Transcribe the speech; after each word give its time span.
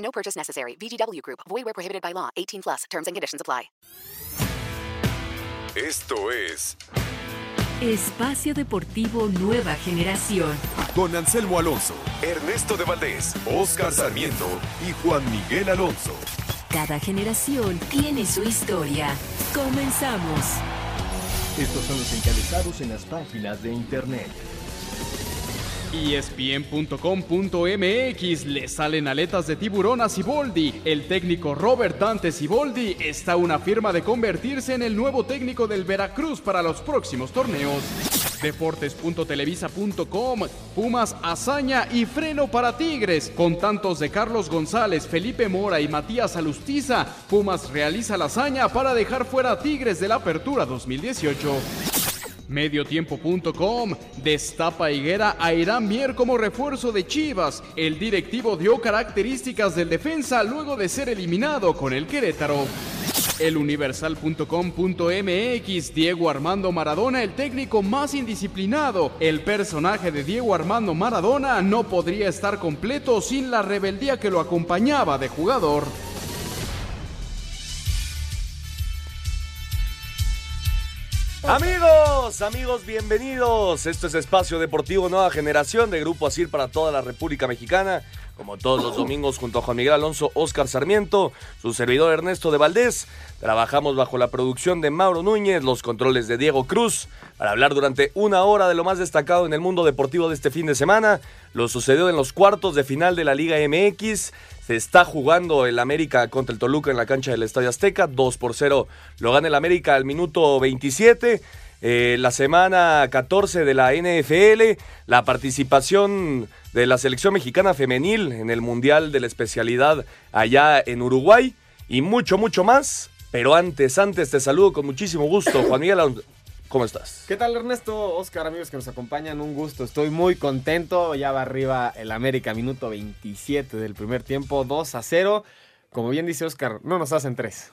No 0.00 0.10
purchase 0.10 0.36
necessary. 0.36 0.76
VGW 0.76 1.22
Group. 1.22 1.40
Void 1.48 1.64
where 1.64 1.74
prohibited 1.74 2.02
by 2.02 2.12
law. 2.12 2.28
18 2.36 2.62
plus. 2.62 2.84
Terms 2.90 3.06
and 3.06 3.14
conditions 3.14 3.40
apply. 3.40 3.70
Esto 5.76 6.32
es 6.32 6.76
Espacio 7.80 8.54
Deportivo 8.54 9.28
Nueva 9.28 9.74
Generación. 9.76 10.56
con 10.94 11.14
Anselmo 11.14 11.58
Alonso, 11.58 11.94
Ernesto 12.20 12.76
de 12.76 12.84
Valdés, 12.84 13.34
Oscar 13.46 13.92
Sarmiento 13.92 14.48
y 14.86 14.92
Juan 15.02 15.22
Miguel 15.30 15.68
Alonso. 15.68 16.12
Cada 16.68 16.98
generación 16.98 17.78
tiene 17.90 18.26
su 18.26 18.42
historia. 18.42 19.14
Comenzamos. 19.54 20.40
Estos 21.58 21.84
son 21.84 21.98
los 21.98 22.12
encabezados 22.12 22.80
en 22.80 22.88
las 22.90 23.04
páginas 23.04 23.62
de 23.62 23.72
internet. 23.72 24.28
ESPN.com.mx 25.92 28.46
le 28.46 28.68
salen 28.68 29.08
aletas 29.08 29.46
de 29.46 29.56
tiburón 29.56 30.00
a 30.00 30.08
Siboldi. 30.08 30.80
El 30.84 31.08
técnico 31.08 31.54
Robert 31.54 31.98
Dante 31.98 32.32
Siboldi 32.32 32.96
está 33.00 33.36
una 33.36 33.58
firma 33.58 33.92
de 33.92 34.02
convertirse 34.02 34.74
en 34.74 34.82
el 34.82 34.96
nuevo 34.96 35.24
técnico 35.24 35.66
del 35.66 35.84
Veracruz 35.84 36.40
para 36.40 36.62
los 36.62 36.80
próximos 36.80 37.32
torneos. 37.32 37.82
Deportes.televisa.com 38.40 40.40
Pumas 40.74 41.16
hazaña 41.22 41.88
y 41.92 42.06
freno 42.06 42.48
para 42.48 42.76
Tigres. 42.76 43.30
Con 43.36 43.58
tantos 43.58 43.98
de 43.98 44.10
Carlos 44.10 44.48
González, 44.48 45.06
Felipe 45.06 45.48
Mora 45.48 45.80
y 45.80 45.88
Matías 45.88 46.36
Alustiza, 46.36 47.06
Pumas 47.28 47.70
realiza 47.70 48.16
la 48.16 48.26
hazaña 48.26 48.68
para 48.68 48.94
dejar 48.94 49.24
fuera 49.24 49.52
a 49.52 49.58
Tigres 49.58 50.00
de 50.00 50.08
la 50.08 50.16
Apertura 50.16 50.66
2018. 50.66 52.09
Mediotiempo.com 52.50 53.94
destapa 54.24 54.90
Higuera 54.90 55.36
a 55.38 55.54
Irán 55.54 55.86
Mier 55.86 56.16
como 56.16 56.36
refuerzo 56.36 56.90
de 56.90 57.06
Chivas. 57.06 57.62
El 57.76 58.00
directivo 58.00 58.56
dio 58.56 58.80
características 58.80 59.76
del 59.76 59.88
defensa 59.88 60.42
luego 60.42 60.76
de 60.76 60.88
ser 60.88 61.08
eliminado 61.08 61.74
con 61.74 61.92
el 61.92 62.08
Querétaro. 62.08 62.66
Eluniversal.com.mx 63.38 65.94
Diego 65.94 66.28
Armando 66.28 66.72
Maradona, 66.72 67.22
el 67.22 67.34
técnico 67.34 67.82
más 67.82 68.14
indisciplinado. 68.14 69.12
El 69.20 69.42
personaje 69.42 70.10
de 70.10 70.24
Diego 70.24 70.52
Armando 70.52 70.92
Maradona 70.92 71.62
no 71.62 71.84
podría 71.84 72.28
estar 72.28 72.58
completo 72.58 73.20
sin 73.20 73.52
la 73.52 73.62
rebeldía 73.62 74.18
que 74.18 74.28
lo 74.28 74.40
acompañaba 74.40 75.18
de 75.18 75.28
jugador. 75.28 75.84
Amigos, 81.50 82.42
amigos, 82.42 82.86
bienvenidos. 82.86 83.86
Esto 83.86 84.06
es 84.06 84.14
Espacio 84.14 84.60
Deportivo 84.60 85.08
Nueva 85.08 85.32
Generación 85.32 85.90
de 85.90 85.98
Grupo 85.98 86.28
Asir 86.28 86.48
para 86.48 86.68
toda 86.68 86.92
la 86.92 87.00
República 87.00 87.48
Mexicana. 87.48 88.04
Como 88.40 88.56
todos 88.56 88.82
los 88.82 88.96
domingos, 88.96 89.36
junto 89.36 89.58
a 89.58 89.62
Juan 89.62 89.76
Miguel 89.76 89.92
Alonso, 89.92 90.30
Oscar 90.32 90.66
Sarmiento, 90.66 91.30
su 91.60 91.74
servidor 91.74 92.10
Ernesto 92.14 92.50
de 92.50 92.56
Valdés. 92.56 93.06
Trabajamos 93.38 93.96
bajo 93.96 94.16
la 94.16 94.28
producción 94.28 94.80
de 94.80 94.88
Mauro 94.88 95.22
Núñez, 95.22 95.62
los 95.62 95.82
controles 95.82 96.26
de 96.26 96.38
Diego 96.38 96.64
Cruz, 96.64 97.08
para 97.36 97.50
hablar 97.50 97.74
durante 97.74 98.12
una 98.14 98.42
hora 98.44 98.66
de 98.66 98.74
lo 98.74 98.82
más 98.82 98.96
destacado 98.96 99.44
en 99.44 99.52
el 99.52 99.60
mundo 99.60 99.84
deportivo 99.84 100.30
de 100.30 100.36
este 100.36 100.50
fin 100.50 100.64
de 100.64 100.74
semana. 100.74 101.20
Lo 101.52 101.68
sucedió 101.68 102.08
en 102.08 102.16
los 102.16 102.32
cuartos 102.32 102.74
de 102.74 102.82
final 102.82 103.14
de 103.14 103.24
la 103.24 103.34
Liga 103.34 103.58
MX. 103.58 104.32
Se 104.66 104.74
está 104.74 105.04
jugando 105.04 105.66
el 105.66 105.78
América 105.78 106.28
contra 106.28 106.54
el 106.54 106.58
Toluca 106.58 106.90
en 106.90 106.96
la 106.96 107.04
cancha 107.04 107.32
del 107.32 107.42
Estadio 107.42 107.68
Azteca. 107.68 108.06
2 108.06 108.38
por 108.38 108.54
0 108.54 108.88
lo 109.18 109.32
gana 109.32 109.48
el 109.48 109.54
América 109.54 109.96
al 109.96 110.06
minuto 110.06 110.58
27. 110.60 111.42
Eh, 111.82 112.16
la 112.18 112.30
semana 112.30 113.08
14 113.10 113.64
de 113.64 113.74
la 113.74 113.94
NFL, 113.94 114.78
la 115.06 115.24
participación 115.24 116.48
de 116.72 116.86
la 116.86 116.98
selección 116.98 117.32
mexicana 117.32 117.72
femenil 117.72 118.32
en 118.32 118.50
el 118.50 118.60
Mundial 118.60 119.12
de 119.12 119.20
la 119.20 119.26
Especialidad 119.26 120.04
allá 120.32 120.82
en 120.84 121.00
Uruguay 121.00 121.54
y 121.88 122.02
mucho, 122.02 122.36
mucho 122.36 122.64
más. 122.64 123.10
Pero 123.30 123.54
antes, 123.54 123.98
antes 123.98 124.30
te 124.30 124.40
saludo 124.40 124.72
con 124.72 124.86
muchísimo 124.86 125.24
gusto. 125.24 125.62
Juan 125.68 125.80
Miguel, 125.80 126.22
¿cómo 126.68 126.84
estás? 126.84 127.24
¿Qué 127.26 127.36
tal 127.36 127.56
Ernesto? 127.56 128.16
Oscar, 128.16 128.46
amigos 128.46 128.70
que 128.70 128.76
nos 128.76 128.88
acompañan, 128.88 129.40
un 129.40 129.54
gusto. 129.54 129.84
Estoy 129.84 130.10
muy 130.10 130.34
contento. 130.34 131.14
Ya 131.14 131.32
va 131.32 131.42
arriba 131.42 131.92
el 131.96 132.10
América, 132.10 132.52
minuto 132.52 132.90
27 132.90 133.76
del 133.78 133.94
primer 133.94 134.22
tiempo, 134.22 134.64
2 134.64 134.94
a 134.96 135.02
0. 135.02 135.44
Como 135.92 136.10
bien 136.10 136.26
dice 136.26 136.44
Oscar, 136.44 136.80
no 136.82 136.98
nos 136.98 137.12
hacen 137.12 137.36
tres. 137.36 137.72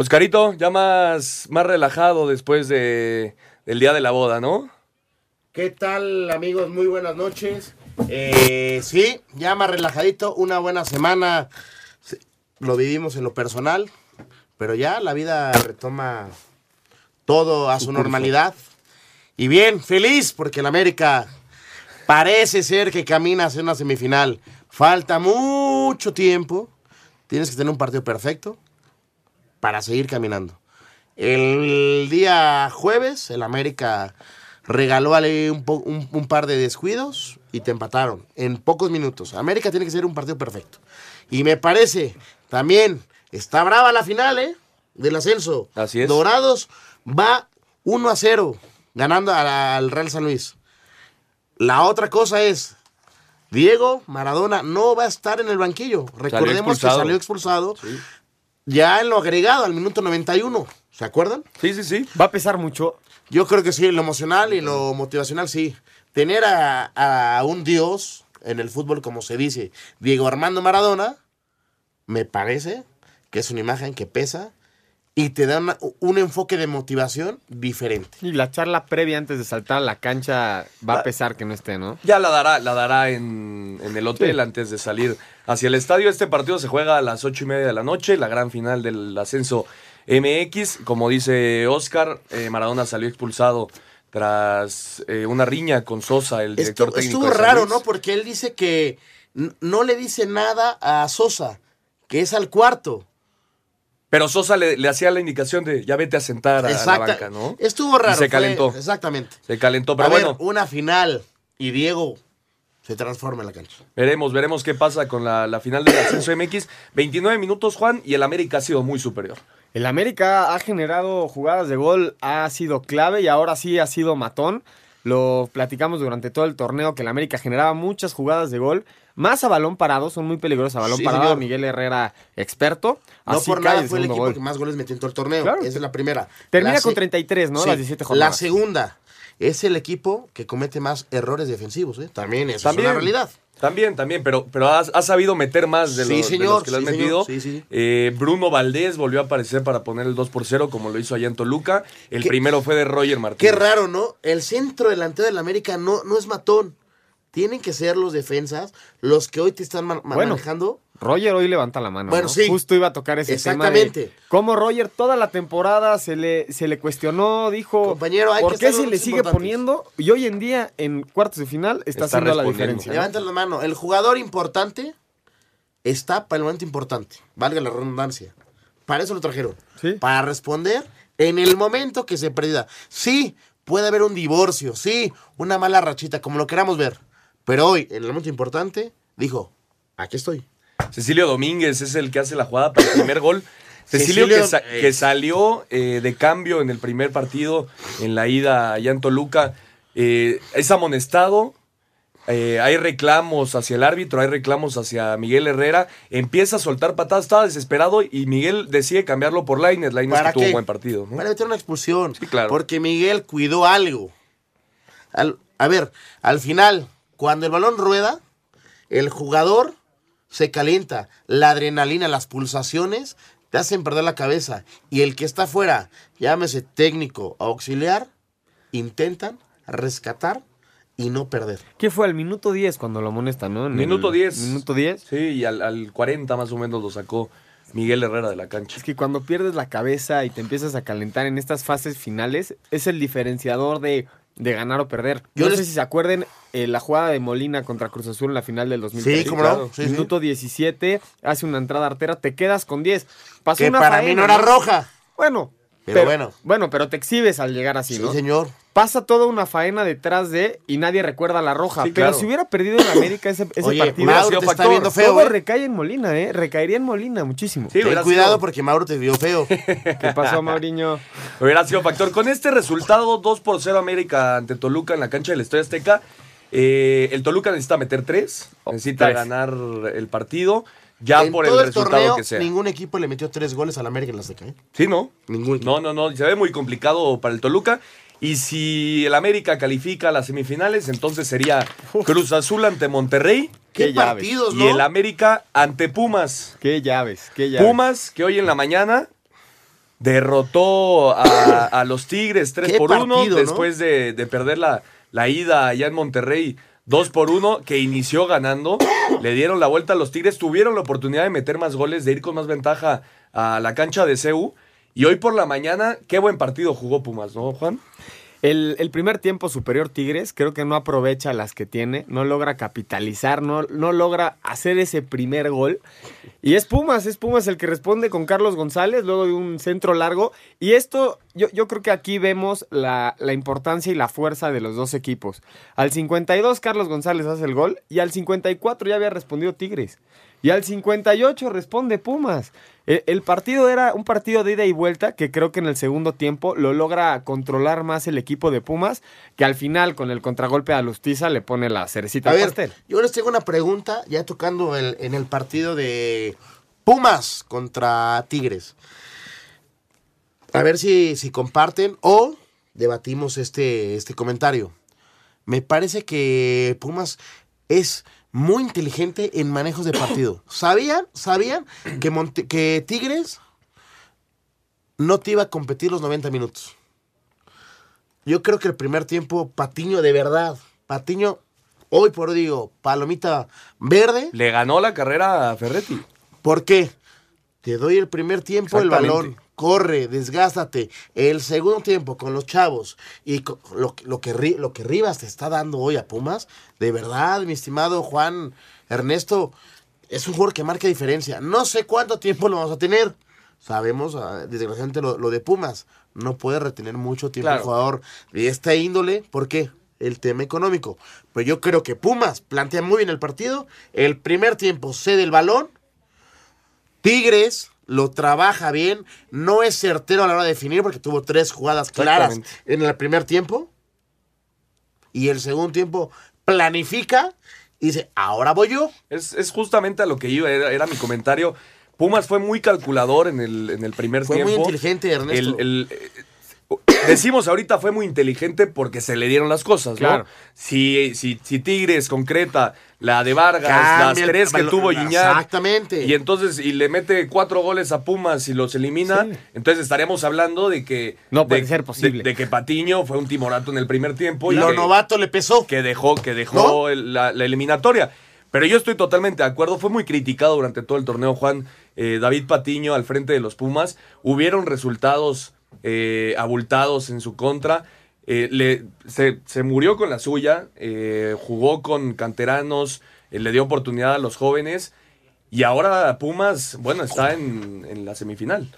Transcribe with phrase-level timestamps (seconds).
[0.00, 3.34] Oscarito, ya más, más relajado después de,
[3.66, 4.70] del día de la boda, ¿no?
[5.50, 6.68] ¿Qué tal amigos?
[6.68, 7.74] Muy buenas noches.
[8.08, 11.48] Eh, sí, ya más relajadito, una buena semana.
[12.60, 13.90] Lo vivimos en lo personal,
[14.56, 16.28] pero ya la vida retoma
[17.24, 18.54] todo a su normalidad.
[19.36, 21.26] Y bien, feliz porque el América
[22.06, 24.38] parece ser que camina hacia una semifinal.
[24.68, 26.70] Falta mucho tiempo.
[27.26, 28.58] Tienes que tener un partido perfecto
[29.60, 30.58] para seguir caminando.
[31.16, 34.14] El día jueves, el América
[34.64, 35.12] regaló
[35.52, 39.34] un, po- un- un par de descuidos y te empataron en pocos minutos.
[39.34, 40.78] América tiene que ser un partido perfecto.
[41.30, 42.14] Y me parece,
[42.48, 43.02] también,
[43.32, 44.56] está brava la final, ¿eh?
[44.94, 45.68] Del ascenso.
[45.74, 46.08] Así es.
[46.08, 46.68] Dorados
[47.06, 47.48] va
[47.84, 48.56] 1 a 0,
[48.94, 50.54] ganando a la- al Real San Luis.
[51.56, 52.76] La otra cosa es,
[53.50, 56.04] Diego Maradona no va a estar en el banquillo.
[56.16, 57.74] Recordemos que salió expulsado
[58.68, 60.66] ya en lo agregado, al minuto 91.
[60.90, 61.44] ¿Se acuerdan?
[61.60, 62.08] Sí, sí, sí.
[62.20, 62.98] Va a pesar mucho.
[63.30, 65.76] Yo creo que sí, lo emocional y lo motivacional sí.
[66.12, 66.86] Tener a,
[67.38, 69.70] a un dios en el fútbol, como se dice,
[70.00, 71.16] Diego Armando Maradona,
[72.06, 72.84] me parece
[73.30, 74.52] que es una imagen que pesa
[75.14, 78.18] y te da una- un enfoque de motivación diferente.
[78.22, 81.52] Y la charla previa antes de saltar a la cancha va a pesar que no
[81.54, 81.98] esté, ¿no?
[82.04, 85.16] Ya la dará, la dará en, en el hotel antes de salir
[85.48, 86.08] hacia el estadio.
[86.08, 88.82] Este partido se juega a las ocho y media de la noche, la gran final
[88.82, 89.66] del ascenso
[90.06, 90.78] MX.
[90.84, 93.68] Como dice Oscar, eh, Maradona salió expulsado
[94.10, 97.18] tras eh, una riña con Sosa, el director técnico.
[97.18, 97.66] estuvo raro.
[97.66, 97.80] ¿no?
[97.80, 98.98] Porque él dice que
[99.34, 101.58] no le dice nada a Sosa,
[102.06, 103.04] que es al cuarto.
[104.10, 107.28] Pero Sosa le, le hacía la indicación de ya vete a sentar a, la banca,
[107.28, 107.56] ¿no?
[107.58, 108.12] Estuvo raro.
[108.12, 108.72] Y se fue- calentó.
[108.74, 109.36] exactamente.
[109.46, 110.36] Se calentó, pero a ver, bueno.
[110.40, 111.22] una final
[111.58, 112.16] y Diego
[112.88, 113.76] se transforma en la cancha.
[113.94, 116.68] Veremos, veremos qué pasa con la, la final del ascenso MX.
[116.94, 119.36] 29 minutos, Juan, y el América ha sido muy superior.
[119.74, 124.16] El América ha generado jugadas de gol, ha sido clave y ahora sí ha sido
[124.16, 124.62] matón.
[125.04, 128.86] lo platicamos durante todo el torneo, que el América generaba muchas jugadas de gol,
[129.18, 131.24] más a balón parado, son muy peligrosos a balón Sí, parado.
[131.24, 131.38] señor.
[131.38, 133.00] Miguel Herrera, experto.
[133.26, 134.34] No por nada fue el equipo gol.
[134.34, 135.42] que más goles metió en todo el torneo.
[135.42, 135.60] Claro.
[135.60, 136.28] Esa es la primera.
[136.50, 137.60] Termina La con se- 33, ¿no?
[137.60, 137.68] Sí.
[137.68, 138.36] Las 17 La jornadas.
[138.36, 138.98] segunda
[139.38, 141.98] es el equipo que comete más errores defensivos.
[141.98, 142.08] ¿eh?
[142.12, 142.86] También eso También.
[142.86, 143.30] es una realidad.
[143.60, 146.62] También, también, pero, pero has, has sabido meter más de, Sí, los, de señor, los
[146.62, 147.40] que le has sí, señor, metido.
[147.40, 147.64] sí.
[147.70, 151.16] Eh, Bruno Valdés volvió a aparecer para poner el 2 por 0, como lo hizo
[151.16, 151.82] allá en Toluca.
[152.10, 153.54] El Qué- primero fue de Roger Qué Martínez.
[153.56, 154.14] raro, ¿no?
[154.22, 156.76] El centro delantero del América no, no es matón.
[157.38, 160.30] Tienen que ser los defensas los que hoy te están ma- ma- Bueno.
[160.34, 160.80] manejando.
[161.00, 162.10] Roger hoy levanta la mano.
[162.10, 162.28] Bueno, ¿no?
[162.28, 162.48] sí.
[162.48, 163.66] Justo iba a tocar ese tema.
[163.68, 164.12] Exactamente.
[164.26, 167.90] Cómo Roger toda la temporada se le, se le cuestionó, dijo.
[167.90, 169.84] Compañero, hay ¿Por que qué se le sigue importantes?" poniendo?
[169.98, 172.90] Y hoy en día, en cuartos de final, está, Está haciendo la diferencia.
[172.90, 172.94] ¿no?
[172.94, 173.62] Levanten la mano.
[173.62, 174.96] El jugador importante
[175.84, 177.18] está para el momento importante.
[177.36, 178.34] Valga la redundancia.
[178.84, 179.54] Para eso lo trajeron.
[179.80, 179.92] Sí.
[179.92, 180.84] Para responder
[181.18, 182.66] en el momento que se perdida.
[182.88, 184.74] Sí, puede haber un divorcio.
[184.74, 186.98] Sí, una mala rachita, como lo queramos ver.
[187.48, 189.50] Pero hoy, en el momento importante, dijo:
[189.96, 190.44] aquí estoy.
[190.92, 193.42] Cecilio Domínguez es el que hace la jugada para el primer gol.
[193.86, 194.80] Cecilio, Cecilio, que, sa- eh.
[194.82, 197.66] que salió eh, de cambio en el primer partido,
[198.00, 199.54] en la ida allá en Toluca,
[199.94, 201.54] eh, es amonestado.
[202.26, 205.88] hay reclamos hacia el árbitro, hay reclamos hacia Miguel Herrera.
[206.10, 209.58] Empieza a soltar patadas, estaba desesperado y Miguel decide cambiarlo por.
[209.58, 211.06] Lainez ¿Para que tuvo un buen partido.
[211.10, 211.16] ¿no?
[211.16, 212.14] Para meter una expulsión.
[212.14, 212.50] Sí, claro.
[212.50, 214.12] Porque Miguel cuidó algo.
[215.14, 215.90] Al- a ver,
[216.20, 216.86] al final,
[217.18, 218.20] cuando el balón rueda,
[218.88, 219.74] el jugador
[220.30, 221.10] se calienta.
[221.26, 223.16] La adrenalina, las pulsaciones,
[223.50, 224.64] te hacen perder la cabeza.
[224.88, 228.08] Y el que está afuera, llámese técnico o auxiliar,
[228.72, 230.42] intentan rescatar
[230.96, 231.60] y no perder.
[231.78, 233.66] ¿Qué fue al minuto 10 cuando lo amonestan, no?
[233.66, 234.38] En Minuto el- 10.
[234.38, 235.02] Minuto 10.
[235.02, 237.30] Sí, y al, al 40 más o menos lo sacó
[237.72, 238.76] Miguel Herrera de la cancha.
[238.76, 242.56] Es que cuando pierdes la cabeza y te empiezas a calentar en estas fases finales,
[242.70, 244.06] es el diferenciador de,
[244.36, 245.22] de ganar o perder.
[245.34, 248.30] Yo no les- sé si se acuerden eh, la jugada de Molina contra Cruz Azul
[248.30, 249.18] en la final del 2003.
[249.22, 249.66] Sí, cómo no.
[249.72, 249.90] Sí, sí.
[249.90, 253.06] Minuto 17, hace una entrada artera, te quedas con 10.
[253.42, 254.88] Pasó Que una para mí faena, no era roja.
[255.16, 255.52] Bueno.
[255.84, 256.32] Pero bueno.
[256.42, 258.12] Bueno, pero te exhibes al llegar así, Sí, ¿no?
[258.12, 258.48] señor.
[258.74, 261.82] Pasa toda una faena detrás de y nadie recuerda la roja.
[261.84, 262.18] Sí, pero claro.
[262.20, 264.68] si hubiera perdido en América ese, ese Oye, partido, Mauro te está factor.
[264.68, 265.28] viendo feo, todo ¿eh?
[265.30, 266.32] recae en Molina, ¿eh?
[266.34, 267.70] Recaería en Molina muchísimo.
[267.72, 269.46] Sí, Ten cuidado sido- porque Mauro te vio feo.
[269.48, 271.00] ¿Qué pasó, Mauriño?
[271.40, 272.10] Hubiera sido factor.
[272.12, 276.02] Con este resultado, 2 por 0 América ante Toluca en la cancha del Estadio Azteca.
[276.52, 278.48] Eh, el Toluca necesita meter 3.
[278.72, 279.16] Necesita tres.
[279.16, 279.54] ganar
[279.94, 280.64] el partido.
[281.00, 282.40] Ya en por el todo el resultado torneo, que sea.
[282.40, 284.46] ningún equipo le metió tres goles al América en la Azteca.
[284.46, 284.54] ¿eh?
[284.72, 285.10] Sí, ¿no?
[285.28, 285.70] Ningún equipo.
[285.70, 286.16] No, no, no.
[286.16, 287.80] Se ve muy complicado para el Toluca.
[288.20, 291.64] Y si el América califica a las semifinales, entonces sería
[292.04, 294.24] Cruz Azul ante Monterrey ¿Qué, Qué llaves.
[294.26, 296.56] partidos, y el América ante Pumas.
[296.58, 297.68] Qué llaves, qué llaves.
[297.68, 299.08] Pumas, que hoy en la mañana
[300.00, 303.42] derrotó a, a los Tigres 3 Qué por 1 partido, ¿no?
[303.42, 306.56] después de, de perder la, la ida allá en Monterrey
[306.86, 308.78] 2 por 1, que inició ganando.
[309.20, 312.12] Le dieron la vuelta a los Tigres, tuvieron la oportunidad de meter más goles, de
[312.12, 314.54] ir con más ventaja a la cancha de CEU.
[314.94, 317.78] Y hoy por la mañana, qué buen partido jugó Pumas, ¿no, Juan?
[318.40, 323.42] El, primer tiempo superior Tigres creo que no aprovecha las que tiene, no logra capitalizar,
[323.42, 325.80] no, no logra hacer ese primer gol.
[326.40, 329.92] Y es Pumas, es Pumas el que responde con Carlos González luego de un centro
[329.92, 330.32] largo.
[330.60, 334.60] Y esto, yo, yo creo que aquí vemos la, la importancia y la fuerza de
[334.60, 335.42] los dos equipos.
[335.74, 339.98] Al 52 Carlos González hace el gol y al 54 ya había respondido Tigres.
[340.40, 342.52] Y al 58 responde Pumas.
[342.86, 345.76] E- El partido era un partido de ida y vuelta que creo que en el
[345.76, 349.02] segundo tiempo lo logra controlar más el equipo de Pumas,
[349.36, 352.46] que al final con el contragolpe a Lustiza le pone la cerecita A al ver,
[352.46, 352.72] pastel.
[352.88, 356.36] yo les tengo una pregunta, ya tocando el- en el partido de
[356.84, 358.76] Pumas contra Tigres.
[360.52, 362.34] A ver si, si comparten o
[362.74, 364.72] debatimos este, este comentario.
[365.44, 367.18] Me parece que Pumas
[367.68, 370.42] es muy inteligente en manejos de partido.
[370.48, 371.06] ¿Sabían?
[371.12, 371.66] ¿Sabían
[372.00, 373.40] que, Monte- que Tigres
[374.96, 376.74] no te iba a competir los 90 minutos?
[378.24, 381.38] Yo creo que el primer tiempo, Patiño, de verdad, Patiño,
[381.88, 384.28] hoy por hoy digo, palomita verde.
[384.32, 386.02] Le ganó la carrera a Ferretti.
[386.42, 386.90] ¿Por qué?
[387.62, 390.88] Te doy el primer tiempo, el balón, corre, desgástate.
[391.16, 395.26] El segundo tiempo con los chavos y con lo, lo que, lo que Rivas te
[395.26, 396.46] está dando hoy a Pumas,
[396.78, 398.54] de verdad, mi estimado Juan
[398.88, 399.52] Ernesto,
[400.08, 401.40] es un jugador que marca diferencia.
[401.40, 403.16] No sé cuánto tiempo lo vamos a tener.
[403.58, 405.86] Sabemos, ah, desgraciadamente, lo, lo de Pumas.
[406.14, 407.58] No puede retener mucho tiempo Claro.
[407.58, 408.00] el jugador
[408.32, 409.24] de esta índole.
[409.28, 409.72] ¿Por qué?
[409.98, 410.96] El tema económico.
[411.32, 413.66] Pero yo creo que Pumas plantea muy bien el partido.
[413.92, 415.68] El primer tiempo cede el balón.
[417.00, 419.04] Tigres lo trabaja bien.
[419.32, 422.94] No es certero a la hora de definir porque tuvo tres jugadas claras en el
[422.94, 423.68] primer tiempo.
[425.12, 426.10] Y el segundo tiempo
[426.44, 427.34] planifica
[427.80, 428.90] y dice, ahora voy yo.
[429.08, 431.54] Es, es justamente a lo que iba, era, era mi comentario.
[431.96, 434.52] Pumas fue muy calculador en el, en el primer Fue tiempo.
[434.52, 435.56] muy inteligente, Ernesto.
[435.58, 435.98] El- el-
[437.06, 440.08] decimos ahorita fue muy inteligente porque se le dieron las cosas, ¿no?
[440.08, 440.26] Claro.
[440.54, 446.04] Si, si, si Tigres concreta la de Vargas, Cambia las tres que tuvo Gignac, Exactamente.
[446.04, 449.38] y entonces y le mete cuatro goles a Pumas y los elimina, Sí.
[449.54, 452.22] entonces estaríamos hablando de que No de- puede ser posible.
[452.22, 455.16] de, de que Patiño fue un timorato en el primer tiempo y Lo que- novato
[455.16, 455.66] le pesó.
[455.66, 456.88] que dejó, que dejó ¿No?
[456.88, 458.10] el- la, la eliminatoria.
[458.50, 459.78] Pero yo estoy totalmente de acuerdo.
[459.78, 461.66] Fue muy criticado durante todo el torneo, Juan.
[461.96, 463.98] eh, David Patiño al frente de los Pumas.
[464.22, 467.84] Hubieron resultados eh, abultados en su contra.
[468.26, 470.68] Eh, le, se, se murió con la suya.
[470.76, 473.02] eh, jugó con canteranos.
[473.30, 474.92] eh, le dio oportunidad a los jóvenes.
[475.50, 478.68] Y ahora Pumas, bueno, está en, en la semifinal.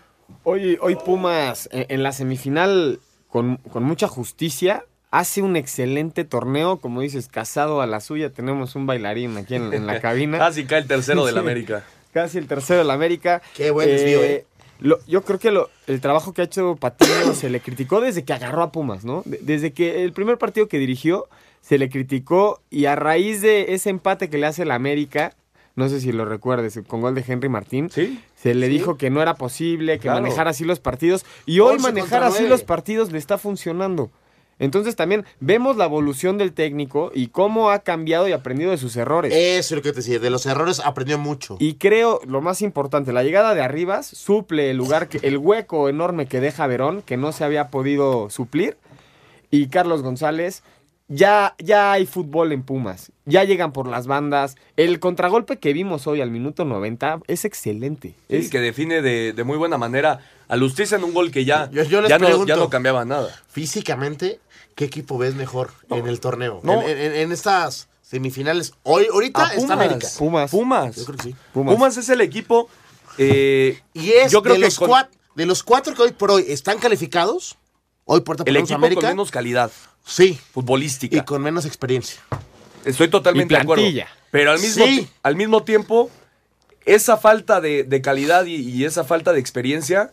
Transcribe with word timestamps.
Hoy, 0.45 0.79
hoy 0.81 0.95
Pumas 0.97 1.69
en, 1.73 1.87
en 1.89 2.03
la 2.05 2.13
semifinal, 2.13 3.01
con, 3.29 3.57
con 3.57 3.83
mucha 3.83 4.07
justicia, 4.07 4.85
hace 5.11 5.43
un 5.43 5.57
excelente 5.57 6.25
torneo. 6.25 6.77
Como 6.77 7.01
dices, 7.01 7.27
casado 7.27 7.81
a 7.81 7.87
la 7.89 7.99
suya. 8.01 8.31
Tenemos 8.31 8.77
un 8.77 8.87
bailarín 8.87 9.37
aquí 9.37 9.57
en, 9.57 9.73
en 9.75 9.87
la 9.89 10.01
cabina. 10.03 10.39
Casi 10.39 10.65
cae 10.65 10.81
el 10.83 10.87
tercero 10.87 11.27
del. 11.27 11.39
América. 11.39 11.85
Casi 12.13 12.39
el 12.39 12.47
tercero 12.47 12.79
de 12.81 12.85
la 12.85 12.95
América. 12.95 13.43
Qué 13.57 13.71
buen 13.73 13.89
desvío, 13.89 14.23
eh. 14.23 14.47
Lo- 14.81 14.99
yo 15.07 15.23
creo 15.23 15.39
que 15.39 15.51
lo- 15.51 15.71
el 15.87 16.01
trabajo 16.01 16.33
que 16.33 16.43
ha 16.43 16.45
hecho 16.45 16.77
Patiño 16.77 17.09
se 17.35 17.51
le 17.51 17.61
criticó 17.61 18.01
desde 18.01 18.25
que 18.25 18.33
agarró 18.33 18.63
a 18.63 18.73
Pumas, 18.73 19.05
¿no? 19.05 19.23
De- 19.25 19.39
desde 19.43 19.73
que 19.73 20.03
el 20.05 20.13
primer 20.13 20.39
partido 20.39 20.69
que 20.69 20.79
dirigió 20.79 21.29
se 21.61 21.79
le 21.79 21.89
criticó 21.91 22.61
y 22.71 22.87
a 22.87 22.97
raíz 22.97 23.43
de 23.43 23.75
ese 23.75 23.91
empate 23.91 24.31
que 24.31 24.39
le 24.39 24.47
hace 24.47 24.63
el 24.63 24.71
América, 24.71 25.35
no 25.77 25.89
sé 25.89 26.01
si 26.01 26.11
lo 26.13 26.25
recuerdes, 26.25 26.79
con 26.87 27.01
gol 27.01 27.15
de 27.15 27.25
Henry 27.27 27.49
Martín, 27.49 27.91
Sí. 27.91 28.21
se 28.35 28.55
le 28.55 28.67
Sí. 28.67 28.73
dijo 28.73 28.97
que 28.97 29.11
no 29.11 29.23
era 29.23 29.35
posible, 29.35 29.95
que 29.99 30.03
Claro. 30.03 30.23
manejara 30.23 30.51
así 30.51 30.65
los 30.65 30.81
partidos 30.81 31.25
y 31.47 31.61
hoy 31.61 31.75
11 31.77 31.83
manejar 31.83 32.23
así 32.25 32.37
9. 32.41 32.49
los 32.51 32.63
partidos 32.65 33.13
le 33.13 33.19
está 33.19 33.39
funcionando. 33.39 34.11
Entonces 34.61 34.95
también 34.95 35.25
vemos 35.41 35.77
la 35.77 35.87
evolución 35.87 36.39
del 36.39 36.53
técnico 36.53 37.11
y 37.13 37.29
cómo 37.29 37.71
ha 37.71 37.81
cambiado 37.81 38.29
y 38.29 38.33
aprendido 38.33 38.71
de 38.71 38.77
sus 38.79 38.95
errores. 38.95 39.33
Eso 39.35 39.75
es 39.75 39.77
lo 39.79 39.83
que 39.83 39.91
te 39.91 39.97
decía. 39.97 40.21
De 40.21 40.31
los 40.31 40.47
errores 40.47 40.81
aprendió 40.85 41.19
mucho. 41.19 41.57
Y 41.59 41.75
creo, 41.75 42.21
lo 42.27 42.41
más 42.43 42.63
importante, 42.63 43.13
la 43.13 43.25
llegada 43.25 43.55
de 43.55 43.63
Arribas 43.63 44.07
suple 44.07 44.71
el 44.71 44.77
lugar, 44.77 45.09
que, 45.09 45.19
el 45.27 45.39
hueco 45.39 45.89
enorme 45.89 46.27
que 46.27 46.41
deja 46.41 46.67
Verón, 46.69 47.03
que 47.03 47.17
no 47.17 47.33
se 47.33 47.43
había 47.43 47.69
podido 47.71 48.31
suplir. 48.31 48.77
Y 49.51 49.67
Carlos 49.69 50.03
González, 50.03 50.63
ya, 51.09 51.57
ya 51.59 51.91
hay 51.93 52.07
fútbol 52.07 52.53
en 52.53 52.63
Pumas. 52.63 53.11
Ya 53.25 53.43
llegan 53.45 53.73
por 53.73 53.89
las 53.89 54.07
bandas. 54.07 54.57
El 54.77 55.01
contragolpe 55.01 55.57
que 55.59 55.73
vimos 55.73 56.07
hoy 56.07 56.21
al 56.21 56.31
minuto 56.31 56.65
90 56.65 57.21
es 57.27 57.45
excelente. 57.45 58.09
Sí, 58.29 58.37
Es- 58.37 58.51
que 58.51 58.61
define 58.61 59.03
de, 59.03 59.33
de 59.33 59.45
muy 59.45 59.57
buena 59.57 59.79
manera 59.79 60.21
a 60.51 60.57
Lustiza 60.57 60.97
en 60.97 61.05
un 61.05 61.15
gol 61.15 61.31
que 61.31 61.45
ya, 61.45 61.71
Yo- 61.71 61.85
yo 61.85 62.01
les 62.01 62.11
ya, 62.11 62.19
no, 62.19 62.27
pregunto. 62.27 62.47
ya 62.49 62.57
no 62.57 62.69
cambiaba 62.69 63.05
nada. 63.05 63.35
Físicamente, 63.49 64.41
¿qué 64.75 64.85
equipo 64.85 65.17
ves 65.19 65.35
mejor 65.35 65.71
en 65.91 66.07
el 66.09 66.21
torneo? 66.21 66.61
No. 66.63 66.83
En, 66.83 66.99
en- 66.99 67.15
en 67.15 67.33
estas 67.33 67.89
semifinales. 68.03 68.73
Hoy, 68.83 69.07
ahorita 69.13 69.47
A 69.47 69.55
está 69.55 69.75
América. 69.75 70.09
Pumas. 70.19 70.51
Pumas. 70.51 70.97
Yo 70.97 71.05
creo 71.05 71.17
que 71.17 71.23
sí. 71.23 71.35
Pumas. 71.53 71.75
Pumas. 71.75 71.97
es 71.97 72.09
el 72.09 72.21
equipo. 72.21 72.69
eh, 73.19 73.81
Y 73.95 74.11
es 74.11 74.33
yo 74.33 74.43
creo 74.43 74.55
de, 74.55 74.61
que 74.61 74.67
los 74.67 74.79
con- 74.79 74.91
cuat- 74.91 75.09
de 75.37 75.47
los 75.47 75.63
cuatro 75.63 75.95
que 75.95 76.03
hoy 76.03 76.13
por 76.13 76.31
hoy 76.31 76.45
están 76.49 76.79
calificados. 76.79 77.57
Hoy 78.05 78.21
por 78.23 78.37
el 78.45 78.57
equipo 78.57 78.75
América. 78.75 79.03
con 79.03 79.11
menos 79.11 79.31
calidad 79.31 79.71
Sí. 80.05 80.39
futbolística. 80.53 81.17
Y 81.17 81.21
con 81.23 81.43
menos 81.43 81.65
experiencia. 81.67 82.21
Estoy 82.85 83.09
totalmente 83.09 83.55
Y 83.55 83.57
de 83.57 83.63
acuerdo. 83.63 83.85
Pero 84.33 84.51
al 84.53 84.59
mismo, 84.59 84.85
Sí. 84.85 85.09
al 85.23 85.37
mismo 85.37 85.63
tiempo, 85.63 86.11
esa 86.87 87.17
falta 87.19 87.61
de, 87.61 87.85
de 87.85 88.01
calidad 88.03 88.47
y, 88.47 88.57
y 88.57 88.85
esa 88.85 89.05
falta 89.05 89.33
de 89.33 89.39
experiencia 89.41 90.13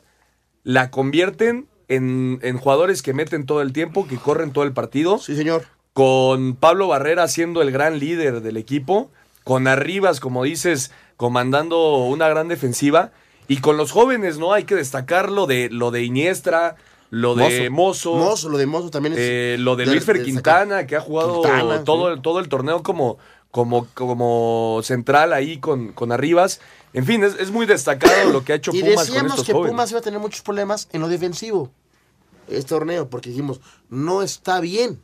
la 0.68 0.92
convierten 0.92 1.66
en, 1.88 2.40
en 2.42 2.58
jugadores 2.58 3.02
que 3.02 3.14
meten 3.14 3.46
todo 3.46 3.62
el 3.62 3.72
tiempo, 3.72 4.06
que 4.06 4.18
corren 4.18 4.52
todo 4.52 4.66
el 4.66 4.74
partido. 4.74 5.18
Sí, 5.18 5.36
señor. 5.38 5.64
con 5.94 6.56
Pablo 6.56 6.90
Barrera 6.90 7.28
siendo 7.30 7.62
el 7.62 7.72
gran 7.72 8.00
líder 8.00 8.42
del 8.42 8.58
equipo, 8.58 9.10
con 9.46 9.66
Arribas, 9.68 10.20
como 10.20 10.44
dices, 10.44 10.92
comandando 11.16 12.00
una 12.04 12.28
gran 12.28 12.50
defensiva, 12.50 13.12
y 13.48 13.58
con 13.62 13.78
los 13.78 13.92
jóvenes, 13.92 14.38
¿no? 14.38 14.52
Hay 14.52 14.66
que 14.66 14.76
destacar 14.76 15.32
lo 15.32 15.48
de, 15.48 15.70
lo 15.72 15.90
de 15.92 16.04
Iniestra, 16.04 16.76
lo 17.12 17.34
de 17.36 17.70
Mozo, 17.70 18.16
Mozo, 18.16 18.50
lo 18.50 18.58
de 18.58 18.66
Mozo 18.66 18.90
también 18.90 19.14
es. 19.14 19.20
eh, 19.22 19.56
lo 19.58 19.78
de 19.78 19.86
de- 19.86 19.92
Luis 19.92 20.04
Fer 20.04 20.18
de 20.20 20.26
Quintana, 20.26 20.86
que 20.86 20.98
ha 20.98 21.02
jugado 21.02 21.42
Quintana, 21.42 21.84
todo, 21.86 22.14
sí. 22.16 22.22
todo 22.22 22.40
el 22.42 22.50
torneo 22.50 22.84
como, 22.84 23.18
como, 23.52 23.88
como 23.94 24.82
central 24.84 25.32
ahí 25.32 25.60
con, 25.60 25.94
con 25.94 26.12
Arribas. 26.12 26.60
En 26.98 27.06
fin, 27.06 27.24
es, 27.24 27.36
es 27.36 27.52
muy 27.52 27.66
destacado 27.68 28.32
lo 28.32 28.44
que 28.44 28.54
ha 28.54 28.56
hecho 28.56 28.72
Y 28.74 28.82
Pumas 28.82 28.96
con 28.96 29.06
decíamos 29.06 29.32
estos 29.34 29.46
que 29.46 29.54
jóvenes. 29.54 29.72
Pumas 29.72 29.92
iba 29.92 30.00
a 30.00 30.04
tener 30.04 30.20
muchos 30.20 30.42
problemas 30.42 30.90
en 30.94 31.02
lo 31.02 31.08
defensivo. 31.08 31.72
Este 32.48 32.70
torneo, 32.70 33.10
porque 33.10 33.30
dijimos, 33.30 33.62
no 33.90 34.24
está 34.24 34.60
bien. 34.62 35.00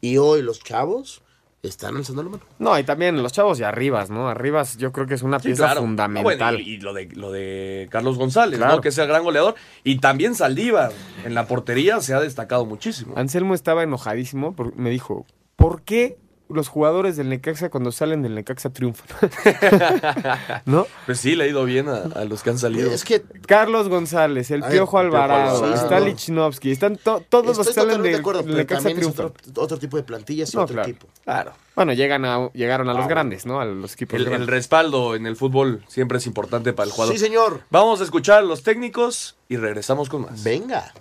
Y 0.00 0.16
hoy 0.18 0.42
los 0.42 0.58
chavos 0.64 1.22
están 1.62 1.96
alzando 1.96 2.24
la 2.24 2.30
mano. 2.30 2.42
No, 2.58 2.76
y 2.76 2.82
también 2.82 3.22
los 3.22 3.32
chavos 3.32 3.60
y 3.60 3.62
Arribas, 3.62 4.10
¿no? 4.10 4.28
Arribas 4.28 4.78
yo 4.78 4.90
creo 4.90 5.06
que 5.06 5.14
es 5.14 5.22
una 5.22 5.38
Sí, 5.38 5.48
pieza 5.48 5.66
claro. 5.66 5.82
fundamental. 5.82 6.40
Ah, 6.40 6.50
bueno, 6.50 6.58
y, 6.58 6.72
y 6.72 6.76
lo 6.78 6.92
de 6.92 7.06
lo 7.14 7.30
de 7.30 7.86
Carlos 7.90 8.18
González, 8.18 8.58
Claro. 8.58 8.74
¿no? 8.76 8.80
Que 8.80 8.88
es 8.88 8.98
el 8.98 9.06
gran 9.06 9.22
goleador. 9.22 9.54
Y 9.84 9.98
también 10.00 10.34
Saldívar. 10.34 10.90
En 11.24 11.34
la 11.34 11.46
portería 11.46 12.00
se 12.00 12.14
ha 12.14 12.20
destacado 12.20 12.66
muchísimo. 12.66 13.14
Anselmo 13.16 13.54
estaba 13.54 13.84
enojadísimo 13.84 14.54
porque 14.56 14.76
me 14.76 14.90
dijo, 14.90 15.24
¿por 15.54 15.82
qué 15.82 16.18
los 16.54 16.68
jugadores 16.68 17.16
del 17.16 17.28
Necaxa 17.28 17.68
cuando 17.70 17.92
salen 17.92 18.22
del 18.22 18.34
Necaxa 18.34 18.70
triunfan? 18.70 19.06
¿No? 20.66 20.86
Pues 21.06 21.18
sí, 21.20 21.34
le 21.34 21.44
ha 21.44 21.46
ido 21.46 21.64
bien 21.64 21.88
a, 21.88 22.02
a 22.18 22.24
los 22.24 22.42
que 22.42 22.50
han 22.50 22.58
salido. 22.58 22.90
Es 22.90 23.04
que 23.04 23.22
Carlos 23.46 23.88
González, 23.88 24.50
el 24.50 24.62
Ay, 24.62 24.72
Piojo 24.72 25.00
el 25.00 25.08
Piojo 25.08 25.22
Alvarado, 25.22 25.56
Alvarado. 25.64 25.74
está 25.82 26.00
Lichnowsky, 26.00 26.70
están 26.72 26.96
to- 26.96 27.22
todos 27.28 27.56
los 27.56 27.66
que 27.66 27.72
salen 27.74 28.02
del, 28.02 28.12
de 28.12 28.18
Necaxa 28.18 28.34
también 28.82 28.98
es 28.98 29.14
triunfan. 29.14 29.26
otro, 29.26 29.62
otro 29.62 29.78
tipo 29.78 29.96
de 29.96 30.02
plantillas 30.02 30.52
y 30.52 30.56
No, 30.56 30.62
otro 30.64 30.74
claro. 30.74 30.88
equipo. 30.90 31.06
Claro. 31.24 31.52
Bueno, 31.74 31.92
llegan 31.94 32.24
a, 32.24 32.50
llegaron 32.52 32.88
a 32.90 32.94
los 32.94 33.08
grandes, 33.08 33.46
¿no? 33.46 33.60
A 33.60 33.64
los 33.64 33.94
equipos 33.94 34.14
El, 34.14 34.22
el 34.22 34.28
grandes. 34.28 34.48
respaldo 34.50 35.14
en 35.14 35.26
el 35.26 35.36
fútbol 35.36 35.82
siempre 35.88 36.18
es 36.18 36.26
importante 36.26 36.72
para 36.72 36.86
el 36.86 36.92
jugador. 36.92 37.14
Sí, 37.14 37.18
señor. 37.20 37.60
Vamos 37.70 38.00
a 38.00 38.04
escuchar 38.04 38.38
a 38.38 38.42
los 38.42 38.62
técnicos 38.62 39.36
y 39.48 39.56
regresamos 39.56 40.08
con 40.08 40.22
más. 40.22 40.44
Venga. 40.44 40.92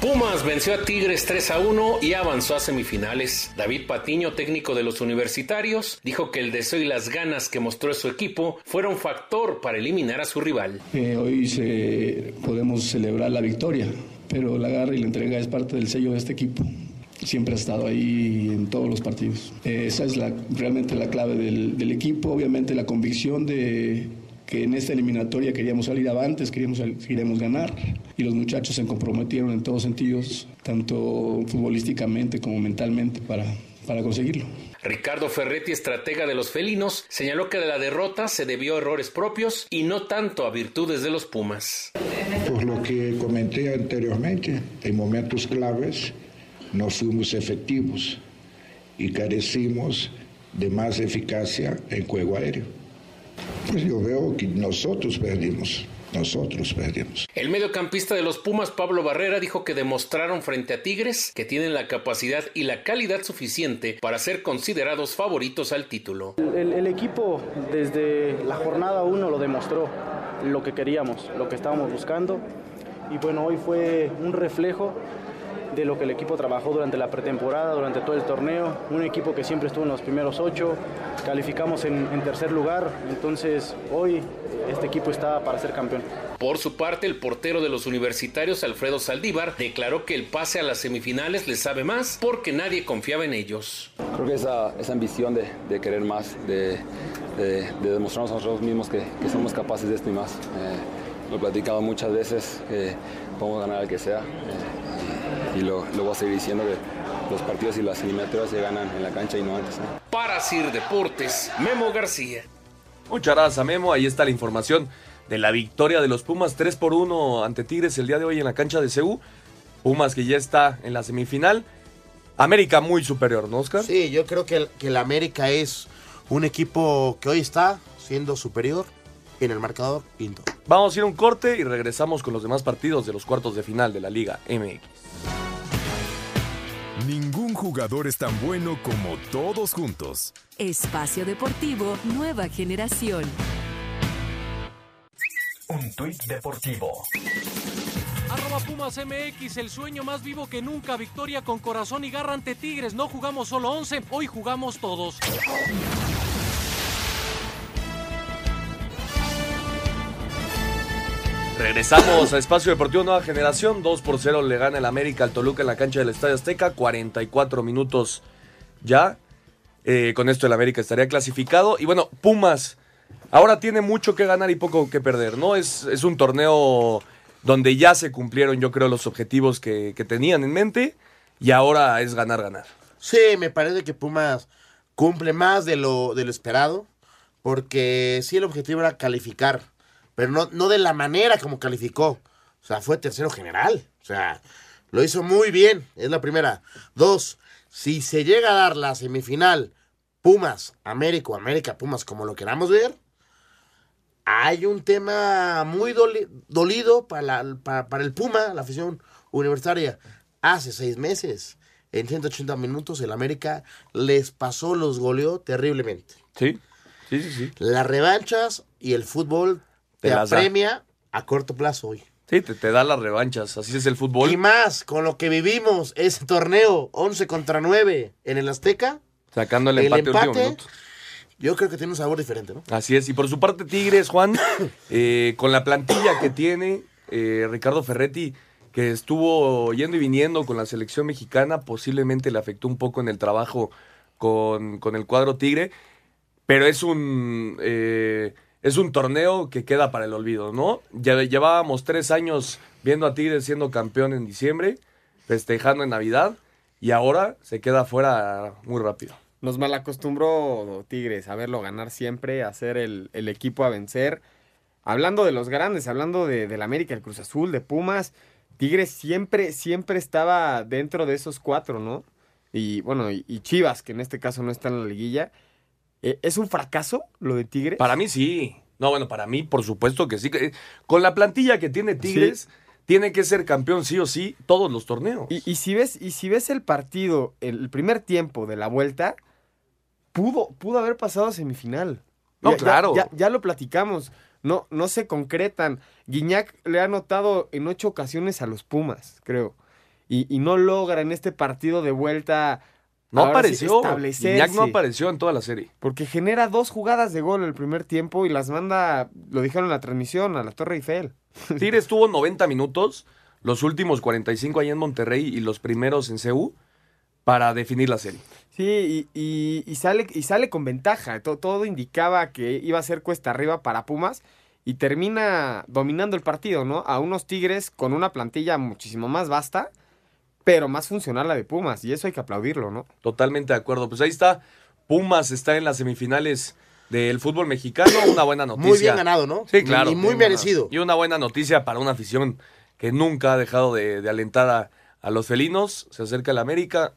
Pumas 0.00 0.44
venció 0.46 0.74
a 0.74 0.84
Tigres 0.84 1.24
3 1.26 1.50
a 1.50 1.58
1 1.58 1.98
y 2.02 2.12
avanzó 2.12 2.54
a 2.54 2.60
semifinales. 2.60 3.50
David 3.56 3.82
Patiño, 3.88 4.32
técnico 4.34 4.76
de 4.76 4.84
los 4.84 5.00
universitarios, 5.00 5.98
dijo 6.04 6.30
que 6.30 6.38
el 6.38 6.52
deseo 6.52 6.80
y 6.80 6.84
las 6.84 7.08
ganas 7.08 7.48
que 7.48 7.58
mostró 7.58 7.92
su 7.94 8.06
equipo 8.08 8.58
fueron 8.64 8.96
factor 8.96 9.60
para 9.60 9.78
eliminar 9.78 10.20
a 10.20 10.24
su 10.24 10.40
rival. 10.40 10.80
Eh, 10.94 11.16
hoy 11.16 11.48
se- 11.48 12.32
podemos 12.44 12.84
celebrar 12.84 13.32
la 13.32 13.40
victoria, 13.40 13.86
pero 14.28 14.56
la 14.56 14.68
garra 14.68 14.94
y 14.94 14.98
la 14.98 15.06
entrega 15.06 15.36
es 15.36 15.48
parte 15.48 15.74
del 15.74 15.88
sello 15.88 16.12
de 16.12 16.18
este 16.18 16.32
equipo. 16.32 16.62
Siempre 17.24 17.54
ha 17.54 17.56
estado 17.56 17.88
ahí 17.88 18.50
en 18.52 18.68
todos 18.68 18.88
los 18.88 19.00
partidos. 19.00 19.52
Eh, 19.64 19.86
esa 19.88 20.04
es 20.04 20.16
la, 20.16 20.32
realmente 20.56 20.94
la 20.94 21.10
clave 21.10 21.34
del, 21.34 21.76
del 21.76 21.90
equipo, 21.90 22.30
obviamente 22.30 22.72
la 22.76 22.86
convicción 22.86 23.44
de 23.46 24.06
que 24.48 24.64
en 24.64 24.72
esta 24.72 24.94
eliminatoria 24.94 25.52
queríamos 25.52 25.86
salir 25.86 26.08
avantes, 26.08 26.50
queríamos, 26.50 26.80
queríamos 27.06 27.38
ganar 27.38 27.74
y 28.16 28.22
los 28.22 28.34
muchachos 28.34 28.74
se 28.74 28.86
comprometieron 28.86 29.50
en 29.52 29.62
todos 29.62 29.82
sentidos, 29.82 30.48
tanto 30.62 31.42
futbolísticamente 31.46 32.40
como 32.40 32.58
mentalmente 32.58 33.20
para, 33.20 33.44
para 33.86 34.02
conseguirlo. 34.02 34.46
Ricardo 34.82 35.28
Ferretti, 35.28 35.72
estratega 35.72 36.26
de 36.26 36.34
los 36.34 36.50
felinos, 36.50 37.04
señaló 37.10 37.50
que 37.50 37.58
de 37.58 37.66
la 37.66 37.78
derrota 37.78 38.26
se 38.26 38.46
debió 38.46 38.76
a 38.76 38.78
errores 38.78 39.10
propios 39.10 39.66
y 39.68 39.82
no 39.82 40.06
tanto 40.06 40.46
a 40.46 40.50
virtudes 40.50 41.02
de 41.02 41.10
los 41.10 41.26
Pumas. 41.26 41.92
Por 42.48 42.64
lo 42.64 42.82
que 42.82 43.18
comenté 43.18 43.74
anteriormente, 43.74 44.62
en 44.82 44.96
momentos 44.96 45.46
claves 45.46 46.14
no 46.72 46.88
fuimos 46.88 47.34
efectivos 47.34 48.18
y 48.96 49.12
carecimos 49.12 50.10
de 50.54 50.70
más 50.70 51.00
eficacia 51.00 51.78
en 51.90 52.06
juego 52.06 52.38
aéreo. 52.38 52.77
Pues 53.70 53.84
yo 53.84 54.00
veo 54.00 54.36
que 54.36 54.46
nosotros 54.46 55.18
perdimos, 55.18 55.86
nosotros 56.12 56.72
perdimos. 56.74 57.26
El 57.34 57.50
mediocampista 57.50 58.14
de 58.14 58.22
los 58.22 58.38
Pumas, 58.38 58.70
Pablo 58.70 59.02
Barrera, 59.02 59.40
dijo 59.40 59.64
que 59.64 59.74
demostraron 59.74 60.42
frente 60.42 60.74
a 60.74 60.82
Tigres 60.82 61.32
que 61.34 61.44
tienen 61.44 61.74
la 61.74 61.86
capacidad 61.86 62.44
y 62.54 62.62
la 62.62 62.82
calidad 62.82 63.22
suficiente 63.22 63.98
para 64.00 64.18
ser 64.18 64.42
considerados 64.42 65.14
favoritos 65.14 65.72
al 65.72 65.86
título. 65.86 66.34
El, 66.38 66.72
el 66.72 66.86
equipo 66.86 67.40
desde 67.70 68.42
la 68.44 68.56
jornada 68.56 69.02
1 69.02 69.30
lo 69.30 69.38
demostró, 69.38 69.88
lo 70.44 70.62
que 70.62 70.72
queríamos, 70.72 71.30
lo 71.36 71.48
que 71.48 71.56
estábamos 71.56 71.92
buscando. 71.92 72.40
Y 73.10 73.18
bueno, 73.18 73.44
hoy 73.44 73.56
fue 73.56 74.10
un 74.22 74.32
reflejo 74.32 74.94
de 75.74 75.84
lo 75.84 75.98
que 75.98 76.04
el 76.04 76.10
equipo 76.10 76.36
trabajó 76.36 76.72
durante 76.72 76.96
la 76.96 77.10
pretemporada, 77.10 77.74
durante 77.74 78.00
todo 78.00 78.14
el 78.16 78.22
torneo. 78.22 78.76
Un 78.90 79.02
equipo 79.02 79.34
que 79.34 79.44
siempre 79.44 79.68
estuvo 79.68 79.84
en 79.84 79.90
los 79.90 80.00
primeros 80.00 80.40
ocho, 80.40 80.74
calificamos 81.24 81.84
en, 81.84 82.08
en 82.12 82.20
tercer 82.22 82.50
lugar, 82.52 82.90
entonces 83.10 83.74
hoy 83.92 84.20
este 84.70 84.86
equipo 84.86 85.10
está 85.10 85.40
para 85.44 85.58
ser 85.58 85.72
campeón. 85.72 86.02
Por 86.38 86.58
su 86.58 86.76
parte, 86.76 87.06
el 87.06 87.16
portero 87.16 87.60
de 87.60 87.68
los 87.68 87.86
universitarios, 87.86 88.62
Alfredo 88.62 89.00
Saldívar, 89.00 89.56
declaró 89.56 90.04
que 90.04 90.14
el 90.14 90.24
pase 90.24 90.60
a 90.60 90.62
las 90.62 90.78
semifinales 90.78 91.48
les 91.48 91.60
sabe 91.60 91.82
más 91.82 92.18
porque 92.20 92.52
nadie 92.52 92.84
confiaba 92.84 93.24
en 93.24 93.34
ellos. 93.34 93.90
Creo 94.14 94.26
que 94.26 94.34
esa, 94.34 94.72
esa 94.78 94.92
ambición 94.92 95.34
de, 95.34 95.48
de 95.68 95.80
querer 95.80 96.02
más, 96.02 96.36
de, 96.46 96.78
de, 97.36 97.72
de 97.82 97.90
demostrarnos 97.90 98.30
a 98.30 98.34
nosotros 98.34 98.60
mismos 98.60 98.88
que, 98.88 99.02
que 99.20 99.28
somos 99.28 99.52
capaces 99.52 99.88
de 99.88 99.96
esto 99.96 100.10
y 100.10 100.12
más. 100.12 100.32
Eh, 100.32 101.30
lo 101.30 101.36
he 101.36 101.40
platicado 101.40 101.82
muchas 101.82 102.12
veces, 102.12 102.60
que 102.68 102.94
podemos 103.38 103.60
ganar 103.60 103.78
al 103.80 103.88
que 103.88 103.98
sea. 103.98 104.18
eh, 104.18 104.22
y, 105.58 105.62
lo, 105.62 105.84
lo 105.96 106.04
voy 106.04 106.12
a 106.12 106.14
seguir 106.14 106.34
diciendo 106.34 106.64
que 106.64 106.76
los 107.32 107.42
partidos 107.42 107.76
y 107.78 107.82
las 107.82 108.00
eliminatorias 108.02 108.50
se 108.50 108.60
ganan 108.60 108.88
en 108.96 109.02
la 109.02 109.10
cancha 109.10 109.38
y 109.38 109.42
no 109.42 109.56
antes. 109.56 109.78
¿no? 109.78 109.84
Para 110.10 110.40
Sir 110.40 110.70
Deportes, 110.72 111.50
Memo 111.58 111.92
García. 111.92 112.42
Muchas 113.10 113.34
gracias, 113.34 113.64
Memo. 113.64 113.92
Ahí 113.92 114.06
está 114.06 114.24
la 114.24 114.30
información 114.30 114.88
de 115.28 115.38
la 115.38 115.50
victoria 115.50 116.00
de 116.00 116.08
los 116.08 116.22
Pumas 116.22 116.56
3 116.56 116.76
por 116.76 116.94
1 116.94 117.44
ante 117.44 117.64
Tigres 117.64 117.98
el 117.98 118.06
día 118.06 118.18
de 118.18 118.24
hoy 118.24 118.38
en 118.38 118.44
la 118.44 118.54
cancha 118.54 118.80
de 118.80 118.88
CU. 118.88 119.20
Pumas 119.82 120.14
que 120.14 120.24
ya 120.24 120.36
está 120.36 120.78
en 120.82 120.92
la 120.92 121.02
semifinal. 121.02 121.64
América 122.36 122.80
muy 122.80 123.02
superior, 123.04 123.48
¿no, 123.48 123.58
Oscar? 123.58 123.82
Sí, 123.82 124.10
yo 124.10 124.26
creo 124.26 124.46
que 124.46 124.56
el, 124.56 124.68
que 124.78 124.88
el 124.88 124.96
América 124.96 125.50
es 125.50 125.88
un 126.28 126.44
equipo 126.44 127.18
que 127.20 127.28
hoy 127.28 127.40
está 127.40 127.80
siendo 127.98 128.36
superior 128.36 128.86
en 129.40 129.50
el 129.50 129.58
marcador 129.58 130.02
pinto. 130.16 130.42
Vamos 130.66 130.94
a 130.94 130.98
ir 130.98 131.02
a 131.02 131.06
un 131.06 131.14
corte 131.14 131.56
y 131.56 131.64
regresamos 131.64 132.22
con 132.22 132.32
los 132.32 132.42
demás 132.42 132.62
partidos 132.62 133.06
de 133.06 133.12
los 133.12 133.24
cuartos 133.24 133.54
de 133.54 133.62
final 133.62 133.92
de 133.92 134.00
la 134.00 134.10
Liga 134.10 134.40
MX. 134.48 135.47
Jugador 137.58 138.06
es 138.06 138.16
tan 138.16 138.40
bueno 138.40 138.78
como 138.84 139.16
todos 139.32 139.72
juntos. 139.72 140.32
Espacio 140.58 141.24
Deportivo 141.24 141.98
Nueva 142.04 142.48
Generación. 142.48 143.24
Un 145.66 145.92
tuit 145.96 146.22
deportivo. 146.26 147.02
Arroba 148.30 148.60
Pumas 148.60 148.96
MX, 149.04 149.56
el 149.56 149.70
sueño 149.70 150.04
más 150.04 150.22
vivo 150.22 150.48
que 150.48 150.62
nunca. 150.62 150.96
Victoria 150.96 151.42
con 151.42 151.58
corazón 151.58 152.04
y 152.04 152.12
garra 152.12 152.34
ante 152.34 152.54
Tigres. 152.54 152.94
No 152.94 153.08
jugamos 153.08 153.48
solo 153.48 153.72
11, 153.72 154.04
hoy 154.10 154.28
jugamos 154.28 154.78
todos. 154.78 155.18
Regresamos 161.58 162.32
a 162.32 162.38
Espacio 162.38 162.70
Deportivo 162.70 163.02
Nueva 163.02 163.20
Generación. 163.20 163.82
2 163.82 164.02
por 164.02 164.20
0 164.20 164.42
le 164.42 164.58
gana 164.58 164.78
el 164.78 164.84
América 164.84 165.24
al 165.24 165.32
Toluca 165.32 165.64
en 165.64 165.66
la 165.66 165.74
cancha 165.74 165.98
del 165.98 166.08
Estadio 166.08 166.36
Azteca. 166.36 166.70
44 166.70 167.64
minutos 167.64 168.22
ya. 168.84 169.18
Eh, 169.84 170.12
con 170.14 170.28
esto 170.28 170.46
el 170.46 170.52
América 170.52 170.80
estaría 170.80 171.08
clasificado. 171.08 171.76
Y 171.80 171.84
bueno, 171.84 172.10
Pumas 172.20 172.78
ahora 173.32 173.58
tiene 173.58 173.80
mucho 173.80 174.14
que 174.14 174.24
ganar 174.24 174.52
y 174.52 174.54
poco 174.54 174.88
que 174.88 175.00
perder, 175.00 175.36
¿no? 175.36 175.56
Es, 175.56 175.82
es 175.82 176.04
un 176.04 176.16
torneo 176.16 177.02
donde 177.42 177.76
ya 177.76 177.96
se 177.96 178.12
cumplieron, 178.12 178.60
yo 178.60 178.70
creo, 178.70 178.86
los 178.86 179.08
objetivos 179.08 179.58
que, 179.58 179.94
que 179.96 180.04
tenían 180.04 180.44
en 180.44 180.52
mente. 180.52 180.96
Y 181.40 181.50
ahora 181.50 182.00
es 182.02 182.14
ganar, 182.14 182.40
ganar. 182.40 182.66
Sí, 183.00 183.36
me 183.36 183.50
parece 183.50 183.82
que 183.82 183.94
Pumas 183.94 184.46
cumple 184.94 185.32
más 185.32 185.64
de 185.64 185.74
lo, 185.74 186.14
de 186.14 186.24
lo 186.24 186.30
esperado. 186.30 186.86
Porque 187.42 188.20
sí, 188.22 188.36
el 188.36 188.44
objetivo 188.44 188.78
era 188.78 188.96
calificar. 188.96 189.62
Pero 190.18 190.32
no, 190.32 190.48
no 190.50 190.68
de 190.68 190.78
la 190.78 190.94
manera 190.94 191.38
como 191.38 191.60
calificó. 191.60 192.18
O 192.60 192.66
sea, 192.66 192.80
fue 192.80 192.96
tercero 192.96 193.30
general. 193.30 193.86
O 194.02 194.04
sea, 194.04 194.42
lo 194.90 195.04
hizo 195.04 195.22
muy 195.22 195.52
bien. 195.52 195.86
Es 195.94 196.10
la 196.10 196.20
primera. 196.20 196.60
Dos, 196.96 197.38
si 197.68 198.02
se 198.02 198.24
llega 198.24 198.50
a 198.50 198.54
dar 198.54 198.76
la 198.76 198.96
semifinal 198.96 199.72
Pumas, 200.20 200.74
América 200.82 201.30
o 201.30 201.36
América 201.36 201.78
Pumas, 201.78 202.04
como 202.04 202.24
lo 202.24 202.34
queramos 202.34 202.68
ver, 202.68 202.96
hay 204.24 204.66
un 204.66 204.82
tema 204.82 205.62
muy 205.62 205.92
doli- 205.92 206.26
dolido 206.48 207.06
para, 207.06 207.22
la- 207.22 207.56
para, 207.62 207.88
para 207.88 208.02
el 208.02 208.12
Puma, 208.12 208.52
la 208.54 208.62
afición 208.62 209.00
universitaria. 209.30 210.00
Hace 210.42 210.72
seis 210.72 210.96
meses, 210.96 211.58
en 211.92 212.08
180 212.08 212.56
minutos, 212.56 213.00
el 213.02 213.12
América 213.12 213.62
les 213.92 214.32
pasó, 214.32 214.74
los 214.74 214.98
goleó 214.98 215.38
terriblemente. 215.38 216.14
Sí, 216.36 216.58
sí, 217.08 217.22
sí, 217.22 217.30
sí. 217.30 217.52
Las 217.58 217.86
revanchas 217.86 218.64
y 218.80 218.94
el 218.94 219.04
fútbol 219.04 219.62
Te 220.00 220.10
te, 220.10 220.14
las 220.14 220.30
da. 220.30 220.38
apremia 220.38 220.84
a 221.12 221.26
corto 221.26 221.54
plazo 221.54 221.88
hoy. 221.88 222.02
Sí, 222.28 222.42
te, 222.42 222.54
te 222.54 222.70
da 222.72 222.84
las 222.84 222.98
revanchas. 223.00 223.56
Así 223.56 223.76
es 223.76 223.86
el 223.86 223.96
fútbol. 223.96 224.30
Y 224.30 224.36
más, 224.36 224.84
con 224.84 225.04
lo 225.04 225.16
que 225.16 225.28
vivimos 225.28 225.92
ese 225.96 226.26
torneo, 226.26 226.90
11 226.92 227.26
contra 227.26 227.60
9 227.60 228.14
en 228.24 228.38
el 228.38 228.48
Azteca, 228.48 229.00
Sacando 229.34 229.70
el 229.70 229.78
el 229.78 229.86
empate, 229.86 230.10
último 230.10 230.18
empate, 230.32 230.44
minuto. 230.44 230.64
yo 231.38 231.56
creo 231.56 231.70
que 231.70 231.76
tiene 231.76 231.92
un 231.92 231.96
sabor 231.96 232.18
diferente, 232.18 232.54
¿no? 232.54 232.62
Así 232.70 232.96
es. 232.96 233.08
Y 233.08 233.14
por 233.14 233.28
su 233.28 233.40
parte, 233.40 233.64
Tigres, 233.64 234.08
Juan, 234.08 234.34
eh, 234.90 235.34
con 235.36 235.52
la 235.52 235.64
plantilla 235.64 236.18
que 236.20 236.30
tiene, 236.30 236.82
eh, 237.10 237.46
Ricardo 237.50 237.82
Ferretti, 237.82 238.34
que 238.72 238.90
estuvo 238.90 239.72
yendo 239.72 239.96
y 239.96 240.00
viniendo 240.00 240.44
con 240.44 240.56
la 240.56 240.66
selección 240.66 241.06
mexicana, 241.06 241.62
posiblemente 241.62 242.30
le 242.30 242.38
afectó 242.38 242.68
un 242.68 242.76
poco 242.78 243.00
en 243.00 243.08
el 243.08 243.18
trabajo 243.18 243.70
con, 244.18 244.78
con 244.80 244.96
el 244.96 245.06
cuadro 245.06 245.36
Tigre. 245.36 245.70
Pero 246.46 246.66
es 246.66 246.82
un. 246.82 247.56
eh, 247.60 248.34
es 248.62 248.76
un 248.76 248.92
torneo 248.92 249.50
que 249.50 249.64
queda 249.64 249.90
para 249.90 250.06
el 250.06 250.12
olvido, 250.12 250.52
¿no? 250.52 250.80
Ya 250.92 251.22
llevábamos 251.22 251.84
tres 251.84 252.10
años 252.10 252.58
viendo 252.82 253.06
a 253.06 253.14
Tigres 253.14 253.44
siendo 253.44 253.70
campeón 253.70 254.12
en 254.12 254.26
diciembre, 254.26 254.78
festejando 255.26 255.84
en 255.84 255.90
Navidad, 255.90 256.34
y 256.80 256.90
ahora 256.90 257.36
se 257.42 257.60
queda 257.60 257.84
fuera 257.84 258.54
muy 258.64 258.82
rápido. 258.82 259.14
Nos 259.40 259.58
malacostumbró 259.58 260.84
Tigres 260.88 261.28
a 261.28 261.36
verlo 261.36 261.60
ganar 261.60 261.90
siempre, 261.90 262.42
a 262.42 262.52
ser 262.52 262.76
el, 262.76 263.10
equipo 263.12 263.64
a 263.64 263.68
vencer. 263.68 264.20
Hablando 264.82 265.24
de 265.24 265.32
los 265.32 265.48
grandes, 265.48 265.86
hablando 265.86 266.26
de, 266.26 266.48
del 266.48 266.62
América, 266.62 266.94
el 266.94 267.02
Cruz 267.02 267.20
Azul, 267.20 267.52
de 267.52 267.60
Pumas, 267.60 268.12
Tigres 268.56 268.90
siempre, 268.90 269.52
siempre 269.52 269.98
estaba 269.98 270.64
dentro 270.64 271.06
de 271.06 271.14
esos 271.14 271.38
cuatro, 271.38 271.78
¿no? 271.78 272.02
Y 272.52 272.80
bueno, 272.80 273.10
y, 273.10 273.24
y 273.28 273.40
Chivas, 273.40 273.82
que 273.82 273.92
en 273.92 274.00
este 274.00 274.18
caso 274.18 274.42
no 274.42 274.50
está 274.50 274.68
en 274.68 274.80
la 274.80 274.86
liguilla. 274.86 275.30
Eh, 276.02 276.18
¿Es 276.22 276.38
un 276.38 276.48
fracaso 276.48 277.04
lo 277.18 277.34
de 277.34 277.44
Tigres? 277.44 277.78
Para 277.78 277.96
mí 277.96 278.08
sí. 278.08 278.56
No, 278.78 278.90
bueno, 278.90 279.08
para 279.08 279.26
mí 279.26 279.42
por 279.42 279.64
supuesto 279.64 280.06
que 280.08 280.18
sí. 280.18 280.30
Con 280.86 281.02
la 281.02 281.14
plantilla 281.14 281.58
que 281.58 281.68
tiene 281.68 281.94
Tigres, 281.96 282.48
tiene 282.84 283.10
que 283.12 283.24
ser 283.24 283.44
campeón 283.44 283.84
sí 283.84 283.98
o 283.98 284.06
sí 284.06 284.36
todos 284.46 284.70
los 284.70 284.86
torneos. 284.86 285.26
Y, 285.30 285.42
y 285.50 285.56
si 285.56 285.74
ves, 285.74 286.00
y 286.00 286.12
si 286.12 286.28
ves 286.28 286.48
el 286.50 286.62
partido, 286.62 287.34
el 287.40 287.68
primer 287.70 288.00
tiempo 288.00 288.46
de 288.46 288.56
la 288.56 288.68
vuelta, 288.68 289.16
pudo, 290.12 290.50
pudo 290.58 290.78
haber 290.78 290.96
pasado 290.96 291.26
a 291.26 291.32
semifinal. 291.32 292.02
No, 292.40 292.50
Ya- 292.52 292.56
ya- 292.56 292.62
claro. 292.62 292.92
Ya, 292.94 293.08
ya 293.12 293.30
lo 293.30 293.40
platicamos. 293.40 294.12
No, 294.42 294.68
no 294.70 294.86
se 294.88 295.06
concretan. 295.08 295.80
Guiñac 296.06 296.54
le 296.64 296.80
ha 296.80 296.84
anotado 296.84 297.48
en 297.52 297.66
ocho 297.66 297.88
ocasiones 297.88 298.40
a 298.40 298.46
los 298.46 298.62
Pumas, 298.62 299.20
creo. 299.24 299.54
Y, 300.08 300.32
y 300.34 300.38
no 300.38 300.56
logra 300.56 301.00
en 301.00 301.10
este 301.12 301.32
partido 301.32 301.82
de 301.82 301.90
vuelta. 301.90 302.60
No 303.10 303.22
ahora 303.22 303.32
apareció. 303.38 303.80
Iñak 304.34 304.52
no 304.52 304.62
apareció 304.62 305.08
en 305.08 305.18
toda 305.18 305.32
la 305.32 305.40
serie. 305.40 305.70
Porque 305.80 306.04
genera 306.06 306.48
dos 306.48 306.70
jugadas 306.70 307.12
de 307.12 307.20
gol 307.22 307.42
el 307.44 307.54
primer 307.54 307.84
tiempo 307.84 308.26
y 308.26 308.28
las 308.28 308.50
manda, 308.50 309.08
lo 309.30 309.40
dijeron 309.40 309.64
en 309.64 309.70
la 309.70 309.80
transmisión, 309.80 310.36
a 310.36 310.42
la 310.44 310.52
Torre 310.52 310.76
Eiffel. 310.76 311.14
Tigres 311.58 311.86
tuvo 311.86 312.08
90 312.08 312.46
minutos, 312.46 313.06
los 313.42 313.62
últimos 313.62 314.00
45 314.00 314.60
ahí 314.60 314.70
en 314.70 314.78
Monterrey 314.78 315.24
y 315.26 315.40
los 315.40 315.58
primeros 315.58 316.10
en 316.10 316.18
CU 316.18 316.54
para 317.24 317.54
definir 317.54 317.88
la 317.88 317.98
serie. 317.98 318.20
Sí, 318.50 319.08
y, 319.14 319.18
y- 319.20 319.64
y 319.70 319.74
sale, 319.76 320.06
y 320.12 320.22
sale 320.22 320.50
con 320.50 320.64
ventaja. 320.64 321.20
To- 321.20 321.38
todo 321.38 321.64
indicaba 321.64 322.32
que 322.32 322.60
iba 322.62 322.78
a 322.78 322.82
ser 322.82 323.02
cuesta 323.02 323.30
arriba 323.30 323.62
para 323.62 323.86
Pumas 323.86 324.22
y 324.64 324.74
termina 324.74 325.64
dominando 325.68 326.16
el 326.16 326.22
partido, 326.22 326.64
¿no? 326.64 326.80
A 326.86 326.98
unos 326.98 327.26
Tigres 327.26 327.70
con 327.70 327.92
una 327.92 328.12
plantilla 328.12 328.58
muchísimo 328.58 329.08
más 329.08 329.28
vasta, 329.28 329.70
pero 330.48 330.66
más 330.66 330.88
funcional 330.88 331.28
la 331.28 331.34
de 331.34 331.44
Pumas, 331.44 331.84
y 331.84 331.92
eso 331.92 332.06
hay 332.06 332.14
que 332.14 332.20
aplaudirlo, 332.20 332.70
¿no? 332.70 332.86
Totalmente 333.02 333.52
de 333.52 333.58
acuerdo. 333.58 333.90
Pues 333.90 334.00
ahí 334.00 334.08
está. 334.08 334.40
Pumas 334.86 335.30
está 335.30 335.58
en 335.58 335.64
las 335.64 335.76
semifinales 335.76 336.56
del 336.88 337.20
fútbol 337.20 337.46
mexicano. 337.46 337.92
Una 338.10 338.22
buena 338.22 338.46
noticia. 338.46 338.66
Muy 338.70 338.78
bien 338.78 338.96
ganado, 338.96 339.26
¿no? 339.26 339.44
Sí, 339.46 339.62
claro. 339.62 339.90
Y 339.90 339.94
muy 339.94 340.16
merecido. 340.16 340.68
Y 340.70 340.78
una 340.78 340.94
buena 340.94 341.18
noticia 341.18 341.66
para 341.66 341.80
una 341.80 341.90
afición 341.90 342.38
que 342.78 342.92
nunca 342.92 343.34
ha 343.34 343.36
dejado 343.36 343.74
de, 343.74 344.00
de 344.00 344.08
alentar 344.08 344.48
a, 344.48 344.70
a 345.02 345.10
los 345.10 345.26
felinos. 345.26 345.86
Se 345.90 346.04
acerca 346.04 346.30
el 346.30 346.38
América. 346.38 346.94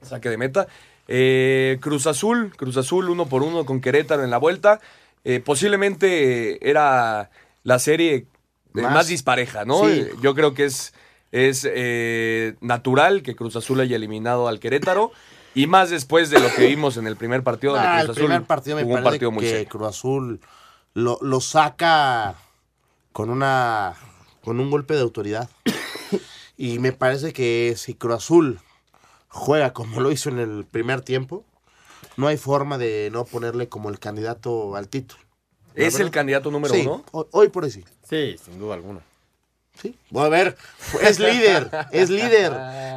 Saque 0.00 0.30
de 0.30 0.38
meta. 0.38 0.66
Eh, 1.08 1.76
Cruz 1.82 2.06
Azul. 2.06 2.54
Cruz 2.56 2.78
Azul 2.78 3.10
uno 3.10 3.26
por 3.26 3.42
uno 3.42 3.66
con 3.66 3.82
Querétaro 3.82 4.24
en 4.24 4.30
la 4.30 4.38
vuelta. 4.38 4.80
Eh, 5.24 5.40
posiblemente 5.40 6.66
era 6.66 7.28
la 7.64 7.78
serie 7.80 8.28
de 8.72 8.80
más, 8.80 8.94
Más. 8.94 9.08
dispareja, 9.08 9.66
¿no? 9.66 9.86
Sí. 9.86 10.06
Yo 10.22 10.34
creo 10.34 10.54
que 10.54 10.64
es, 10.64 10.94
es 11.32 11.66
eh, 11.70 12.56
natural 12.60 13.22
que 13.22 13.36
Cruz 13.36 13.56
Azul 13.56 13.80
haya 13.80 13.96
eliminado 13.96 14.48
al 14.48 14.60
Querétaro. 14.60 15.12
Y 15.54 15.66
más 15.66 15.90
después 15.90 16.30
de 16.30 16.40
lo 16.40 16.52
que 16.54 16.66
vimos 16.66 16.96
en 16.98 17.06
el 17.06 17.16
primer 17.16 17.42
partido 17.42 17.74
Ah, 17.76 18.00
el 18.00 18.06
Cruz 18.06 18.16
Azul 18.18 18.26
primer 18.28 18.46
partido 18.46 18.76
me 18.76 18.84
parece 18.84 19.02
partido 19.02 19.30
que 19.32 19.50
serio. 19.50 19.68
Cruz 19.68 19.88
Azul 19.88 20.40
lo, 20.94 21.18
lo 21.22 21.40
saca 21.40 22.36
con 23.12 23.30
una 23.30 23.94
con 24.44 24.60
un 24.60 24.70
golpe 24.70 24.94
de 24.94 25.00
autoridad. 25.00 25.48
Y 26.60 26.80
me 26.80 26.90
parece 26.92 27.32
que 27.32 27.74
si 27.76 27.94
Cruz 27.94 28.16
Azul 28.16 28.58
juega 29.28 29.72
como 29.72 30.00
lo 30.00 30.10
hizo 30.10 30.28
en 30.28 30.40
el 30.40 30.64
primer 30.64 31.02
tiempo, 31.02 31.44
no 32.16 32.26
hay 32.26 32.36
forma 32.36 32.78
de 32.78 33.10
no 33.12 33.24
ponerle 33.24 33.68
como 33.68 33.90
el 33.90 34.00
candidato 34.00 34.74
al 34.74 34.88
título. 34.88 35.22
¿Es 35.76 36.00
el 36.00 36.10
candidato 36.10 36.50
número 36.50 36.74
Sí, 36.74 36.80
uno? 36.80 37.04
ho- 37.12 37.28
Hoy 37.30 37.48
por 37.48 37.62
hoy 37.64 37.70
sí. 37.70 37.84
Sí, 38.08 38.36
sin 38.44 38.58
duda 38.58 38.74
alguna. 38.74 39.00
Sí. 39.80 39.96
Voy 40.10 40.26
a 40.26 40.28
ver, 40.28 40.56
es 41.02 41.18
líder, 41.20 41.70
es 41.92 42.10
líder. 42.10 42.52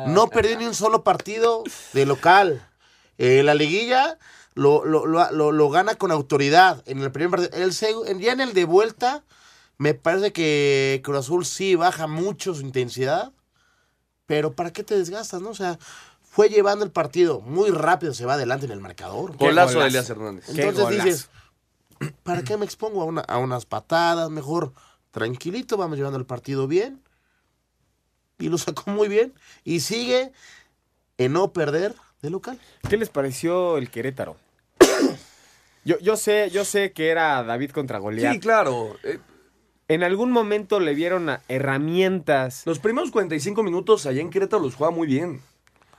No 0.08 0.30
perdió 0.30 0.58
ni 0.58 0.66
un 0.66 0.74
solo 0.74 1.04
partido 1.04 1.64
de 1.94 2.06
local. 2.06 2.68
Eh, 3.18 3.44
la 3.44 3.54
liguilla 3.54 4.18
lo, 4.56 4.84
lo, 4.84 5.06
lo- 5.06 5.32
lo- 5.32 5.52
lo 5.52 5.70
gana 5.70 5.96
con 5.96 6.12
autoridad. 6.12 6.82
En 6.88 7.02
el 7.02 7.12
primer 7.12 7.30
partido. 7.30 7.52
El 7.64 8.20
ya 8.20 8.32
en 8.34 8.42
el 8.42 8.54
de 8.54 8.66
vuelta, 8.66 9.24
me 9.78 9.94
parece 9.94 10.34
que 10.34 11.02
Cruz 11.04 11.18
Azul 11.20 11.46
sí 11.46 11.76
baja 11.76 12.08
mucho 12.08 12.54
su 12.56 12.62
intensidad. 12.62 13.32
Pero 14.26 14.54
¿para 14.54 14.72
qué 14.72 14.84
te 14.84 14.98
desgastas, 14.98 15.42
no? 15.42 15.50
O 15.50 15.56
sea, 15.56 15.78
fue 16.24 16.50
llevando 16.50 16.86
el 16.86 16.92
partido 16.92 17.42
muy 17.42 17.70
rápido, 17.70 18.14
se 18.14 18.26
va 18.26 18.34
adelante 18.36 18.66
en 18.66 18.72
el 18.72 18.80
marcador. 18.80 19.36
Golazo 19.38 19.80
de 19.82 19.88
Elías 19.88 20.10
Hernández. 20.10 20.46
Entonces 20.50 21.04
dices, 21.04 21.30
¿para 22.24 22.42
qué 22.44 22.58
me 22.58 22.66
expongo 22.66 23.02
a, 23.02 23.06
una- 23.06 23.22
a 23.22 23.38
unas 23.38 23.66
patadas? 23.66 24.30
Mejor 24.30 24.74
tranquilito, 25.12 25.78
vamos 25.78 25.98
llevando 25.98 26.18
el 26.20 26.26
partido 26.26 26.68
bien. 26.68 27.02
Y 28.40 28.50
lo 28.50 28.58
sacó 28.58 28.90
muy 28.92 29.08
bien. 29.08 29.34
Y 29.64 29.82
sigue 29.82 30.32
en 31.18 31.34
no 31.34 31.54
perder 31.54 31.94
de 32.22 32.30
local. 32.30 32.60
¿Qué 32.90 32.98
les 32.98 33.10
pareció 33.10 33.78
el 33.78 33.90
Querétaro? 33.90 34.38
Yo, 35.84 35.98
yo 35.98 36.16
sé, 36.16 36.52
yo 36.52 36.64
sé 36.64 36.92
que 36.92 37.10
era 37.10 37.42
David 37.44 37.72
contra 37.72 37.98
Goliat. 37.98 38.34
Sí, 38.34 38.40
claro. 38.40 38.96
Eh, 39.04 39.18
En 39.88 40.04
algún 40.04 40.32
momento 40.32 40.80
le 40.80 40.94
vieron 40.94 41.28
a- 41.30 41.42
herramientas. 41.48 42.62
Los 42.68 42.78
primeros 42.78 43.10
45 43.10 43.64
minutos 43.64 44.06
allá 44.06 44.22
en 44.22 44.30
Querétaro 44.30 44.62
los 44.62 44.76
juega 44.76 44.92
muy 44.94 45.08
bien. 45.08 45.42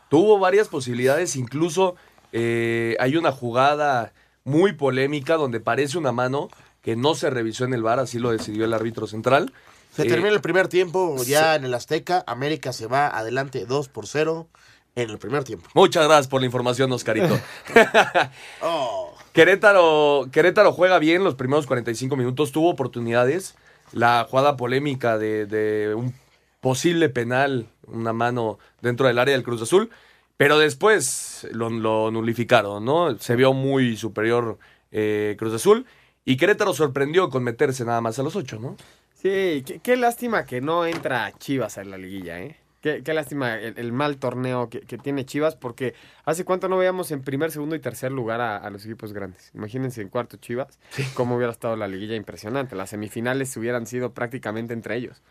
Tuvo 0.08 0.38
varias 0.38 0.68
posibilidades, 0.68 1.34
incluso 1.34 1.96
eh, 2.32 2.96
hay 3.00 3.16
una 3.16 3.32
jugada 3.32 4.12
muy 4.44 4.72
polémica 4.72 5.34
donde 5.34 5.58
parece 5.58 5.98
una 5.98 6.12
mano 6.12 6.48
que 6.82 6.96
no 6.96 7.14
se 7.14 7.30
revisó 7.30 7.64
en 7.64 7.74
el 7.74 7.82
bar, 7.82 7.98
así 7.98 8.18
lo 8.18 8.30
decidió 8.30 8.64
el 8.64 8.74
árbitro 8.74 9.06
central. 9.06 9.52
Se 9.94 10.02
Eh, 10.02 10.06
termina 10.08 10.30
el 10.34 10.40
primer 10.40 10.68
tiempo 10.68 11.16
ya 11.24 11.54
en 11.54 11.64
el 11.64 11.74
Azteca. 11.74 12.24
América 12.26 12.72
se 12.72 12.86
va 12.86 13.06
adelante 13.08 13.66
2 13.66 13.88
por 13.88 14.06
0 14.06 14.48
en 14.96 15.10
el 15.10 15.18
primer 15.18 15.44
tiempo. 15.44 15.68
Muchas 15.74 16.04
gracias 16.06 16.28
por 16.28 16.40
la 16.40 16.46
información, 16.46 16.92
Oscarito. 16.92 17.38
Oh. 18.62 19.14
Querétaro, 19.32 20.28
Querétaro 20.30 20.72
juega 20.72 20.98
bien 20.98 21.24
los 21.24 21.34
primeros 21.34 21.66
45 21.66 22.16
minutos, 22.16 22.52
tuvo 22.52 22.70
oportunidades. 22.70 23.54
La 23.92 24.26
jugada 24.28 24.56
polémica 24.56 25.18
de, 25.18 25.46
de 25.46 25.94
un 25.94 26.14
posible 26.60 27.08
penal, 27.08 27.66
una 27.86 28.12
mano 28.12 28.58
dentro 28.80 29.06
del 29.06 29.18
área 29.18 29.34
del 29.34 29.42
Cruz 29.42 29.60
Azul, 29.62 29.90
pero 30.36 30.58
después 30.58 31.46
lo, 31.52 31.68
lo 31.70 32.10
nulificaron, 32.10 32.84
¿no? 32.84 33.18
Se 33.18 33.36
vio 33.36 33.52
muy 33.52 33.96
superior 33.96 34.58
eh, 34.92 35.36
Cruz 35.38 35.54
Azul 35.54 35.86
y 36.24 36.36
Querétaro 36.36 36.74
sorprendió 36.74 37.28
con 37.30 37.42
meterse 37.42 37.84
nada 37.84 38.00
más 38.00 38.18
a 38.18 38.22
los 38.22 38.36
ocho, 38.36 38.58
¿no? 38.58 38.76
Sí, 39.14 39.62
qué, 39.66 39.80
qué 39.82 39.96
lástima 39.96 40.44
que 40.44 40.60
no 40.60 40.84
entra 40.86 41.32
Chivas 41.38 41.78
en 41.78 41.90
la 41.90 41.98
liguilla, 41.98 42.40
¿eh? 42.40 42.56
Qué, 42.80 43.04
qué 43.04 43.14
lástima 43.14 43.56
el, 43.60 43.78
el 43.78 43.92
mal 43.92 44.16
torneo 44.16 44.68
que, 44.68 44.80
que 44.80 44.98
tiene 44.98 45.24
Chivas, 45.24 45.54
porque 45.54 45.94
hace 46.24 46.44
cuánto 46.44 46.68
no 46.68 46.76
veíamos 46.76 47.12
en 47.12 47.22
primer, 47.22 47.52
segundo 47.52 47.76
y 47.76 47.78
tercer 47.78 48.10
lugar 48.10 48.40
a, 48.40 48.56
a 48.56 48.70
los 48.70 48.84
equipos 48.84 49.12
grandes. 49.12 49.52
Imagínense 49.54 50.02
en 50.02 50.08
cuarto 50.08 50.36
Chivas, 50.38 50.80
cómo 51.14 51.36
hubiera 51.36 51.52
estado 51.52 51.76
la 51.76 51.86
liguilla 51.86 52.16
impresionante. 52.16 52.74
Las 52.74 52.90
semifinales 52.90 53.56
hubieran 53.56 53.86
sido 53.86 54.12
prácticamente 54.12 54.74
entre 54.74 54.96
ellos. 54.96 55.22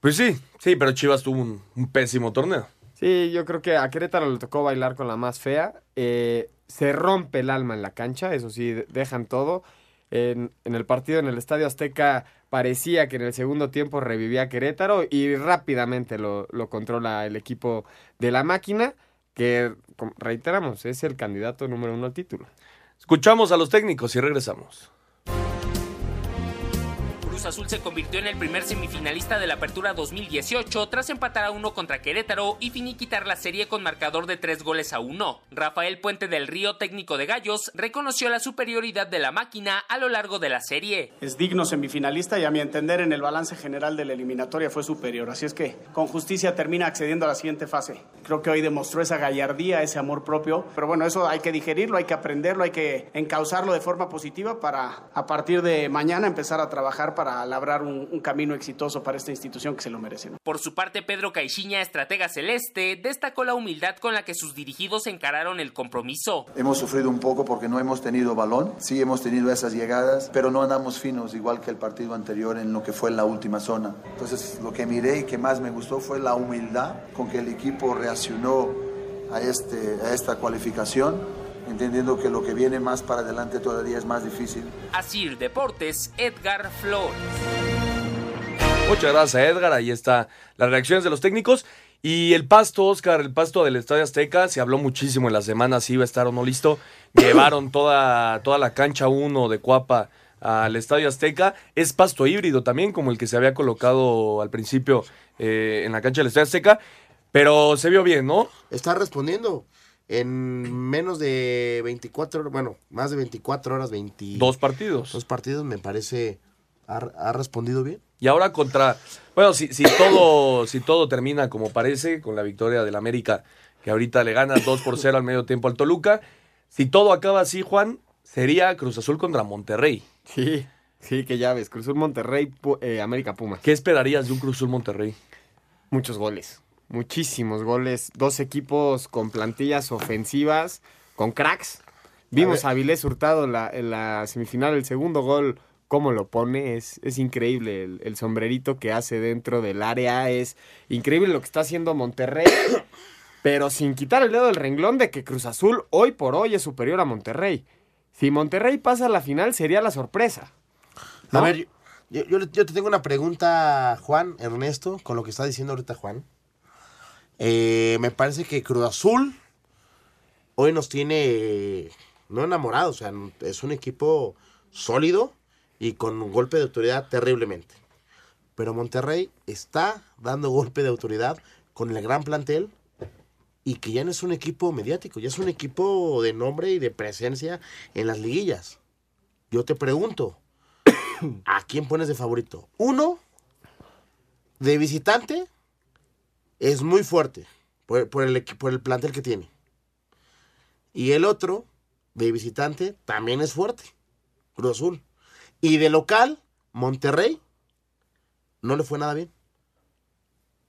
Pues 0.00 0.16
sí, 0.16 0.38
sí, 0.58 0.76
pero 0.76 0.92
Chivas 0.92 1.22
tuvo 1.22 1.40
un, 1.40 1.62
un 1.76 1.90
pésimo 1.90 2.34
torneo. 2.34 2.68
Sí, 2.92 3.32
yo 3.32 3.46
creo 3.46 3.62
que 3.62 3.78
a 3.78 3.88
Querétaro 3.88 4.30
le 4.30 4.38
tocó 4.38 4.62
bailar 4.62 4.96
con 4.96 5.08
la 5.08 5.16
más 5.16 5.40
fea. 5.40 5.80
Eh, 5.96 6.50
se 6.68 6.92
rompe 6.92 7.40
el 7.40 7.50
alma 7.50 7.74
en 7.74 7.82
la 7.82 7.90
cancha, 7.94 8.34
eso 8.34 8.50
sí, 8.50 8.72
de- 8.72 8.86
dejan 8.90 9.26
todo. 9.26 9.62
En, 10.10 10.52
el 10.64 10.86
partido 10.86 11.18
en 11.18 11.26
el 11.26 11.38
Estadio 11.38 11.66
Azteca 11.66 12.24
parecía 12.50 13.08
que 13.08 13.16
en 13.16 13.22
el 13.22 13.32
segundo 13.32 13.70
tiempo 13.70 14.00
revivía 14.00 14.48
Querétaro 14.48 15.04
y 15.10 15.34
rápidamente 15.36 16.18
lo, 16.18 16.46
lo 16.52 16.70
controla 16.70 17.26
el 17.26 17.36
equipo 17.36 17.84
de 18.20 18.30
la 18.30 18.44
máquina, 18.44 18.94
que 19.34 19.74
reiteramos, 20.18 20.84
es 20.84 21.02
el 21.02 21.16
candidato 21.16 21.66
número 21.66 21.94
uno 21.94 22.06
al 22.06 22.12
título. 22.12 22.46
Escuchamos 22.98 23.50
a 23.50 23.56
los 23.56 23.70
técnicos 23.70 24.14
y 24.14 24.20
regresamos. 24.20 24.92
Azul 27.46 27.68
se 27.68 27.80
convirtió 27.80 28.20
en 28.20 28.26
el 28.26 28.38
primer 28.38 28.62
semifinalista 28.62 29.38
de 29.38 29.46
la 29.46 29.54
Apertura 29.54 29.92
2018 29.92 30.88
tras 30.88 31.10
empatar 31.10 31.44
a 31.44 31.50
uno 31.50 31.74
contra 31.74 32.00
Querétaro 32.00 32.56
y 32.58 32.70
finiquitar 32.70 33.26
la 33.26 33.36
serie 33.36 33.68
con 33.68 33.82
marcador 33.82 34.26
de 34.26 34.36
tres 34.36 34.62
goles 34.62 34.92
a 34.92 35.00
uno. 35.00 35.40
Rafael 35.50 36.00
Puente 36.00 36.28
del 36.28 36.46
Río, 36.46 36.76
técnico 36.76 37.18
de 37.18 37.26
Gallos, 37.26 37.70
reconoció 37.74 38.30
la 38.30 38.40
superioridad 38.40 39.06
de 39.06 39.18
la 39.18 39.32
máquina 39.32 39.78
a 39.78 39.98
lo 39.98 40.08
largo 40.08 40.38
de 40.38 40.48
la 40.48 40.60
serie. 40.60 41.12
Es 41.20 41.36
digno 41.36 41.64
semifinalista 41.64 42.38
y 42.38 42.44
a 42.44 42.50
mi 42.50 42.60
entender 42.60 43.00
en 43.00 43.12
el 43.12 43.20
balance 43.20 43.56
general 43.56 43.96
de 43.96 44.06
la 44.06 44.14
eliminatoria 44.14 44.70
fue 44.70 44.82
superior. 44.82 45.28
Así 45.28 45.44
es 45.44 45.52
que 45.52 45.76
con 45.92 46.06
justicia 46.06 46.54
termina 46.54 46.86
accediendo 46.86 47.26
a 47.26 47.28
la 47.28 47.34
siguiente 47.34 47.66
fase. 47.66 48.00
Creo 48.22 48.40
que 48.40 48.50
hoy 48.50 48.62
demostró 48.62 49.02
esa 49.02 49.18
gallardía, 49.18 49.82
ese 49.82 49.98
amor 49.98 50.24
propio. 50.24 50.64
Pero 50.74 50.86
bueno, 50.86 51.04
eso 51.04 51.28
hay 51.28 51.40
que 51.40 51.52
digerirlo, 51.52 51.98
hay 51.98 52.04
que 52.04 52.14
aprenderlo, 52.14 52.64
hay 52.64 52.70
que 52.70 53.10
encauzarlo 53.12 53.72
de 53.72 53.80
forma 53.80 54.08
positiva 54.08 54.60
para 54.60 55.04
a 55.12 55.26
partir 55.26 55.60
de 55.62 55.88
mañana 55.88 56.26
empezar 56.26 56.60
a 56.60 56.70
trabajar 56.70 57.14
para 57.14 57.33
labrar 57.46 57.82
un, 57.82 58.08
un 58.10 58.20
camino 58.20 58.54
exitoso 58.54 59.02
para 59.02 59.16
esta 59.16 59.30
institución 59.30 59.76
que 59.76 59.82
se 59.82 59.90
lo 59.90 59.98
merece. 59.98 60.30
¿no? 60.30 60.38
Por 60.42 60.58
su 60.58 60.74
parte, 60.74 61.02
Pedro 61.02 61.32
Caixinha, 61.32 61.80
estratega 61.80 62.28
celeste, 62.28 62.96
destacó 62.96 63.44
la 63.44 63.54
humildad 63.54 63.96
con 63.96 64.14
la 64.14 64.24
que 64.24 64.34
sus 64.34 64.54
dirigidos 64.54 65.06
encararon 65.06 65.60
el 65.60 65.72
compromiso. 65.72 66.46
Hemos 66.56 66.78
sufrido 66.78 67.08
un 67.08 67.18
poco 67.18 67.44
porque 67.44 67.68
no 67.68 67.78
hemos 67.78 68.00
tenido 68.00 68.34
balón, 68.34 68.74
sí 68.78 69.00
hemos 69.00 69.22
tenido 69.22 69.50
esas 69.50 69.72
llegadas, 69.72 70.30
pero 70.32 70.50
no 70.50 70.62
andamos 70.62 70.98
finos, 70.98 71.34
igual 71.34 71.60
que 71.60 71.70
el 71.70 71.76
partido 71.76 72.14
anterior 72.14 72.58
en 72.58 72.72
lo 72.72 72.82
que 72.82 72.92
fue 72.92 73.10
la 73.10 73.24
última 73.24 73.60
zona. 73.60 73.94
Entonces, 74.04 74.60
lo 74.62 74.72
que 74.72 74.86
miré 74.86 75.20
y 75.20 75.24
que 75.24 75.38
más 75.38 75.60
me 75.60 75.70
gustó 75.70 76.00
fue 76.00 76.18
la 76.18 76.34
humildad 76.34 76.96
con 77.14 77.28
que 77.28 77.38
el 77.38 77.48
equipo 77.48 77.94
reaccionó 77.94 78.68
a, 79.32 79.40
este, 79.40 79.98
a 80.04 80.12
esta 80.12 80.36
cualificación, 80.36 81.43
entendiendo 81.68 82.18
que 82.18 82.28
lo 82.28 82.42
que 82.42 82.54
viene 82.54 82.80
más 82.80 83.02
para 83.02 83.22
adelante 83.22 83.58
todavía 83.60 83.98
es 83.98 84.04
más 84.04 84.24
difícil. 84.24 84.64
Asir 84.92 85.38
Deportes, 85.38 86.12
Edgar 86.16 86.70
Flores. 86.80 87.14
Muchas 88.88 89.12
gracias 89.12 89.42
Edgar, 89.42 89.72
ahí 89.72 89.90
está 89.90 90.28
las 90.56 90.70
reacciones 90.70 91.04
de 91.04 91.10
los 91.10 91.20
técnicos. 91.20 91.64
Y 92.02 92.34
el 92.34 92.46
pasto, 92.46 92.84
Oscar, 92.84 93.22
el 93.22 93.32
pasto 93.32 93.64
del 93.64 93.76
Estadio 93.76 94.02
Azteca, 94.02 94.48
se 94.48 94.60
habló 94.60 94.76
muchísimo 94.76 95.28
en 95.28 95.32
la 95.32 95.40
semana 95.40 95.80
si 95.80 95.94
iba 95.94 96.02
a 96.02 96.04
estar 96.04 96.26
o 96.26 96.32
no 96.32 96.44
listo. 96.44 96.78
Llevaron 97.14 97.70
toda, 97.70 98.42
toda 98.42 98.58
la 98.58 98.74
cancha 98.74 99.08
1 99.08 99.48
de 99.48 99.58
Cuapa 99.58 100.10
al 100.38 100.76
Estadio 100.76 101.08
Azteca. 101.08 101.54
Es 101.74 101.94
pasto 101.94 102.26
híbrido 102.26 102.62
también, 102.62 102.92
como 102.92 103.10
el 103.10 103.16
que 103.16 103.26
se 103.26 103.38
había 103.38 103.54
colocado 103.54 104.42
al 104.42 104.50
principio 104.50 105.02
eh, 105.38 105.84
en 105.86 105.92
la 105.92 106.02
cancha 106.02 106.20
del 106.20 106.26
Estadio 106.26 106.44
Azteca. 106.44 106.78
Pero 107.32 107.78
se 107.78 107.88
vio 107.88 108.02
bien, 108.02 108.26
¿no? 108.26 108.48
Está 108.70 108.94
respondiendo. 108.94 109.64
En 110.08 110.72
menos 110.90 111.18
de 111.18 111.80
24 111.84 112.40
horas, 112.40 112.52
bueno, 112.52 112.76
más 112.90 113.10
de 113.10 113.16
24 113.16 113.74
horas, 113.74 113.90
20... 113.90 114.36
Dos 114.36 114.58
partidos. 114.58 115.12
Dos 115.12 115.24
partidos, 115.24 115.64
me 115.64 115.78
parece, 115.78 116.38
ha, 116.86 116.96
ha 116.96 117.32
respondido 117.32 117.82
bien. 117.82 118.00
Y 118.20 118.28
ahora 118.28 118.52
contra. 118.52 118.96
Bueno, 119.34 119.52
si, 119.52 119.68
si, 119.68 119.84
todo, 119.98 120.66
si 120.66 120.80
todo 120.80 121.08
termina 121.08 121.50
como 121.50 121.70
parece, 121.70 122.20
con 122.20 122.36
la 122.36 122.42
victoria 122.42 122.82
del 122.82 122.96
América, 122.96 123.44
que 123.82 123.90
ahorita 123.90 124.24
le 124.24 124.32
gana 124.32 124.54
2 124.56 124.80
por 124.82 124.98
0 124.98 125.18
al 125.18 125.22
medio 125.22 125.44
tiempo 125.44 125.68
al 125.68 125.74
Toluca. 125.74 126.22
Si 126.70 126.86
todo 126.86 127.12
acaba 127.12 127.40
así, 127.40 127.62
Juan, 127.62 128.00
sería 128.22 128.76
Cruz 128.76 128.96
Azul 128.98 129.18
contra 129.18 129.42
Monterrey. 129.42 130.02
Sí, 130.24 130.66
sí, 131.00 131.24
que 131.24 131.38
ya 131.38 131.52
ves. 131.52 131.68
Cruz 131.68 131.84
Azul 131.84 131.96
Monterrey, 131.96 132.52
eh, 132.80 133.02
América 133.02 133.34
Pumas. 133.34 133.60
¿Qué 133.60 133.72
esperarías 133.72 134.26
de 134.26 134.32
un 134.32 134.38
Cruz 134.38 134.56
Azul 134.56 134.70
Monterrey? 134.70 135.14
Muchos 135.90 136.16
goles. 136.16 136.62
Muchísimos 136.94 137.64
goles. 137.64 138.12
Dos 138.14 138.38
equipos 138.38 139.08
con 139.08 139.30
plantillas 139.30 139.90
ofensivas, 139.90 140.80
con 141.16 141.32
cracks. 141.32 141.82
Vimos 142.30 142.64
a, 142.64 142.70
Avilés 142.70 143.04
Hurtado 143.04 143.44
en 143.44 143.52
la, 143.52 143.68
en 143.68 143.90
la 143.90 144.24
semifinal, 144.28 144.74
el 144.74 144.84
segundo 144.84 145.22
gol, 145.22 145.58
cómo 145.88 146.12
lo 146.12 146.28
pone. 146.28 146.76
Es, 146.76 147.00
es 147.02 147.18
increíble 147.18 147.82
el, 147.82 148.00
el 148.04 148.16
sombrerito 148.16 148.78
que 148.78 148.92
hace 148.92 149.18
dentro 149.18 149.60
del 149.60 149.82
área. 149.82 150.30
Es 150.30 150.56
increíble 150.88 151.28
lo 151.32 151.40
que 151.40 151.46
está 151.46 151.60
haciendo 151.60 151.94
Monterrey. 151.94 152.46
pero 153.42 153.70
sin 153.70 153.96
quitar 153.96 154.22
el 154.22 154.30
dedo 154.30 154.46
del 154.46 154.54
renglón 154.54 154.96
de 154.96 155.10
que 155.10 155.24
Cruz 155.24 155.46
Azul 155.46 155.84
hoy 155.90 156.12
por 156.12 156.36
hoy 156.36 156.54
es 156.54 156.62
superior 156.62 157.00
a 157.00 157.04
Monterrey. 157.04 157.66
Si 158.12 158.30
Monterrey 158.30 158.78
pasa 158.78 159.06
a 159.06 159.08
la 159.08 159.20
final 159.20 159.52
sería 159.52 159.82
la 159.82 159.90
sorpresa. 159.90 160.52
A 161.32 161.40
ver, 161.40 161.66
yo, 162.10 162.22
yo- 162.24 162.38
yo 162.38 162.64
te 162.66 162.72
tengo 162.72 162.86
una 162.86 163.02
pregunta, 163.02 163.98
Juan, 164.00 164.36
Ernesto, 164.38 165.00
con 165.02 165.16
lo 165.16 165.24
que 165.24 165.30
está 165.30 165.44
diciendo 165.44 165.72
ahorita 165.72 165.94
Juan. 165.94 166.24
Eh, 167.38 167.98
me 168.00 168.10
parece 168.10 168.44
que 168.44 168.62
Cruz 168.62 168.84
Azul 168.84 169.34
hoy 170.54 170.72
nos 170.72 170.88
tiene, 170.88 171.90
no 172.28 172.44
enamorados, 172.44 172.96
o 172.96 172.98
sea, 172.98 173.12
es 173.40 173.62
un 173.62 173.72
equipo 173.72 174.36
sólido 174.70 175.32
y 175.78 175.94
con 175.94 176.20
un 176.22 176.32
golpe 176.32 176.56
de 176.56 176.64
autoridad 176.64 177.08
terriblemente. 177.08 177.74
Pero 178.54 178.72
Monterrey 178.72 179.30
está 179.46 180.04
dando 180.18 180.50
golpe 180.50 180.82
de 180.82 180.88
autoridad 180.88 181.38
con 181.72 181.94
el 181.94 182.02
gran 182.02 182.22
plantel 182.22 182.70
y 183.64 183.76
que 183.76 183.92
ya 183.92 184.04
no 184.04 184.10
es 184.10 184.22
un 184.22 184.32
equipo 184.32 184.72
mediático, 184.72 185.18
ya 185.18 185.28
es 185.28 185.38
un 185.38 185.48
equipo 185.48 186.22
de 186.22 186.32
nombre 186.32 186.70
y 186.70 186.78
de 186.78 186.90
presencia 186.90 187.60
en 187.94 188.06
las 188.06 188.18
liguillas. 188.18 188.78
Yo 189.50 189.64
te 189.64 189.74
pregunto, 189.74 190.36
¿a 191.46 191.62
quién 191.66 191.88
pones 191.88 192.06
de 192.06 192.14
favorito? 192.14 192.68
Uno, 192.76 193.18
de 194.60 194.78
visitante, 194.78 195.46
es 196.58 196.82
muy 196.82 197.02
fuerte 197.04 197.46
por, 197.86 198.24
el, 198.24 198.44
por 198.44 198.72
el 198.72 198.80
plantel 198.80 199.12
que 199.12 199.22
tiene. 199.22 199.48
Y 200.92 201.12
el 201.12 201.24
otro, 201.24 201.64
de 202.14 202.30
visitante, 202.32 202.94
también 203.04 203.40
es 203.40 203.52
fuerte, 203.52 203.84
Cruz 204.54 204.78
Azul. 204.78 205.02
Y 205.60 205.78
de 205.78 205.90
local, 205.90 206.38
Monterrey, 206.72 207.40
no 208.62 208.76
le 208.76 208.84
fue 208.84 208.98
nada 208.98 209.14
bien. 209.14 209.30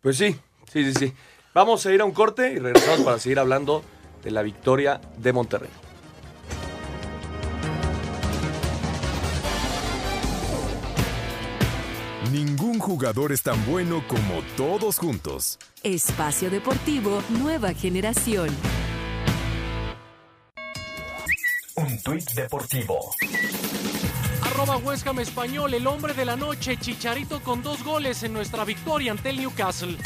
Pues 0.02 0.18
sí, 0.18 0.36
sí, 0.72 0.84
sí, 0.86 0.94
sí. 0.94 1.14
Vamos 1.54 1.86
a 1.86 1.94
ir 1.94 2.02
a 2.02 2.06
un 2.06 2.12
corte 2.12 2.52
y 2.52 2.60
regresamos 2.60 3.02
para 3.02 3.20
seguir 3.20 3.40
hablando 3.40 3.84
de 4.24 4.32
la 4.32 4.42
victoria 4.42 5.00
de 5.18 5.32
Monterrey. 5.32 5.70
Jugador 12.86 13.32
es 13.32 13.42
tan 13.42 13.66
bueno 13.66 14.04
como 14.08 14.44
todos 14.56 15.00
juntos. 15.00 15.58
Espacio 15.82 16.52
Deportivo 16.52 17.24
Nueva 17.30 17.74
Generación. 17.74 18.50
Un 21.78 22.00
tuit 22.04 22.30
deportivo. 22.36 23.10
Arroba 24.44 24.78
West 24.78 25.08
Ham 25.08 25.20
Español, 25.20 25.74
el 25.74 25.88
hombre 25.88 26.14
de 26.14 26.26
la 26.26 26.36
noche, 26.36 26.78
Chicharito 26.78 27.42
con 27.42 27.64
dos 27.64 27.84
goles 27.84 28.22
en 28.22 28.34
nuestra 28.34 28.64
victoria 28.64 29.14
ante 29.14 29.32
el 29.32 29.38
Newcastle. 29.38 29.98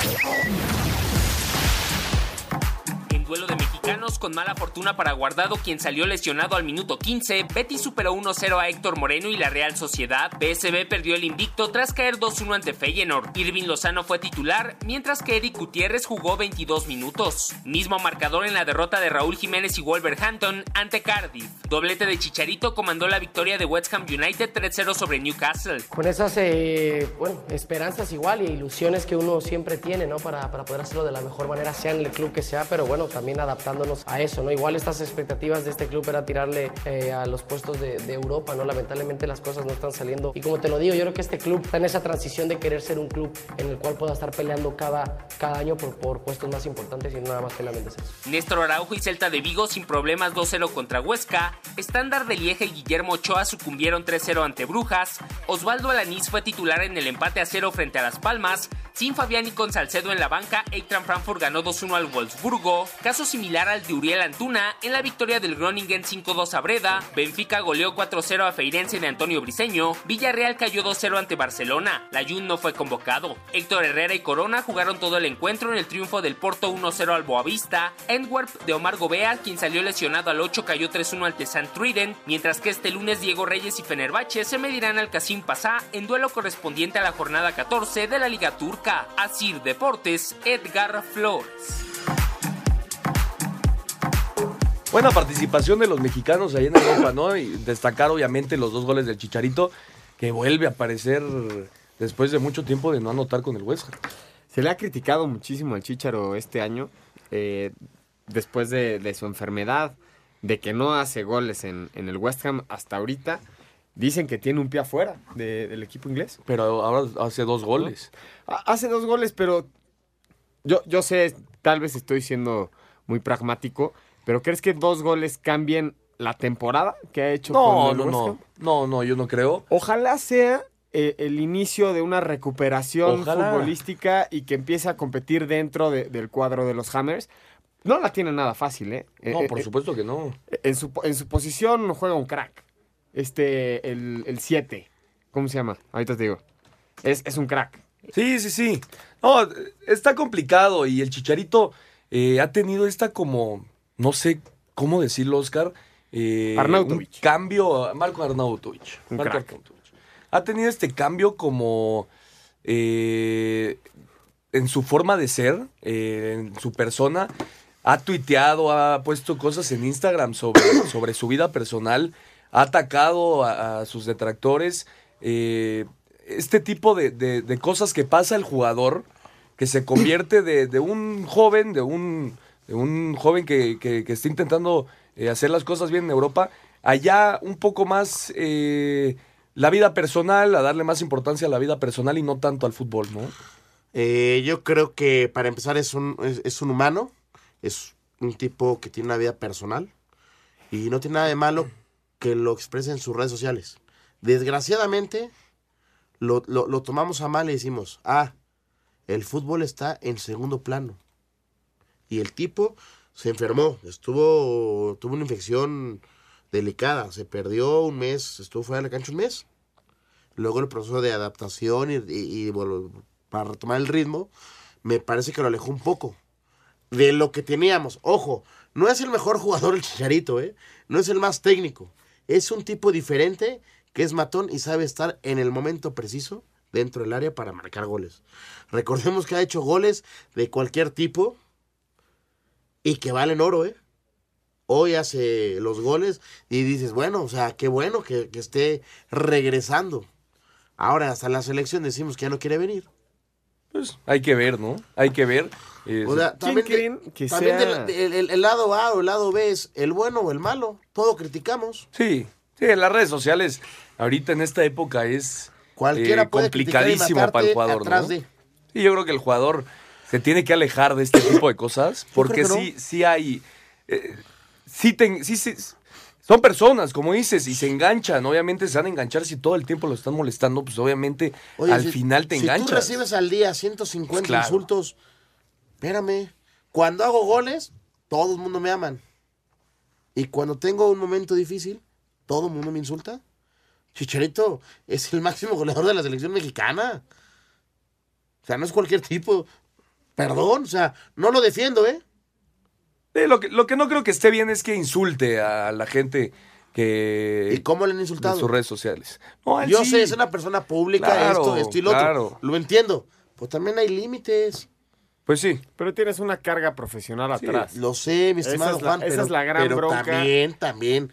Duelo 3.30 3.46
de 3.46 3.58
mexicanos 3.58 4.18
con 4.18 4.34
mala 4.34 4.56
fortuna 4.56 4.98
para 4.98 5.12
Guardado, 5.12 5.56
quien 5.58 5.80
salió 5.80 6.08
lesionado 6.08 6.56
al 6.56 6.64
minuto 6.64 6.98
15, 6.98 7.46
Betis 7.54 7.82
superó 7.82 8.16
1-0 8.16 8.60
a 8.60 8.70
Héctor 8.70 8.98
Moreno 8.98 9.30
y 9.30 9.38
la 9.38 9.52
Real 9.52 9.78
Sociedad. 9.78 10.32
BSB 10.40 10.88
perdió 10.90 11.14
el 11.14 11.24
invicto 11.24 11.70
tras 11.70 11.94
caer 11.94 12.18
2-1 12.18 12.56
ante 12.56 12.74
Feyenoord. 12.74 13.38
Irving 13.38 13.66
Lozano 13.66 14.04
fue 14.04 14.18
titular, 14.18 14.78
mientras 14.84 15.22
que 15.22 15.38
Eric 15.38 15.60
Gutiérrez 15.60 16.08
jugó 16.08 16.38
22 16.38 16.88
minutos. 16.88 17.54
Mismo 17.66 18.00
marcador 18.00 18.48
en 18.48 18.56
la 18.56 18.66
derrota 18.66 19.00
de 19.00 19.10
Raúl 19.10 19.38
Jiménez 19.38 19.78
y 19.78 19.82
Wolverhampton 19.84 20.64
ante 20.74 21.04
Cardiff. 21.04 21.52
Doblete 21.70 22.08
de 22.08 22.18
Chicharito 22.18 22.74
comandó 22.74 23.08
la 23.08 23.20
victoria 23.20 23.60
de 23.60 23.66
West 23.66 23.94
Ham 23.94 24.08
United 24.10 24.52
3-0 24.52 24.96
sobre 24.96 25.20
Newcastle. 25.20 25.84
con 25.90 26.08
esas 26.08 26.34
eh, 26.38 27.08
bueno, 27.20 27.44
esperanzas 27.52 28.12
igual 28.12 28.42
y 28.42 28.46
ilusiones 28.46 29.06
que 29.06 29.16
uno 29.16 29.40
siempre 29.40 29.78
tiene 29.78 30.08
¿no? 30.08 30.18
para, 30.18 30.50
para 30.50 30.66
poder 30.66 30.82
hacerlo 30.82 31.04
de 31.04 31.12
la 31.12 31.22
mejor 31.22 31.48
manera, 31.48 31.76
sea 31.76 31.92
en 31.92 32.00
el 32.00 32.10
club 32.10 32.32
que 32.32 32.42
sea, 32.42 32.66
pero 32.68 32.88
bueno, 32.88 33.06
también 33.06 33.19
adaptándonos 33.40 34.04
a 34.06 34.22
eso. 34.22 34.44
¿no? 34.44 34.52
Igual 34.52 34.76
estas 34.76 35.02
expectativas 35.02 35.66
de 35.66 35.72
este 35.72 35.88
club 35.88 36.08
era 36.08 36.26
tirarle 36.26 36.72
eh, 36.86 37.12
a 37.12 37.26
los 37.26 37.44
puestos 37.44 37.80
de, 37.80 37.98
Europa, 38.10 38.56
¿no? 38.56 38.66
lamentablemente 38.66 39.28
las 39.28 39.40
cosas 39.40 39.66
no 39.66 39.72
están 39.72 39.92
saliendo. 39.92 40.32
Y 40.36 40.42
como 40.42 40.60
te 40.60 40.68
lo 40.68 40.80
digo, 40.80 40.96
yo 40.96 41.02
creo 41.02 41.14
que 41.14 41.22
este 41.22 41.38
club 41.38 41.62
está 41.64 41.78
en 41.78 41.86
esa 41.86 42.02
transición 42.02 42.48
de 42.48 42.58
querer 42.58 42.82
ser 42.82 43.00
un 43.00 43.08
club 43.08 43.32
en 43.58 43.70
el 43.70 43.78
cual 43.78 43.96
pueda 43.96 44.14
estar 44.14 44.32
peleando 44.32 44.76
cada, 44.76 45.28
cada 45.38 45.60
año 45.60 45.78
por, 45.78 45.96
por 45.96 46.22
puestos 46.22 46.50
más 46.52 46.66
importantes 46.66 47.14
y 47.14 47.22
nada 47.22 47.42
más 47.42 47.54
que 47.54 47.64
la 47.64 47.72
mente 47.72 47.90
eso. 47.90 48.00
Néstor 48.26 48.60
Araujo 48.60 48.96
y 48.96 49.00
Celta 49.00 49.30
de 49.30 49.42
Vigo 49.42 49.68
sin 49.68 49.86
problemas 49.86 50.34
2-0 50.34 50.74
contra 50.74 51.02
Huesca. 51.02 51.58
Estándar 51.78 52.26
de 52.28 52.36
Lieja 52.36 52.66
y 52.66 52.70
Guillermo 52.70 53.14
Ochoa 53.14 53.46
sucumbieron 53.46 54.06
3-0 54.06 54.44
ante 54.44 54.66
Brujas. 54.66 55.20
Osvaldo 55.48 55.90
Alanís 55.90 56.30
fue 56.30 56.42
titular 56.42 56.82
en 56.84 56.98
el 56.98 57.08
empate 57.08 57.42
a 57.42 57.46
0 57.46 57.72
frente 57.72 58.00
a 58.00 58.02
Las 58.02 58.20
Palmas. 58.20 58.70
Sin 59.00 59.16
Fabián 59.16 59.48
y 59.48 59.52
con 59.52 59.72
Salcedo 59.72 60.12
en 60.12 60.20
la 60.20 60.28
banca, 60.28 60.66
Eintracht 60.72 61.06
Frankfurt 61.06 61.40
ganó 61.40 61.64
2-1 61.64 61.96
al 61.96 62.08
Wolfsburgo. 62.08 62.86
Caso 63.02 63.24
similar 63.24 63.70
al 63.70 63.82
de 63.82 63.94
Uriel 63.94 64.20
Antuna 64.20 64.76
en 64.82 64.92
la 64.92 65.02
victoria 65.02 65.40
del 65.40 65.56
Groningen 65.56 66.04
5-2 66.04 66.54
a 66.54 66.60
Breda. 66.60 67.00
Benfica 67.16 67.62
goleó 67.62 67.96
4-0 67.96 68.46
a 68.46 68.52
Feirense 68.52 69.00
de 69.00 69.08
Antonio 69.08 69.40
Briseño. 69.40 69.94
Villarreal 70.04 70.58
cayó 70.58 70.84
2-0 70.84 71.18
ante 71.18 71.38
Barcelona. 71.38 72.10
La 72.12 72.26
Jun 72.28 72.46
no 72.46 72.58
fue 72.58 72.74
convocado. 72.74 73.38
Héctor 73.54 73.86
Herrera 73.86 74.14
y 74.14 74.20
Corona 74.20 74.64
jugaron 74.64 75.00
todo 75.00 75.16
el 75.16 75.24
encuentro 75.24 75.72
en 75.72 75.78
el 75.78 75.88
triunfo 75.88 76.22
del 76.22 76.36
Porto 76.36 76.70
1-0 76.70 77.16
al 77.16 77.24
Boavista. 77.24 77.94
Antwerp 78.10 78.50
de 78.66 78.74
Omar 78.74 78.98
Gobea, 78.98 79.38
quien 79.38 79.58
salió 79.58 79.82
lesionado 79.82 80.30
al 80.30 80.42
8, 80.42 80.66
cayó 80.66 80.90
3-1 80.90 81.26
ante 81.26 81.44
St. 81.46 81.70
Triden, 81.74 82.18
mientras 82.26 82.60
que 82.60 82.70
este 82.70 82.92
lunes 82.92 83.22
Diego 83.22 83.46
Reyes 83.46 83.80
y 83.80 83.84
Fenerbahce 83.84 84.44
se 84.44 84.58
medirán 84.58 85.00
al 85.00 85.10
Casim 85.10 85.42
Pasá 85.42 85.78
en 85.94 86.06
duelo 86.06 86.28
correspondiente 86.28 87.00
a 87.00 87.04
la 87.04 87.14
jornada 87.14 87.56
14 87.56 88.10
de 88.10 88.20
la 88.20 88.28
Liga 88.28 88.58
Turca. 88.58 88.89
Asir 88.90 89.62
Deportes, 89.62 90.36
Edgar 90.46 91.04
Flores. 91.04 91.86
Buena 94.92 95.12
participación 95.12 95.78
de 95.80 95.88
los 95.88 96.00
mexicanos 96.00 96.56
ahí 96.56 96.66
en 96.66 96.76
Europa, 96.76 97.14
¿no? 97.14 97.38
Y 97.38 97.46
destacar 97.58 98.10
obviamente 98.10 98.58
los 98.58 98.74
dos 98.74 98.86
goles 98.86 99.06
del 99.06 99.18
Chicharito, 99.18 99.70
que 100.18 100.32
vuelve 100.32 100.66
a 100.66 100.70
aparecer 100.70 101.22
después 102.00 102.32
de 102.32 102.40
mucho 102.40 102.64
tiempo 102.64 102.92
de 102.92 103.00
no 103.00 103.12
anotar 103.12 103.44
con 103.44 103.56
el 103.56 103.62
West 103.62 103.86
Ham. 103.88 104.00
Se 104.52 104.64
le 104.64 104.72
ha 104.72 104.78
criticado 104.78 105.28
muchísimo 105.28 105.76
al 105.76 105.84
Chicharo 105.84 106.36
este 106.36 106.62
año, 106.62 106.90
eh, 107.30 107.72
después 108.26 108.72
de, 108.72 108.98
de 108.98 109.14
su 109.14 109.28
enfermedad, 109.28 109.94
de 110.42 110.60
que 110.60 110.74
no 110.74 110.96
hace 110.96 111.24
goles 111.24 111.64
en, 111.64 111.92
en 111.94 112.10
el 112.10 112.18
West 112.18 112.44
Ham 112.46 112.64
hasta 112.70 112.98
ahorita. 112.98 113.40
Dicen 113.96 114.28
que 114.28 114.38
tiene 114.38 114.60
un 114.62 114.70
pie 114.70 114.80
afuera 114.82 115.18
de- 115.36 115.68
del 115.68 115.84
equipo 115.84 116.08
inglés. 116.10 116.40
Pero 116.46 116.84
ahora 116.84 117.10
hace 117.20 117.44
dos 117.44 117.64
goles. 117.66 118.12
Ha- 118.48 118.64
Hace 118.72 118.88
dos 118.88 119.06
goles, 119.06 119.34
pero 119.34 119.68
yo, 120.64 120.82
yo 120.86 121.02
sé, 121.02 121.36
tal 121.62 121.80
vez 121.80 121.96
estoy 121.96 122.22
siendo 122.22 122.72
muy 123.08 123.20
pragmático, 123.20 123.94
pero 124.26 124.42
¿crees 124.42 124.62
que 124.62 124.74
dos 124.74 125.02
goles 125.04 125.38
cambien 125.38 125.96
la 126.18 126.34
temporada 126.34 126.96
que 127.12 127.22
ha 127.22 127.32
hecho 127.32 127.54
No, 127.54 127.64
con 127.64 127.92
el 127.92 127.98
no, 127.98 128.04
West 128.06 128.14
no. 128.14 128.40
No, 128.60 128.88
no, 128.88 129.04
yo 129.04 129.16
no 129.16 129.28
creo. 129.28 129.66
Ojalá 129.70 130.18
sea 130.18 130.64
eh, 130.92 131.16
el 131.20 131.40
inicio 131.40 131.94
de 131.94 132.02
una 132.02 132.20
recuperación 132.20 133.22
Ojalá. 133.22 133.52
futbolística 133.52 134.28
y 134.32 134.42
que 134.42 134.56
empiece 134.56 134.90
a 134.90 134.98
competir 134.98 135.46
dentro 135.48 135.92
de- 135.92 136.06
del 136.06 136.30
cuadro 136.30 136.66
de 136.66 136.74
los 136.74 136.94
Hammers. 136.96 137.30
No 137.84 138.00
la 138.00 138.12
tiene 138.12 138.32
nada 138.32 138.54
fácil, 138.56 138.92
¿eh? 138.94 139.06
No, 139.22 139.42
Eh, 139.42 139.48
por 139.48 139.60
eh, 139.60 139.64
supuesto 139.64 139.94
que 139.96 140.04
no. 140.04 140.34
En 140.64 140.76
su, 140.76 140.92
en 141.04 141.14
su 141.16 141.28
posición 141.28 141.94
juega 141.94 142.16
un 142.16 142.26
crack. 142.26 142.64
Este, 143.14 143.90
el 143.90 144.40
7. 144.40 144.88
¿Cómo 145.32 145.48
se 145.48 145.58
llama? 145.58 145.78
Ahorita 145.92 146.16
te 146.16 146.24
digo. 146.24 146.40
Es, 147.04 147.22
es 147.26 147.38
un 147.38 147.48
crack. 147.48 147.80
Sí, 148.14 148.40
sí, 148.40 148.50
sí. 148.50 148.82
No, 149.22 149.48
está 149.88 150.16
complicado 150.16 150.86
y 150.86 151.02
el 151.02 151.10
Chicharito 151.10 151.72
eh, 152.12 152.40
ha 152.40 152.52
tenido 152.52 152.88
esta 152.88 153.10
como, 153.10 153.66
no 153.98 154.14
sé 154.14 154.40
cómo 154.74 155.02
decirlo, 155.02 155.38
Oscar. 155.38 155.74
Eh, 156.12 156.56
Arnautovic. 156.58 157.10
Un 157.16 157.22
cambio, 157.22 157.92
Marco 157.96 158.24
Arnautovic. 158.24 159.02
Un 159.10 159.18
Marco 159.18 159.32
crack. 159.32 159.48
Arnautovic. 159.50 159.80
Ha 160.32 160.44
tenido 160.44 160.70
este 160.70 160.92
cambio 160.92 161.36
como 161.36 162.08
eh, 162.64 163.78
en 164.52 164.68
su 164.68 164.82
forma 164.84 165.18
de 165.18 165.28
ser, 165.28 165.68
eh, 165.82 166.38
en 166.40 166.60
su 166.60 166.72
persona. 166.72 167.28
Ha 167.84 168.00
tuiteado, 168.00 168.72
ha 168.72 169.04
puesto 169.04 169.38
cosas 169.38 169.72
en 169.72 169.86
Instagram 169.86 170.34
sobre, 170.34 170.62
sobre 170.88 171.14
su 171.14 171.28
vida 171.28 171.52
personal, 171.52 172.14
ha 172.52 172.62
atacado 172.62 173.44
a, 173.44 173.86
sus 173.86 174.06
detractores. 174.06 174.88
eh, 175.22 175.86
este 176.28 176.60
tipo 176.60 176.94
de, 176.94 177.10
de- 177.10 177.58
cosas 177.58 177.92
que 177.92 178.04
pasa 178.04 178.36
el 178.36 178.44
jugador, 178.44 179.04
que 179.58 179.66
se 179.66 179.84
convierte 179.84 180.44
de, 180.44 180.68
de 180.68 180.80
un 180.80 181.26
joven, 181.26 181.74
de 181.74 181.82
un, 181.82 182.38
un 182.68 183.16
joven 183.16 183.46
que, 183.46 183.80
que- 183.80 184.06
está 184.08 184.28
intentando 184.28 184.86
eh, 185.16 185.30
hacer 185.30 185.50
las 185.50 185.64
cosas 185.64 185.90
bien 185.90 186.06
en 186.06 186.12
Europa, 186.12 186.52
allá 186.84 187.40
un 187.42 187.56
poco 187.58 187.86
más 187.86 188.32
eh, 188.36 189.18
la 189.56 189.72
vida 189.72 189.96
personal, 189.96 190.54
a 190.54 190.62
darle 190.62 190.84
más 190.84 191.02
importancia 191.02 191.48
a 191.48 191.50
la 191.50 191.58
vida 191.60 191.80
personal 191.80 192.18
y 192.18 192.22
no 192.22 192.38
tanto 192.38 192.68
al 192.68 192.74
fútbol, 192.74 193.08
¿no? 193.12 193.22
Eh, 193.94 194.44
yo 194.46 194.64
creo 194.64 194.94
que 194.94 195.30
para 195.34 195.50
empezar 195.50 195.78
es 195.78 195.96
un, 195.96 196.16
es 196.44 196.62
un 196.62 196.70
humano, 196.70 197.12
es 197.64 197.96
un 198.20 198.36
tipo 198.36 198.80
que 198.80 198.92
tiene 198.92 199.08
una 199.08 199.18
vida 199.18 199.36
personal 199.38 199.90
y 200.72 200.92
no 200.92 201.00
tiene 201.00 201.16
nada 201.16 201.28
de 201.28 201.36
malo 201.36 201.68
que 202.20 202.36
lo 202.36 202.52
exprese 202.54 202.92
en 202.92 203.00
sus 203.00 203.16
redes 203.16 203.32
sociales. 203.32 203.78
Desgraciadamente 204.22 205.32
lo, 206.20 206.44
lo- 206.48 206.84
tomamos 206.84 207.22
a 207.22 207.28
mal 207.30 207.50
y 207.50 207.54
decimos, 207.54 208.00
ah, 208.04 208.34
el 209.08 209.24
fútbol 209.24 209.64
está 209.64 209.98
en 210.02 210.18
segundo 210.18 210.62
plano. 210.62 210.98
Y 212.10 212.20
el 212.20 212.34
tipo 212.34 212.76
se 213.14 213.30
enfermó, 213.30 213.78
estuvo, 213.84 214.98
tuvo 215.00 215.14
una 215.14 215.24
infección 215.24 216.02
delicada, 216.52 217.12
se 217.12 217.26
perdió 217.26 217.82
un 217.82 217.98
mes, 218.00 218.40
estuvo 218.40 218.64
fuera 218.64 218.82
de 218.82 218.84
la 218.84 218.90
cancha 218.90 219.12
un 219.12 219.18
mes. 219.18 219.46
Luego 220.36 220.60
el 220.60 220.68
proceso 220.68 221.02
de 221.02 221.12
adaptación 221.14 221.90
y, 221.92 222.52
para 223.30 223.52
retomar 223.52 223.78
el 223.78 223.88
ritmo, 223.88 224.30
me 224.84 225.00
parece 225.00 225.32
que 225.32 225.42
lo 225.42 225.48
alejó 225.48 225.70
un 225.70 225.80
poco 225.80 226.16
de 226.92 227.14
lo 227.14 227.32
que 227.32 227.44
teníamos. 227.44 228.00
Ojo, 228.02 228.44
no 228.74 228.88
es 228.88 229.02
el 229.02 229.10
mejor 229.10 229.38
jugador 229.38 229.76
el 229.76 229.82
Chicharito, 229.82 230.40
¿eh? 230.40 230.56
No 230.88 231.00
es 231.00 231.10
el 231.10 231.20
más 231.20 231.42
técnico. 231.42 231.92
Es 232.30 232.52
un 232.52 232.64
tipo 232.64 232.92
diferente 232.92 233.60
que 233.92 234.04
es 234.04 234.14
matón 234.14 234.50
y 234.52 234.60
sabe 234.60 234.84
estar 234.84 235.20
en 235.24 235.40
el 235.40 235.50
momento 235.50 235.96
preciso 235.96 236.46
dentro 236.72 237.02
del 237.02 237.14
área 237.14 237.34
para 237.34 237.54
marcar 237.54 237.88
goles. 237.88 238.22
Recordemos 238.70 239.26
que 239.26 239.34
ha 239.34 239.42
hecho 239.42 239.62
goles 239.62 240.04
de 240.36 240.52
cualquier 240.52 240.92
tipo 240.92 241.38
y 242.84 242.98
que 242.98 243.12
valen 243.12 243.42
oro, 243.42 243.66
¿eh? 243.66 243.76
Hoy 244.68 244.94
hace 244.94 245.60
los 245.60 245.82
goles 245.82 246.22
y 246.50 246.62
dices, 246.62 246.94
bueno, 246.94 247.24
o 247.24 247.30
sea, 247.30 247.56
qué 247.58 247.68
bueno 247.68 248.04
que, 248.04 248.30
que 248.30 248.38
esté 248.38 248.84
regresando. 249.10 250.06
Ahora, 250.78 251.10
hasta 251.10 251.30
la 251.30 251.42
selección 251.42 251.82
decimos 251.82 252.16
que 252.16 252.26
ya 252.26 252.30
no 252.30 252.38
quiere 252.38 252.60
venir. 252.60 252.88
Pues 253.72 253.98
hay 254.06 254.22
que 254.22 254.36
ver, 254.36 254.60
¿no? 254.60 254.76
Hay 254.96 255.12
que 255.12 255.26
ver. 255.26 255.50
Eh, 255.86 256.06
O 256.08 256.16
sea, 256.16 256.38
también, 256.38 256.66
creen 256.68 257.00
que 257.14 257.28
también 257.28 257.60
sea- 257.60 257.86
del- 257.86 258.30
el, 258.30 258.42
lado 258.42 258.74
A 258.74 258.92
o 258.94 259.00
el 259.00 259.06
lado 259.06 259.32
B 259.32 259.50
es 259.50 259.72
el 259.76 259.94
bueno 259.94 260.20
o 260.20 260.32
el 260.32 260.40
malo. 260.40 260.80
Todo 260.94 261.16
criticamos. 261.16 261.88
Sí, 261.92 262.28
sí, 262.58 262.66
en 262.66 262.80
las 262.80 262.92
redes 262.92 263.10
sociales, 263.10 263.62
ahorita 263.98 264.32
en 264.34 264.42
esta 264.42 264.64
época 264.64 265.06
es 265.06 265.52
Cualquiera 265.76 266.24
eh, 266.24 266.28
puede 266.28 266.48
y 266.48 266.50
complicadísimo 266.50 267.32
para 267.32 267.48
el 267.48 267.54
jugador, 267.54 267.82
atrás 267.84 268.02
¿no? 268.04 268.08
de. 268.10 268.20
Sí, 268.74 268.82
yo 268.84 268.92
creo 268.92 269.06
que 269.06 269.12
el 269.12 269.18
jugador 269.18 269.66
se 270.10 270.20
tiene 270.20 270.44
que 270.44 270.54
alejar 270.54 270.96
de 270.96 271.04
este 271.04 271.22
tipo 271.22 271.48
de 271.48 271.56
cosas, 271.56 272.06
porque 272.14 272.44
no. 272.44 272.50
sí, 272.56 272.76
sí 272.78 273.04
hay, 273.04 273.42
eh, 273.88 274.16
sí, 274.66 274.94
ten- 274.94 275.24
sí, 275.24 275.38
sí, 275.38 275.56
son 276.30 276.42
personas, 276.42 276.94
como 276.94 277.12
dices, 277.14 277.48
y 277.48 277.56
se 277.56 277.68
enganchan, 277.68 278.24
obviamente 278.24 278.68
se 278.68 278.78
van 278.78 278.86
a 278.86 278.90
enganchar 278.90 279.26
si 279.26 279.36
todo 279.38 279.56
el 279.56 279.66
tiempo 279.66 279.88
lo 279.88 279.96
están 279.96 280.14
molestando, 280.14 280.64
pues 280.64 280.78
obviamente 280.78 281.34
Oye, 281.58 281.74
al 281.74 281.82
si- 281.82 281.92
final 281.92 282.28
te 282.28 282.36
si 282.36 282.42
enganchas. 282.44 282.70
tú 282.70 282.76
recibes 282.76 283.14
al 283.14 283.32
día 283.32 283.52
150 283.56 284.12
Pues 284.12 284.28
claro. 284.28 284.46
insultos, 284.46 284.96
espérame. 285.74 286.32
Cuando 286.72 287.04
hago 287.04 287.26
goles, 287.26 287.72
todo 288.10 288.34
el 288.34 288.38
mundo 288.40 288.60
me 288.60 288.70
aman. 288.70 289.02
Y 290.14 290.26
cuando 290.26 290.56
tengo 290.60 290.92
un 290.92 291.00
momento 291.00 291.34
difícil, 291.34 291.82
todo 292.28 292.46
el 292.46 292.54
mundo 292.54 292.70
me 292.70 292.78
insulta. 292.78 293.22
Chicharito 293.96 294.62
es 294.86 295.12
el 295.14 295.22
máximo 295.22 295.56
goleador 295.56 295.88
de 295.88 295.96
la 295.96 296.04
selección 296.04 296.32
mexicana. 296.32 297.02
O 298.44 298.46
sea, 298.46 298.56
no 298.60 298.66
es 298.66 298.72
cualquier 298.72 299.02
tipo. 299.02 299.48
Perdón, 300.14 300.62
o 300.64 300.68
sea, 300.68 300.94
no 301.16 301.32
lo 301.32 301.42
defiendo, 301.42 301.88
¿eh? 301.88 302.04
Sí, 303.16 303.22
lo, 303.28 303.40
que, 303.40 303.50
lo 303.50 303.66
que 303.68 303.76
no 303.76 303.88
creo 303.90 304.04
que 304.04 304.12
esté 304.12 304.30
bien 304.32 304.50
es 304.50 304.64
que 304.64 304.76
insulte 304.76 305.42
a 305.42 305.72
la 305.72 305.86
gente 305.86 306.32
que... 306.74 307.50
¿Y 307.54 307.60
cómo 307.60 307.86
le 307.88 307.94
han 307.94 308.00
insultado? 308.00 308.36
En 308.36 308.40
sus 308.40 308.50
redes 308.52 308.68
sociales. 308.68 309.20
No, 309.46 309.66
Yo 309.66 309.80
sí. 309.84 309.92
sé, 309.92 310.04
es 310.04 310.12
una 310.12 310.30
persona 310.30 310.64
pública, 310.66 311.08
Claro, 311.08 311.40
esto, 311.42 311.58
esto 311.58 311.78
y 311.78 311.82
lo 311.82 311.92
claro. 311.92 312.26
otro. 312.28 312.40
Lo 312.42 312.56
entiendo. 312.56 313.08
Pues 313.36 313.50
también 313.50 313.78
hay 313.80 313.88
límites. 313.88 314.70
Pues 315.26 315.40
sí. 315.42 315.60
Pero 315.76 315.94
tienes 315.94 316.20
una 316.20 316.38
carga 316.38 316.76
profesional 316.76 317.38
Sí, 317.40 317.46
atrás. 317.48 317.76
lo 317.76 317.94
sé, 317.94 318.34
mi 318.36 318.42
Esa 318.42 318.52
estimado 318.52 318.78
es 318.78 318.84
la- 318.84 318.90
Juan, 318.90 319.02
esa 319.02 319.10
pero- 319.12 319.24
es 319.24 319.30
la 319.30 319.44
gran 319.44 319.64
pero 319.64 319.76
bronca. 319.78 320.04
también, 320.04 320.54
también. 320.54 321.12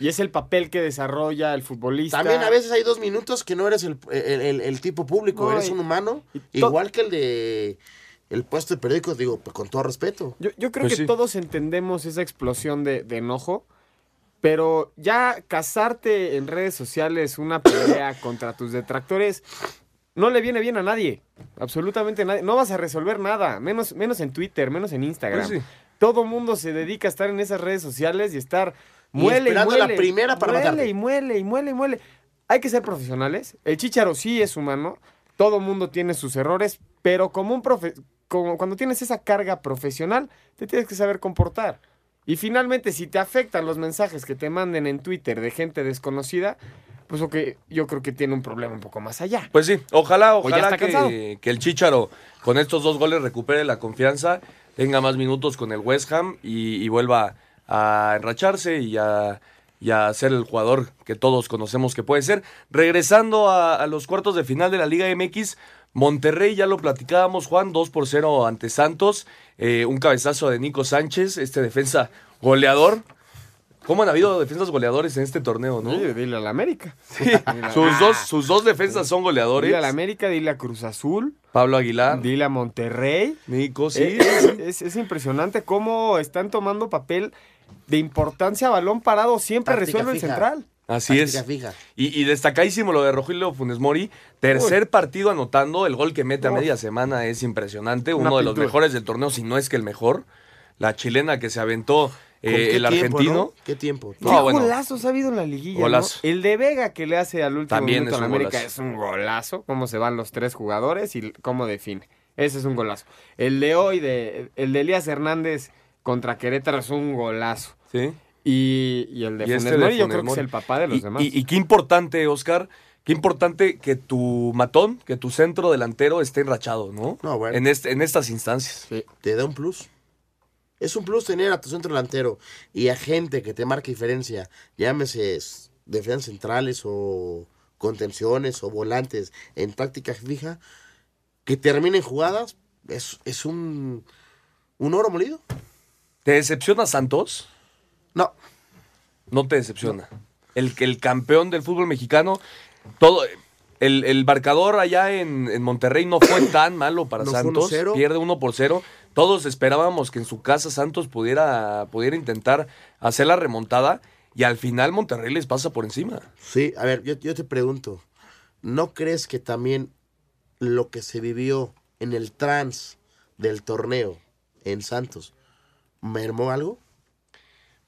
Y 0.00 0.08
es 0.08 0.20
el 0.20 0.30
papel 0.30 0.70
que 0.70 0.80
desarrolla 0.80 1.54
el 1.54 1.62
futbolista. 1.62 2.18
También 2.18 2.42
a 2.42 2.50
veces 2.50 2.70
hay 2.70 2.82
dos 2.82 3.00
minutos 3.00 3.42
que 3.42 3.56
no 3.56 3.66
eres 3.66 3.82
el, 3.84 3.98
el- 4.12 4.40
el- 4.42 4.60
el 4.60 4.80
tipo 4.80 5.06
público, 5.06 5.44
No, 5.46 5.52
eres 5.52 5.68
y- 5.68 5.72
un 5.72 5.80
humano, 5.80 6.22
igual 6.52 6.92
que 6.92 7.00
el 7.00 7.10
de 7.10 7.78
el 8.30 8.44
puesto 8.44 8.74
de 8.74 8.80
periódicos, 8.80 9.16
digo, 9.18 9.38
pues, 9.38 9.54
con 9.54 9.68
todo 9.68 9.82
respeto. 9.82 10.36
Yo, 10.38 10.50
yo 10.56 10.70
creo 10.72 10.82
Pues 10.84 10.92
que 10.94 11.02
sí. 11.02 11.06
todos 11.06 11.34
entendemos 11.34 12.04
esa 12.04 12.22
explosión 12.22 12.84
de, 12.84 13.02
de 13.02 13.16
enojo, 13.18 13.64
pero 14.40 14.92
ya 14.96 15.42
casarte 15.48 16.36
en 16.36 16.46
redes 16.46 16.74
sociales 16.74 17.38
una 17.38 17.60
pelea 17.62 18.14
contra 18.20 18.56
tus 18.56 18.72
detractores 18.72 19.42
no 20.14 20.30
le 20.30 20.40
viene 20.40 20.60
bien 20.60 20.76
a 20.76 20.82
nadie, 20.82 21.22
absolutamente 21.58 22.22
a 22.22 22.24
nadie. 22.24 22.42
No 22.42 22.56
vas 22.56 22.70
a 22.72 22.76
resolver 22.76 23.20
nada, 23.20 23.60
menos, 23.60 23.94
menos 23.94 24.20
en 24.20 24.32
Twitter, 24.32 24.70
menos 24.70 24.92
en 24.92 25.04
Instagram. 25.04 25.46
Pues 25.46 25.60
sí. 25.60 25.66
Todo 25.98 26.24
mundo 26.24 26.56
se 26.56 26.72
dedica 26.72 27.08
a 27.08 27.10
estar 27.10 27.30
en 27.30 27.38
esas 27.40 27.60
redes 27.60 27.82
sociales 27.82 28.34
y 28.34 28.36
estar 28.36 28.74
Y 29.12 29.18
muele 29.18 29.36
y 29.36 29.52
esperando 29.52 29.76
la 29.76 29.84
muele, 29.84 29.96
primera 29.96 30.38
para 30.38 30.52
muele 30.52 30.64
matarte. 30.66 30.88
y 30.88 30.94
muele 30.94 31.38
y 31.38 31.44
muele 31.44 31.70
y 31.70 31.74
muele. 31.74 32.00
Hay 32.48 32.60
que 32.60 32.68
ser 32.68 32.82
profesionales. 32.82 33.56
El 33.64 33.76
chicharo 33.76 34.14
sí 34.14 34.40
es 34.42 34.56
humano. 34.56 34.98
Todo 35.36 35.60
mundo 35.60 35.90
tiene 35.90 36.14
sus 36.14 36.34
errores, 36.36 36.80
pero 37.02 37.30
como 37.30 37.54
un 37.54 37.62
profe 37.62 37.94
como 38.28 38.56
cuando 38.58 38.76
tienes 38.76 39.02
esa 39.02 39.18
carga 39.18 39.60
profesional, 39.60 40.28
te 40.56 40.66
tienes 40.66 40.86
que 40.86 40.94
saber 40.94 41.18
comportar. 41.18 41.80
Y 42.26 42.36
finalmente, 42.36 42.92
si 42.92 43.06
te 43.06 43.18
afectan 43.18 43.64
los 43.64 43.78
mensajes 43.78 44.26
que 44.26 44.34
te 44.34 44.50
manden 44.50 44.86
en 44.86 45.00
Twitter 45.00 45.40
de 45.40 45.50
gente 45.50 45.82
desconocida, 45.82 46.58
pues 47.06 47.22
ok, 47.22 47.36
yo 47.70 47.86
creo 47.86 48.02
que 48.02 48.12
tiene 48.12 48.34
un 48.34 48.42
problema 48.42 48.74
un 48.74 48.80
poco 48.80 49.00
más 49.00 49.22
allá. 49.22 49.48
Pues 49.50 49.64
sí, 49.64 49.80
ojalá, 49.92 50.36
ojalá 50.36 50.76
que, 50.76 51.38
que 51.40 51.50
el 51.50 51.58
Chicharo 51.58 52.10
con 52.42 52.58
estos 52.58 52.82
dos 52.82 52.98
goles 52.98 53.22
recupere 53.22 53.64
la 53.64 53.78
confianza, 53.78 54.40
tenga 54.76 55.00
más 55.00 55.16
minutos 55.16 55.56
con 55.56 55.72
el 55.72 55.80
West 55.80 56.12
Ham 56.12 56.36
y, 56.42 56.84
y 56.84 56.88
vuelva 56.90 57.36
a 57.66 58.12
enracharse 58.16 58.80
y 58.80 58.98
a, 58.98 59.40
y 59.80 59.90
a 59.90 60.12
ser 60.12 60.32
el 60.32 60.44
jugador 60.44 60.90
que 61.06 61.14
todos 61.14 61.48
conocemos 61.48 61.94
que 61.94 62.02
puede 62.02 62.20
ser. 62.20 62.42
Regresando 62.70 63.48
a, 63.48 63.76
a 63.76 63.86
los 63.86 64.06
cuartos 64.06 64.34
de 64.34 64.44
final 64.44 64.70
de 64.70 64.76
la 64.76 64.86
Liga 64.86 65.06
MX, 65.14 65.56
Monterrey, 65.92 66.54
ya 66.54 66.66
lo 66.66 66.76
platicábamos, 66.76 67.46
Juan, 67.46 67.72
2 67.72 67.90
por 67.90 68.06
0 68.06 68.46
ante 68.46 68.70
Santos, 68.70 69.26
eh, 69.56 69.84
un 69.86 69.98
cabezazo 69.98 70.50
de 70.50 70.58
Nico 70.58 70.84
Sánchez, 70.84 71.38
este 71.38 71.62
defensa 71.62 72.10
goleador. 72.42 73.02
¿Cómo 73.86 74.02
han 74.02 74.10
habido 74.10 74.38
defensas 74.38 74.70
goleadores 74.70 75.16
en 75.16 75.22
este 75.22 75.40
torneo, 75.40 75.80
no? 75.80 75.92
dile 75.96 76.36
a 76.36 76.40
la 76.40 76.50
América. 76.50 76.94
Sus, 77.72 77.98
dos, 77.98 78.18
sus 78.18 78.46
dos 78.46 78.62
defensas 78.62 79.08
son 79.08 79.22
goleadores. 79.22 79.68
Dile 79.68 79.78
a 79.78 79.80
la 79.80 79.88
América, 79.88 80.28
dile 80.28 80.50
a 80.50 80.58
Cruz 80.58 80.84
Azul. 80.84 81.34
Pablo 81.52 81.78
Aguilar. 81.78 82.20
Dile 82.20 82.44
a 82.44 82.50
Monterrey. 82.50 83.38
Nico, 83.46 83.88
sí. 83.88 84.02
Eh, 84.02 84.18
Es, 84.18 84.44
es- 84.60 84.82
es 84.82 84.96
impresionante 84.96 85.62
cómo 85.62 86.18
están 86.18 86.50
tomando 86.50 86.90
papel 86.90 87.32
de 87.86 87.96
importancia 87.96 88.68
balón 88.68 89.00
parado. 89.00 89.38
Siempre 89.38 89.74
resuelve 89.74 90.12
el 90.12 90.20
central. 90.20 90.66
Así 90.88 91.20
es. 91.20 91.44
Fija. 91.44 91.74
Y, 91.94 92.18
y 92.20 92.24
destacadísimo 92.24 92.92
lo 92.92 93.02
de 93.04 93.12
Rogelio 93.12 93.52
Funes 93.54 93.78
Mori. 93.78 94.10
Tercer 94.40 94.88
partido 94.90 95.30
anotando. 95.30 95.86
El 95.86 95.94
gol 95.94 96.14
que 96.14 96.24
mete 96.24 96.48
a 96.48 96.50
media 96.50 96.76
semana 96.76 97.26
es 97.26 97.42
impresionante. 97.42 98.14
Una 98.14 98.30
Uno 98.30 98.38
de 98.38 98.44
los 98.44 98.56
mejores 98.56 98.92
del 98.94 99.04
torneo, 99.04 99.30
si 99.30 99.42
no 99.42 99.58
es 99.58 99.68
que 99.68 99.76
el 99.76 99.82
mejor. 99.82 100.24
La 100.78 100.96
chilena 100.96 101.38
que 101.38 101.50
se 101.50 101.60
aventó 101.60 102.10
eh, 102.40 102.50
¿Con 102.50 102.54
qué 102.54 102.76
el 102.76 102.86
tiempo, 102.86 102.86
argentino. 103.18 103.34
no? 103.34 103.52
¿Qué 103.64 103.74
tiempo? 103.74 104.14
No, 104.20 104.30
¿Qué 104.30 104.40
bueno. 104.42 104.60
golazos 104.60 105.04
ha 105.04 105.08
habido 105.10 105.28
en 105.28 105.36
la 105.36 105.44
liguilla? 105.44 105.80
Golazo. 105.80 106.20
¿no? 106.22 106.30
El 106.30 106.40
de 106.40 106.56
Vega 106.56 106.92
que 106.92 107.06
le 107.06 107.16
hace 107.18 107.42
al 107.42 107.56
último 107.58 107.76
También 107.78 108.04
minuto 108.04 108.18
un 108.18 108.24
América 108.24 108.50
golazo. 108.58 108.66
es 108.66 108.78
un 108.78 108.96
golazo. 108.96 109.62
Cómo 109.64 109.86
se 109.88 109.98
van 109.98 110.16
los 110.16 110.30
tres 110.32 110.54
jugadores 110.54 111.14
y 111.16 111.32
cómo 111.42 111.66
define. 111.66 112.08
Ese 112.36 112.58
es 112.60 112.64
un 112.64 112.76
golazo. 112.76 113.04
El 113.36 113.58
de 113.60 113.74
hoy, 113.74 113.98
de, 114.00 114.52
el 114.56 114.72
de 114.72 114.80
Elías 114.80 115.06
Hernández 115.08 115.70
contra 116.04 116.38
Querétaro 116.38 116.78
es 116.78 116.90
un 116.90 117.12
golazo. 117.14 117.74
Sí. 117.90 118.12
Y, 118.50 119.06
y 119.12 119.24
el 119.24 119.36
de 119.36 119.44
Y 119.44 119.46
Funes 119.48 119.64
este 119.64 119.76
de 119.76 119.96
yo 119.98 120.08
creo 120.08 120.22
que 120.22 120.30
es 120.30 120.38
el 120.38 120.48
papá 120.48 120.78
de 120.78 120.86
los 120.88 120.98
y, 120.98 121.00
demás. 121.02 121.22
y- 121.22 121.38
y 121.38 121.44
qué 121.44 121.54
importante, 121.56 122.26
Oscar. 122.26 122.68
Qué 123.04 123.12
importante 123.12 123.78
que 123.78 123.94
tu 123.96 124.52
matón, 124.54 124.98
que 125.04 125.16
tu 125.16 125.30
centro 125.30 125.70
delantero 125.70 126.20
esté 126.22 126.40
enrachado, 126.42 126.92
¿no? 126.92 127.18
No, 127.22 127.38
bueno. 127.38 127.56
En, 127.56 127.66
este, 127.66 127.90
en 127.90 128.00
estas 128.02 128.30
instancias. 128.30 128.86
Te 129.20 129.34
da 129.34 129.44
un 129.44 129.54
plus. 129.54 129.88
Es 130.80 130.96
un 130.96 131.04
plus 131.04 131.24
tener 131.24 131.52
a 131.52 131.60
tu 131.60 131.68
centro 131.68 131.92
delantero 131.94 132.38
y 132.72 132.88
a 132.88 132.96
gente 132.96 133.42
que 133.42 133.52
te 133.52 133.64
marque 133.66 133.90
diferencia, 133.90 134.48
llámese 134.76 135.38
defensas 135.86 136.26
centrales 136.26 136.82
o 136.84 137.46
contenciones 137.78 138.62
o 138.62 138.70
volantes 138.70 139.32
en 139.56 139.72
táctica 139.72 140.14
fija, 140.14 140.58
que 141.44 141.56
terminen 141.56 142.02
jugadas, 142.02 142.56
es, 142.88 143.18
es 143.24 143.44
un, 143.44 144.04
un 144.78 144.94
oro 144.94 145.10
molido. 145.10 145.40
¿Te 146.22 146.32
decepciona 146.32 146.86
Santos? 146.86 147.48
No. 148.18 148.32
No 149.30 149.46
te 149.46 149.56
decepciona. 149.56 150.08
El, 150.56 150.74
el 150.78 150.98
campeón 150.98 151.50
del 151.50 151.62
fútbol 151.62 151.86
mexicano, 151.86 152.40
todo. 152.98 153.22
El, 153.78 154.02
el 154.04 154.24
marcador 154.24 154.80
allá 154.80 155.12
en, 155.12 155.48
en 155.48 155.62
Monterrey 155.62 156.04
no 156.04 156.18
fue 156.18 156.42
tan 156.52 156.76
malo 156.76 157.08
para 157.08 157.22
No 157.22 157.30
Santos. 157.30 157.70
1-0. 157.70 157.94
Pierde 157.94 158.18
1 158.18 158.38
por 158.40 158.52
0. 158.52 158.82
Todos 159.14 159.46
esperábamos 159.46 160.10
que 160.10 160.18
en 160.18 160.24
su 160.24 160.42
casa 160.42 160.70
Santos 160.70 161.06
pudiera, 161.06 161.86
pudiera 161.92 162.16
intentar 162.16 162.66
hacer 162.98 163.28
la 163.28 163.36
remontada. 163.36 164.00
Y 164.34 164.42
al 164.42 164.56
final 164.56 164.90
Monterrey 164.90 165.32
les 165.32 165.46
pasa 165.46 165.70
por 165.70 165.84
encima. 165.84 166.20
Sí, 166.40 166.74
a 166.76 166.84
ver, 166.84 167.04
yo, 167.04 167.14
yo 167.14 167.34
te 167.36 167.44
pregunto, 167.44 168.02
¿no 168.62 168.94
crees 168.94 169.28
que 169.28 169.38
también 169.38 169.92
lo 170.58 170.90
que 170.90 171.02
se 171.02 171.20
vivió 171.20 171.72
en 172.00 172.12
el 172.12 172.32
trans 172.32 172.98
del 173.36 173.62
torneo 173.62 174.18
en 174.64 174.82
Santos 174.82 175.34
mermó 176.00 176.50
algo? 176.50 176.78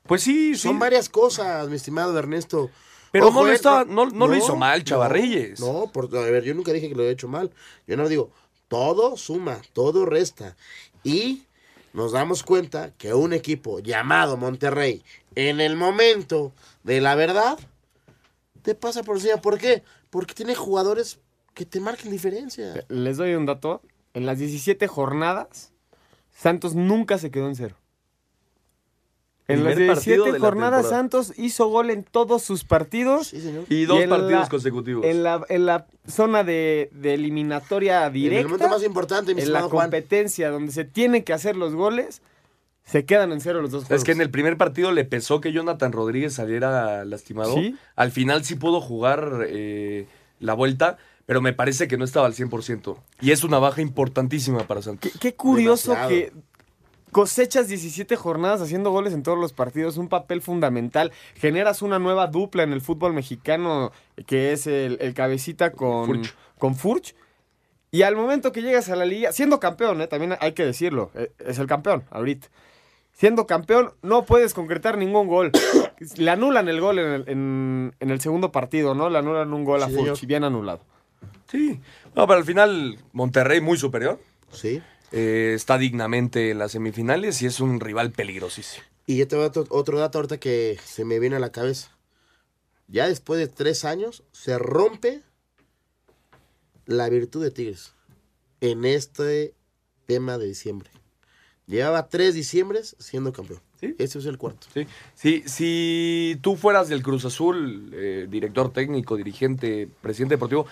Pues 0.06 0.22
sí, 0.22 0.54
Son 0.56 0.78
varias 0.78 1.08
cosas, 1.08 1.68
mi 1.68 1.76
estimado 1.76 2.18
Ernesto. 2.18 2.70
Pero 3.12 3.30
no 3.30 3.44
lo 3.44 3.50
eh, 3.50 3.54
estaba- 3.54 3.84
no- 3.84 4.06
no 4.06 4.26
lo 4.28 4.36
hizo 4.36 4.56
mal, 4.56 4.84
Chavarrilles. 4.84 5.60
No, 5.60 5.90
por, 5.92 6.06
a 6.16 6.20
ver, 6.22 6.44
yo 6.44 6.54
nunca 6.54 6.72
dije 6.72 6.88
que 6.88 6.94
lo 6.94 7.02
había 7.02 7.12
hecho 7.12 7.28
mal. 7.28 7.50
Yo 7.86 7.96
no 7.96 8.08
digo, 8.08 8.30
todo 8.68 9.16
suma, 9.16 9.60
todo 9.72 10.06
resta. 10.06 10.56
Y 11.02 11.42
nos 11.92 12.12
damos 12.12 12.42
cuenta 12.44 12.92
que 12.96 13.14
un 13.14 13.32
equipo 13.32 13.80
llamado 13.80 14.36
Monterrey, 14.36 15.02
en 15.34 15.60
el 15.60 15.76
momento 15.76 16.52
de 16.84 17.00
la 17.00 17.14
verdad, 17.16 17.58
te 18.62 18.74
pasa 18.76 19.02
por 19.02 19.16
encima. 19.16 19.38
¿Por 19.38 19.58
qué? 19.58 19.82
Porque 20.10 20.34
tiene 20.34 20.54
jugadores 20.54 21.18
que 21.54 21.64
te 21.66 21.80
marquen 21.80 22.10
diferencia. 22.12 22.84
Les 22.88 23.16
doy 23.16 23.34
un 23.34 23.46
dato. 23.46 23.82
En 24.14 24.26
las 24.26 24.38
17 24.38 24.86
jornadas, 24.88 25.72
Santos 26.36 26.74
nunca 26.74 27.18
se 27.18 27.30
quedó 27.30 27.46
en 27.48 27.56
cero. 27.56 27.76
En 29.52 29.64
las 29.64 29.74
Primer 29.74 29.94
partido 29.94 30.24
17 30.24 30.32
de 30.32 30.38
la 30.38 30.44
jornadas 30.46 30.80
temporada. 30.82 31.02
Santos 31.02 31.32
hizo 31.38 31.66
gol 31.68 31.90
en 31.90 32.04
todos 32.04 32.42
sus 32.42 32.64
partidos. 32.64 33.32
Y 33.68 33.84
dos 33.84 34.00
en 34.02 34.08
partidos 34.10 34.42
la- 34.42 34.48
consecutivos. 34.48 35.04
En 35.04 35.22
la, 35.22 35.44
en 35.48 35.66
la 35.66 35.86
zona 36.06 36.44
de, 36.44 36.90
de 36.92 37.14
eliminatoria 37.14 38.08
directa. 38.10 38.48
momento 38.48 38.68
más 38.68 38.82
importante, 38.84 39.34
mi 39.34 39.42
En 39.42 39.52
la 39.52 39.62
Juan. 39.62 39.86
competencia 39.90 40.50
donde 40.50 40.72
se 40.72 40.84
tienen 40.84 41.22
que 41.24 41.32
hacer 41.32 41.56
los 41.56 41.74
goles, 41.74 42.22
se 42.84 43.04
quedan 43.04 43.30
en 43.32 43.40
cero 43.40 43.62
los 43.62 43.70
dos 43.70 43.84
juegos. 43.84 44.00
Es 44.00 44.04
que 44.04 44.12
en 44.12 44.20
el 44.20 44.30
primer 44.30 44.56
partido 44.56 44.90
le 44.92 45.04
pesó 45.04 45.40
que 45.40 45.52
Jonathan 45.52 45.92
Rodríguez 45.92 46.34
saliera 46.34 47.04
lastimado. 47.04 47.54
Sí. 47.54 47.76
Al 47.96 48.10
final 48.10 48.44
sí 48.44 48.56
pudo 48.56 48.80
jugar 48.80 49.46
eh, 49.48 50.06
la 50.40 50.54
vuelta, 50.54 50.96
pero 51.26 51.40
me 51.40 51.52
parece 51.52 51.86
que 51.86 51.96
no 51.96 52.04
estaba 52.04 52.26
al 52.26 52.34
100%. 52.34 52.96
Y 53.20 53.30
es 53.30 53.44
una 53.44 53.58
baja 53.60 53.80
importantísima 53.82 54.66
para 54.66 54.82
Santos. 54.82 55.12
Qué 55.20 55.34
curioso 55.36 55.94
que 56.08 56.32
cosechas 57.12 57.68
17 57.68 58.16
jornadas 58.16 58.60
haciendo 58.60 58.90
goles 58.90 59.12
en 59.12 59.22
todos 59.22 59.38
los 59.38 59.52
partidos, 59.52 59.96
un 59.96 60.08
papel 60.08 60.42
fundamental. 60.42 61.12
Generas 61.36 61.82
una 61.82 61.98
nueva 61.98 62.26
dupla 62.28 62.62
en 62.62 62.72
el 62.72 62.80
fútbol 62.80 63.12
mexicano, 63.12 63.92
que 64.26 64.52
es 64.52 64.66
el, 64.66 64.98
el 65.00 65.14
cabecita 65.14 65.72
con 65.72 66.06
Furch. 66.06 66.34
con 66.58 66.74
Furch. 66.74 67.14
Y 67.92 68.02
al 68.02 68.14
momento 68.14 68.52
que 68.52 68.62
llegas 68.62 68.88
a 68.88 68.96
la 68.96 69.04
liga, 69.04 69.32
siendo 69.32 69.58
campeón, 69.58 70.00
eh, 70.00 70.06
también 70.06 70.36
hay 70.40 70.52
que 70.52 70.64
decirlo, 70.64 71.10
eh, 71.14 71.32
es 71.44 71.58
el 71.58 71.66
campeón 71.66 72.04
ahorita. 72.10 72.48
Siendo 73.12 73.46
campeón, 73.46 73.92
no 74.02 74.24
puedes 74.24 74.54
concretar 74.54 74.96
ningún 74.96 75.26
gol. 75.26 75.50
Le 76.16 76.30
anulan 76.30 76.68
el 76.68 76.80
gol 76.80 76.98
en 77.00 77.06
el, 77.12 77.24
en- 77.28 77.94
en 77.98 78.10
el 78.10 78.20
segundo 78.20 78.52
partido, 78.52 78.94
¿no? 78.94 79.10
Le 79.10 79.18
anulan 79.18 79.52
un 79.52 79.64
gol 79.64 79.82
a 79.82 79.88
Sí, 79.88 79.94
Furch, 79.96 80.24
bien 80.26 80.44
anulado. 80.44 80.80
Sí. 81.50 81.80
No, 82.14 82.26
pero 82.26 82.38
al 82.38 82.44
final 82.44 82.96
Monterrey 83.12 83.60
muy 83.60 83.76
superior. 83.76 84.18
Sí. 84.52 84.80
Eh, 85.12 85.52
está 85.54 85.78
dignamente 85.78 86.50
en 86.50 86.58
las 86.58 86.72
semifinales 86.72 87.42
y 87.42 87.46
es 87.46 87.60
un 87.60 87.80
rival 87.80 88.12
peligrosísimo. 88.12 88.84
Y 89.06 89.18
ya 89.18 89.26
te 89.26 89.36
voy 89.36 89.46
a 89.46 89.48
dar 89.48 89.64
otro 89.70 89.98
dato 89.98 90.18
ahorita 90.18 90.38
que 90.38 90.78
se 90.84 91.04
me 91.04 91.18
viene 91.18 91.36
a 91.36 91.40
la 91.40 91.50
cabeza. 91.50 91.96
Ya 92.86 93.08
después 93.08 93.40
de 93.40 93.48
tres 93.48 93.84
años 93.84 94.24
se 94.32 94.58
rompe 94.58 95.22
la 96.86 97.08
virtud 97.08 97.42
de 97.42 97.50
Tigres 97.50 97.92
en 98.60 98.84
este 98.84 99.54
tema 100.06 100.38
de 100.38 100.46
diciembre. 100.46 100.90
Llevaba 101.66 102.08
tres 102.08 102.34
diciembres 102.34 102.96
siendo 102.98 103.32
campeón. 103.32 103.60
Ese 103.80 104.18
es 104.18 104.26
el 104.26 104.36
cuarto. 104.36 104.66
Sí. 104.74 104.86
Si, 105.14 105.42
si 105.48 106.38
tú 106.42 106.56
fueras 106.56 106.88
del 106.88 107.02
Cruz 107.02 107.24
Azul, 107.24 107.90
eh, 107.94 108.26
director 108.28 108.72
técnico, 108.72 109.16
dirigente, 109.16 109.88
presidente 110.02 110.34
deportivo, 110.34 110.66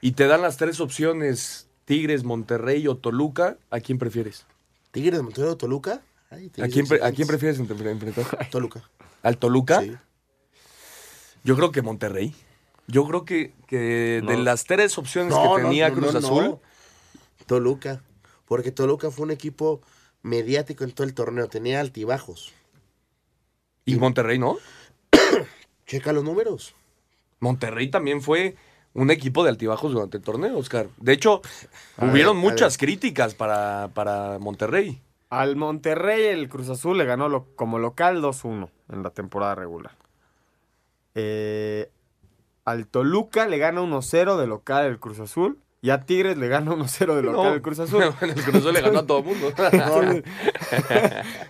y 0.00 0.12
te 0.12 0.26
dan 0.26 0.42
las 0.42 0.56
tres 0.56 0.80
opciones, 0.80 1.63
Tigres, 1.84 2.24
Monterrey 2.24 2.86
o 2.88 2.96
Toluca, 2.96 3.56
¿a 3.70 3.80
quién 3.80 3.98
prefieres? 3.98 4.46
¿Tigres, 4.90 5.22
Monterrey 5.22 5.50
o 5.50 5.56
Toluca? 5.56 6.02
Ay, 6.30 6.50
¿A 6.62 6.68
quién, 6.68 6.86
pre- 6.86 7.02
¿A 7.02 7.08
excelentes. 7.08 7.14
quién 7.16 7.28
prefieres 7.28 7.58
enfrentar? 7.60 8.48
Toluca. 8.50 8.88
¿Al 9.22 9.38
Toluca? 9.38 9.80
Sí. 9.82 9.92
Yo 11.44 11.56
creo 11.56 11.70
que 11.72 11.82
Monterrey. 11.82 12.34
Yo 12.86 13.06
creo 13.06 13.24
que, 13.24 13.52
que 13.66 14.22
de 14.26 14.36
las 14.38 14.64
tres 14.64 14.96
opciones 14.98 15.32
No, 15.32 15.56
que 15.56 15.62
tenía 15.62 15.88
no, 15.88 15.94
Cruz 15.94 16.12
no, 16.12 16.18
Azul, 16.18 16.44
no. 16.44 16.60
Toluca. 17.46 18.02
Porque 18.46 18.72
Toluca 18.72 19.10
fue 19.10 19.24
un 19.24 19.30
equipo 19.30 19.80
mediático 20.22 20.84
en 20.84 20.92
todo 20.92 21.06
el 21.06 21.14
torneo. 21.14 21.48
Tenía 21.48 21.80
altibajos. 21.80 22.52
y 23.84 23.96
Monterrey 23.96 24.38
no. 24.38 24.56
Checa 25.86 26.12
los 26.12 26.24
números. 26.24 26.74
Monterrey 27.40 27.88
también 27.90 28.22
fue 28.22 28.56
un 28.94 29.10
equipo 29.10 29.42
de 29.44 29.50
altibajos 29.50 29.92
durante 29.92 30.16
el 30.16 30.22
torneo, 30.22 30.56
Oscar. 30.56 30.86
De 30.98 31.12
hecho, 31.12 31.42
A 31.98 32.06
hubieron 32.06 32.40
ver, 32.40 32.50
muchas 32.50 32.78
críticas 32.78 33.34
para, 33.34 33.90
para 33.92 34.38
Monterrey. 34.38 35.00
Al 35.30 35.56
Monterrey 35.56 36.24
el 36.26 36.48
Cruz 36.48 36.68
Azul 36.70 36.96
le 36.96 37.04
ganó 37.04 37.28
lo- 37.28 37.46
como 37.56 37.78
local 37.78 38.22
2-1 38.22 38.70
en 38.92 39.02
la 39.02 39.10
temporada 39.10 39.54
regular. 39.56 39.92
Eh, 41.14 41.90
al 42.64 42.86
Toluca 42.86 43.46
le 43.46 43.58
gana 43.58 43.80
1-0 43.82 44.36
de 44.38 44.46
local 44.46 44.86
el 44.86 44.98
Cruz 44.98 45.20
Azul. 45.20 45.58
Y 45.84 45.90
a 45.90 46.00
Tigres 46.00 46.38
le 46.38 46.48
gana 46.48 46.70
1-0 46.72 47.14
de 47.14 47.22
local 47.22 47.44
No, 47.44 47.52
el 47.52 47.60
Cruz 47.60 47.78
Azul. 47.78 48.02
el 48.22 48.32
Cruz 48.34 48.54
Azul 48.54 48.72
le 48.72 48.80
ganó 48.80 49.00
a 49.00 49.06
todo 49.06 49.18
el 49.18 49.24
mundo. 49.26 49.52
Entonces, 49.70 50.24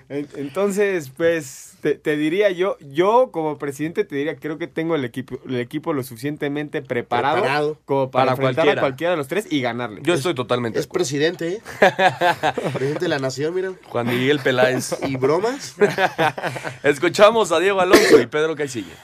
en- 0.08 0.28
entonces, 0.34 1.12
pues, 1.16 1.74
te, 1.80 1.94
te 1.94 2.16
diría 2.16 2.50
yo, 2.50 2.76
yo 2.80 3.30
como 3.30 3.58
presidente 3.58 4.04
te 4.04 4.16
diría, 4.16 4.34
creo 4.34 4.58
que 4.58 4.66
tengo 4.66 4.96
el 4.96 5.04
equipo, 5.04 5.38
el 5.46 5.60
equipo 5.60 5.92
lo 5.92 6.02
suficientemente 6.02 6.82
preparado, 6.82 7.36
Preparado. 7.36 7.78
como 7.84 8.10
para, 8.10 8.24
Para 8.24 8.32
enfrentar 8.32 8.54
cualquiera. 8.64 8.80
a 8.80 8.82
cualquiera 8.82 9.10
de 9.12 9.16
los 9.18 9.28
tres 9.28 9.46
y 9.50 9.60
ganarle. 9.60 10.00
Yo 10.02 10.14
estoy 10.14 10.34
totalmente. 10.34 10.80
Es 10.80 10.88
presidente, 10.88 11.48
¿eh? 11.52 11.62
presidente 12.72 13.04
de 13.04 13.08
la 13.08 13.20
nación, 13.20 13.54
miren. 13.54 13.78
Juan 13.88 14.08
Miguel 14.08 14.40
Peláez. 14.40 14.96
¿Y 15.06 15.16
bromas? 15.16 15.76
Escuchamos 16.82 17.52
a 17.52 17.60
Diego 17.60 17.80
Alonso 17.80 18.20
y 18.20 18.26
Pedro 18.26 18.56
Caicilla. 18.56 18.94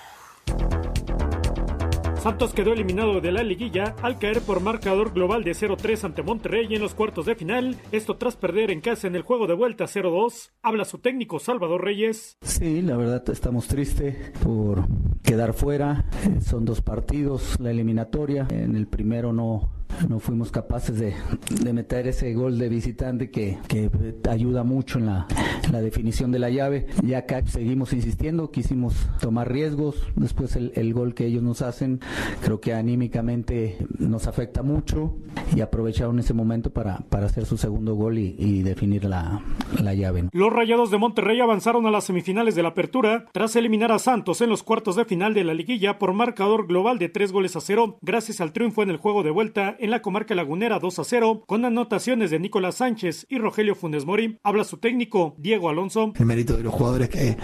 Santos 2.20 2.52
quedó 2.52 2.74
eliminado 2.74 3.22
de 3.22 3.32
la 3.32 3.42
liguilla 3.42 3.94
al 4.02 4.18
caer 4.18 4.42
por 4.42 4.60
marcador 4.60 5.14
global 5.14 5.42
de 5.42 5.52
0-3 5.52 6.04
ante 6.04 6.22
Monterrey 6.22 6.66
en 6.74 6.82
los 6.82 6.94
cuartos 6.94 7.24
de 7.24 7.34
final, 7.34 7.78
esto 7.92 8.18
tras 8.18 8.36
perder 8.36 8.70
en 8.70 8.82
casa 8.82 9.06
en 9.06 9.16
el 9.16 9.22
juego 9.22 9.46
de 9.46 9.54
vuelta 9.54 9.86
0-2. 9.86 10.50
Habla 10.60 10.84
su 10.84 10.98
técnico 10.98 11.38
Salvador 11.38 11.82
Reyes. 11.82 12.36
Sí, 12.42 12.82
la 12.82 12.98
verdad 12.98 13.24
estamos 13.30 13.68
tristes 13.68 14.32
por 14.42 14.84
quedar 15.22 15.52
fuera. 15.52 16.04
Son 16.40 16.64
dos 16.64 16.80
partidos, 16.80 17.58
la 17.60 17.70
eliminatoria. 17.70 18.46
En 18.50 18.76
el 18.76 18.86
primero 18.86 19.32
no, 19.32 19.70
no 20.08 20.18
fuimos 20.18 20.50
capaces 20.50 20.98
de, 20.98 21.14
de 21.62 21.72
meter 21.72 22.06
ese 22.06 22.32
gol 22.34 22.58
de 22.58 22.68
visitante 22.68 23.30
que, 23.30 23.58
que 23.68 23.90
ayuda 24.28 24.64
mucho 24.64 24.98
en 24.98 25.06
la, 25.06 25.26
la 25.70 25.80
definición 25.80 26.32
de 26.32 26.38
la 26.38 26.50
llave. 26.50 26.86
Ya 27.04 27.18
acá 27.18 27.42
seguimos 27.46 27.92
insistiendo, 27.92 28.50
quisimos 28.50 28.94
tomar 29.20 29.52
riesgos. 29.52 30.06
Después 30.16 30.56
el, 30.56 30.72
el 30.74 30.94
gol 30.94 31.14
que 31.14 31.26
ellos 31.26 31.42
nos 31.42 31.62
hacen, 31.62 32.00
creo 32.42 32.60
que 32.60 32.74
anímicamente 32.74 33.78
nos 33.98 34.26
afecta 34.26 34.62
mucho 34.62 35.16
y 35.54 35.60
aprovecharon 35.60 36.18
ese 36.18 36.34
momento 36.34 36.70
para, 36.70 36.98
para 37.08 37.26
hacer 37.26 37.44
su 37.44 37.56
segundo 37.56 37.94
gol 37.94 38.18
y, 38.18 38.34
y 38.38 38.62
definir 38.62 39.04
la, 39.04 39.42
la 39.82 39.94
llave. 39.94 40.28
Los 40.32 40.52
Rayados 40.52 40.90
de 40.90 40.98
Monterrey 40.98 41.40
avanzaron 41.40 41.86
a 41.86 41.90
las 41.90 42.04
semifinales 42.04 42.54
de 42.54 42.62
la 42.62 42.70
Apertura 42.70 43.26
tras 43.32 43.54
eliminar 43.56 43.92
a 43.92 43.98
Santos 43.98 44.40
en 44.40 44.48
los 44.50 44.62
cuartos 44.62 44.96
de 44.96 45.02
final 45.10 45.34
de 45.34 45.42
la 45.42 45.54
liguilla 45.54 45.98
por 45.98 46.12
marcador 46.12 46.68
global 46.68 47.00
de 47.00 47.08
3 47.08 47.32
goles 47.32 47.56
a 47.56 47.60
0, 47.60 47.98
gracias 48.00 48.40
al 48.40 48.52
triunfo 48.52 48.84
en 48.84 48.90
el 48.90 48.96
juego 48.96 49.24
de 49.24 49.32
vuelta 49.32 49.74
en 49.80 49.90
la 49.90 50.02
comarca 50.02 50.36
lagunera 50.36 50.78
2 50.78 51.00
a 51.00 51.04
0, 51.04 51.42
con 51.48 51.64
anotaciones 51.64 52.30
de 52.30 52.38
Nicolás 52.38 52.76
Sánchez 52.76 53.26
y 53.28 53.38
Rogelio 53.38 53.74
Funes 53.74 54.06
Mori. 54.06 54.38
Habla 54.44 54.62
su 54.62 54.76
técnico 54.76 55.34
Diego 55.36 55.68
Alonso. 55.68 56.12
el 56.16 56.26
mérito 56.26 56.56
de 56.56 56.62
los 56.62 56.72
jugadores 56.72 57.08
que, 57.08 57.36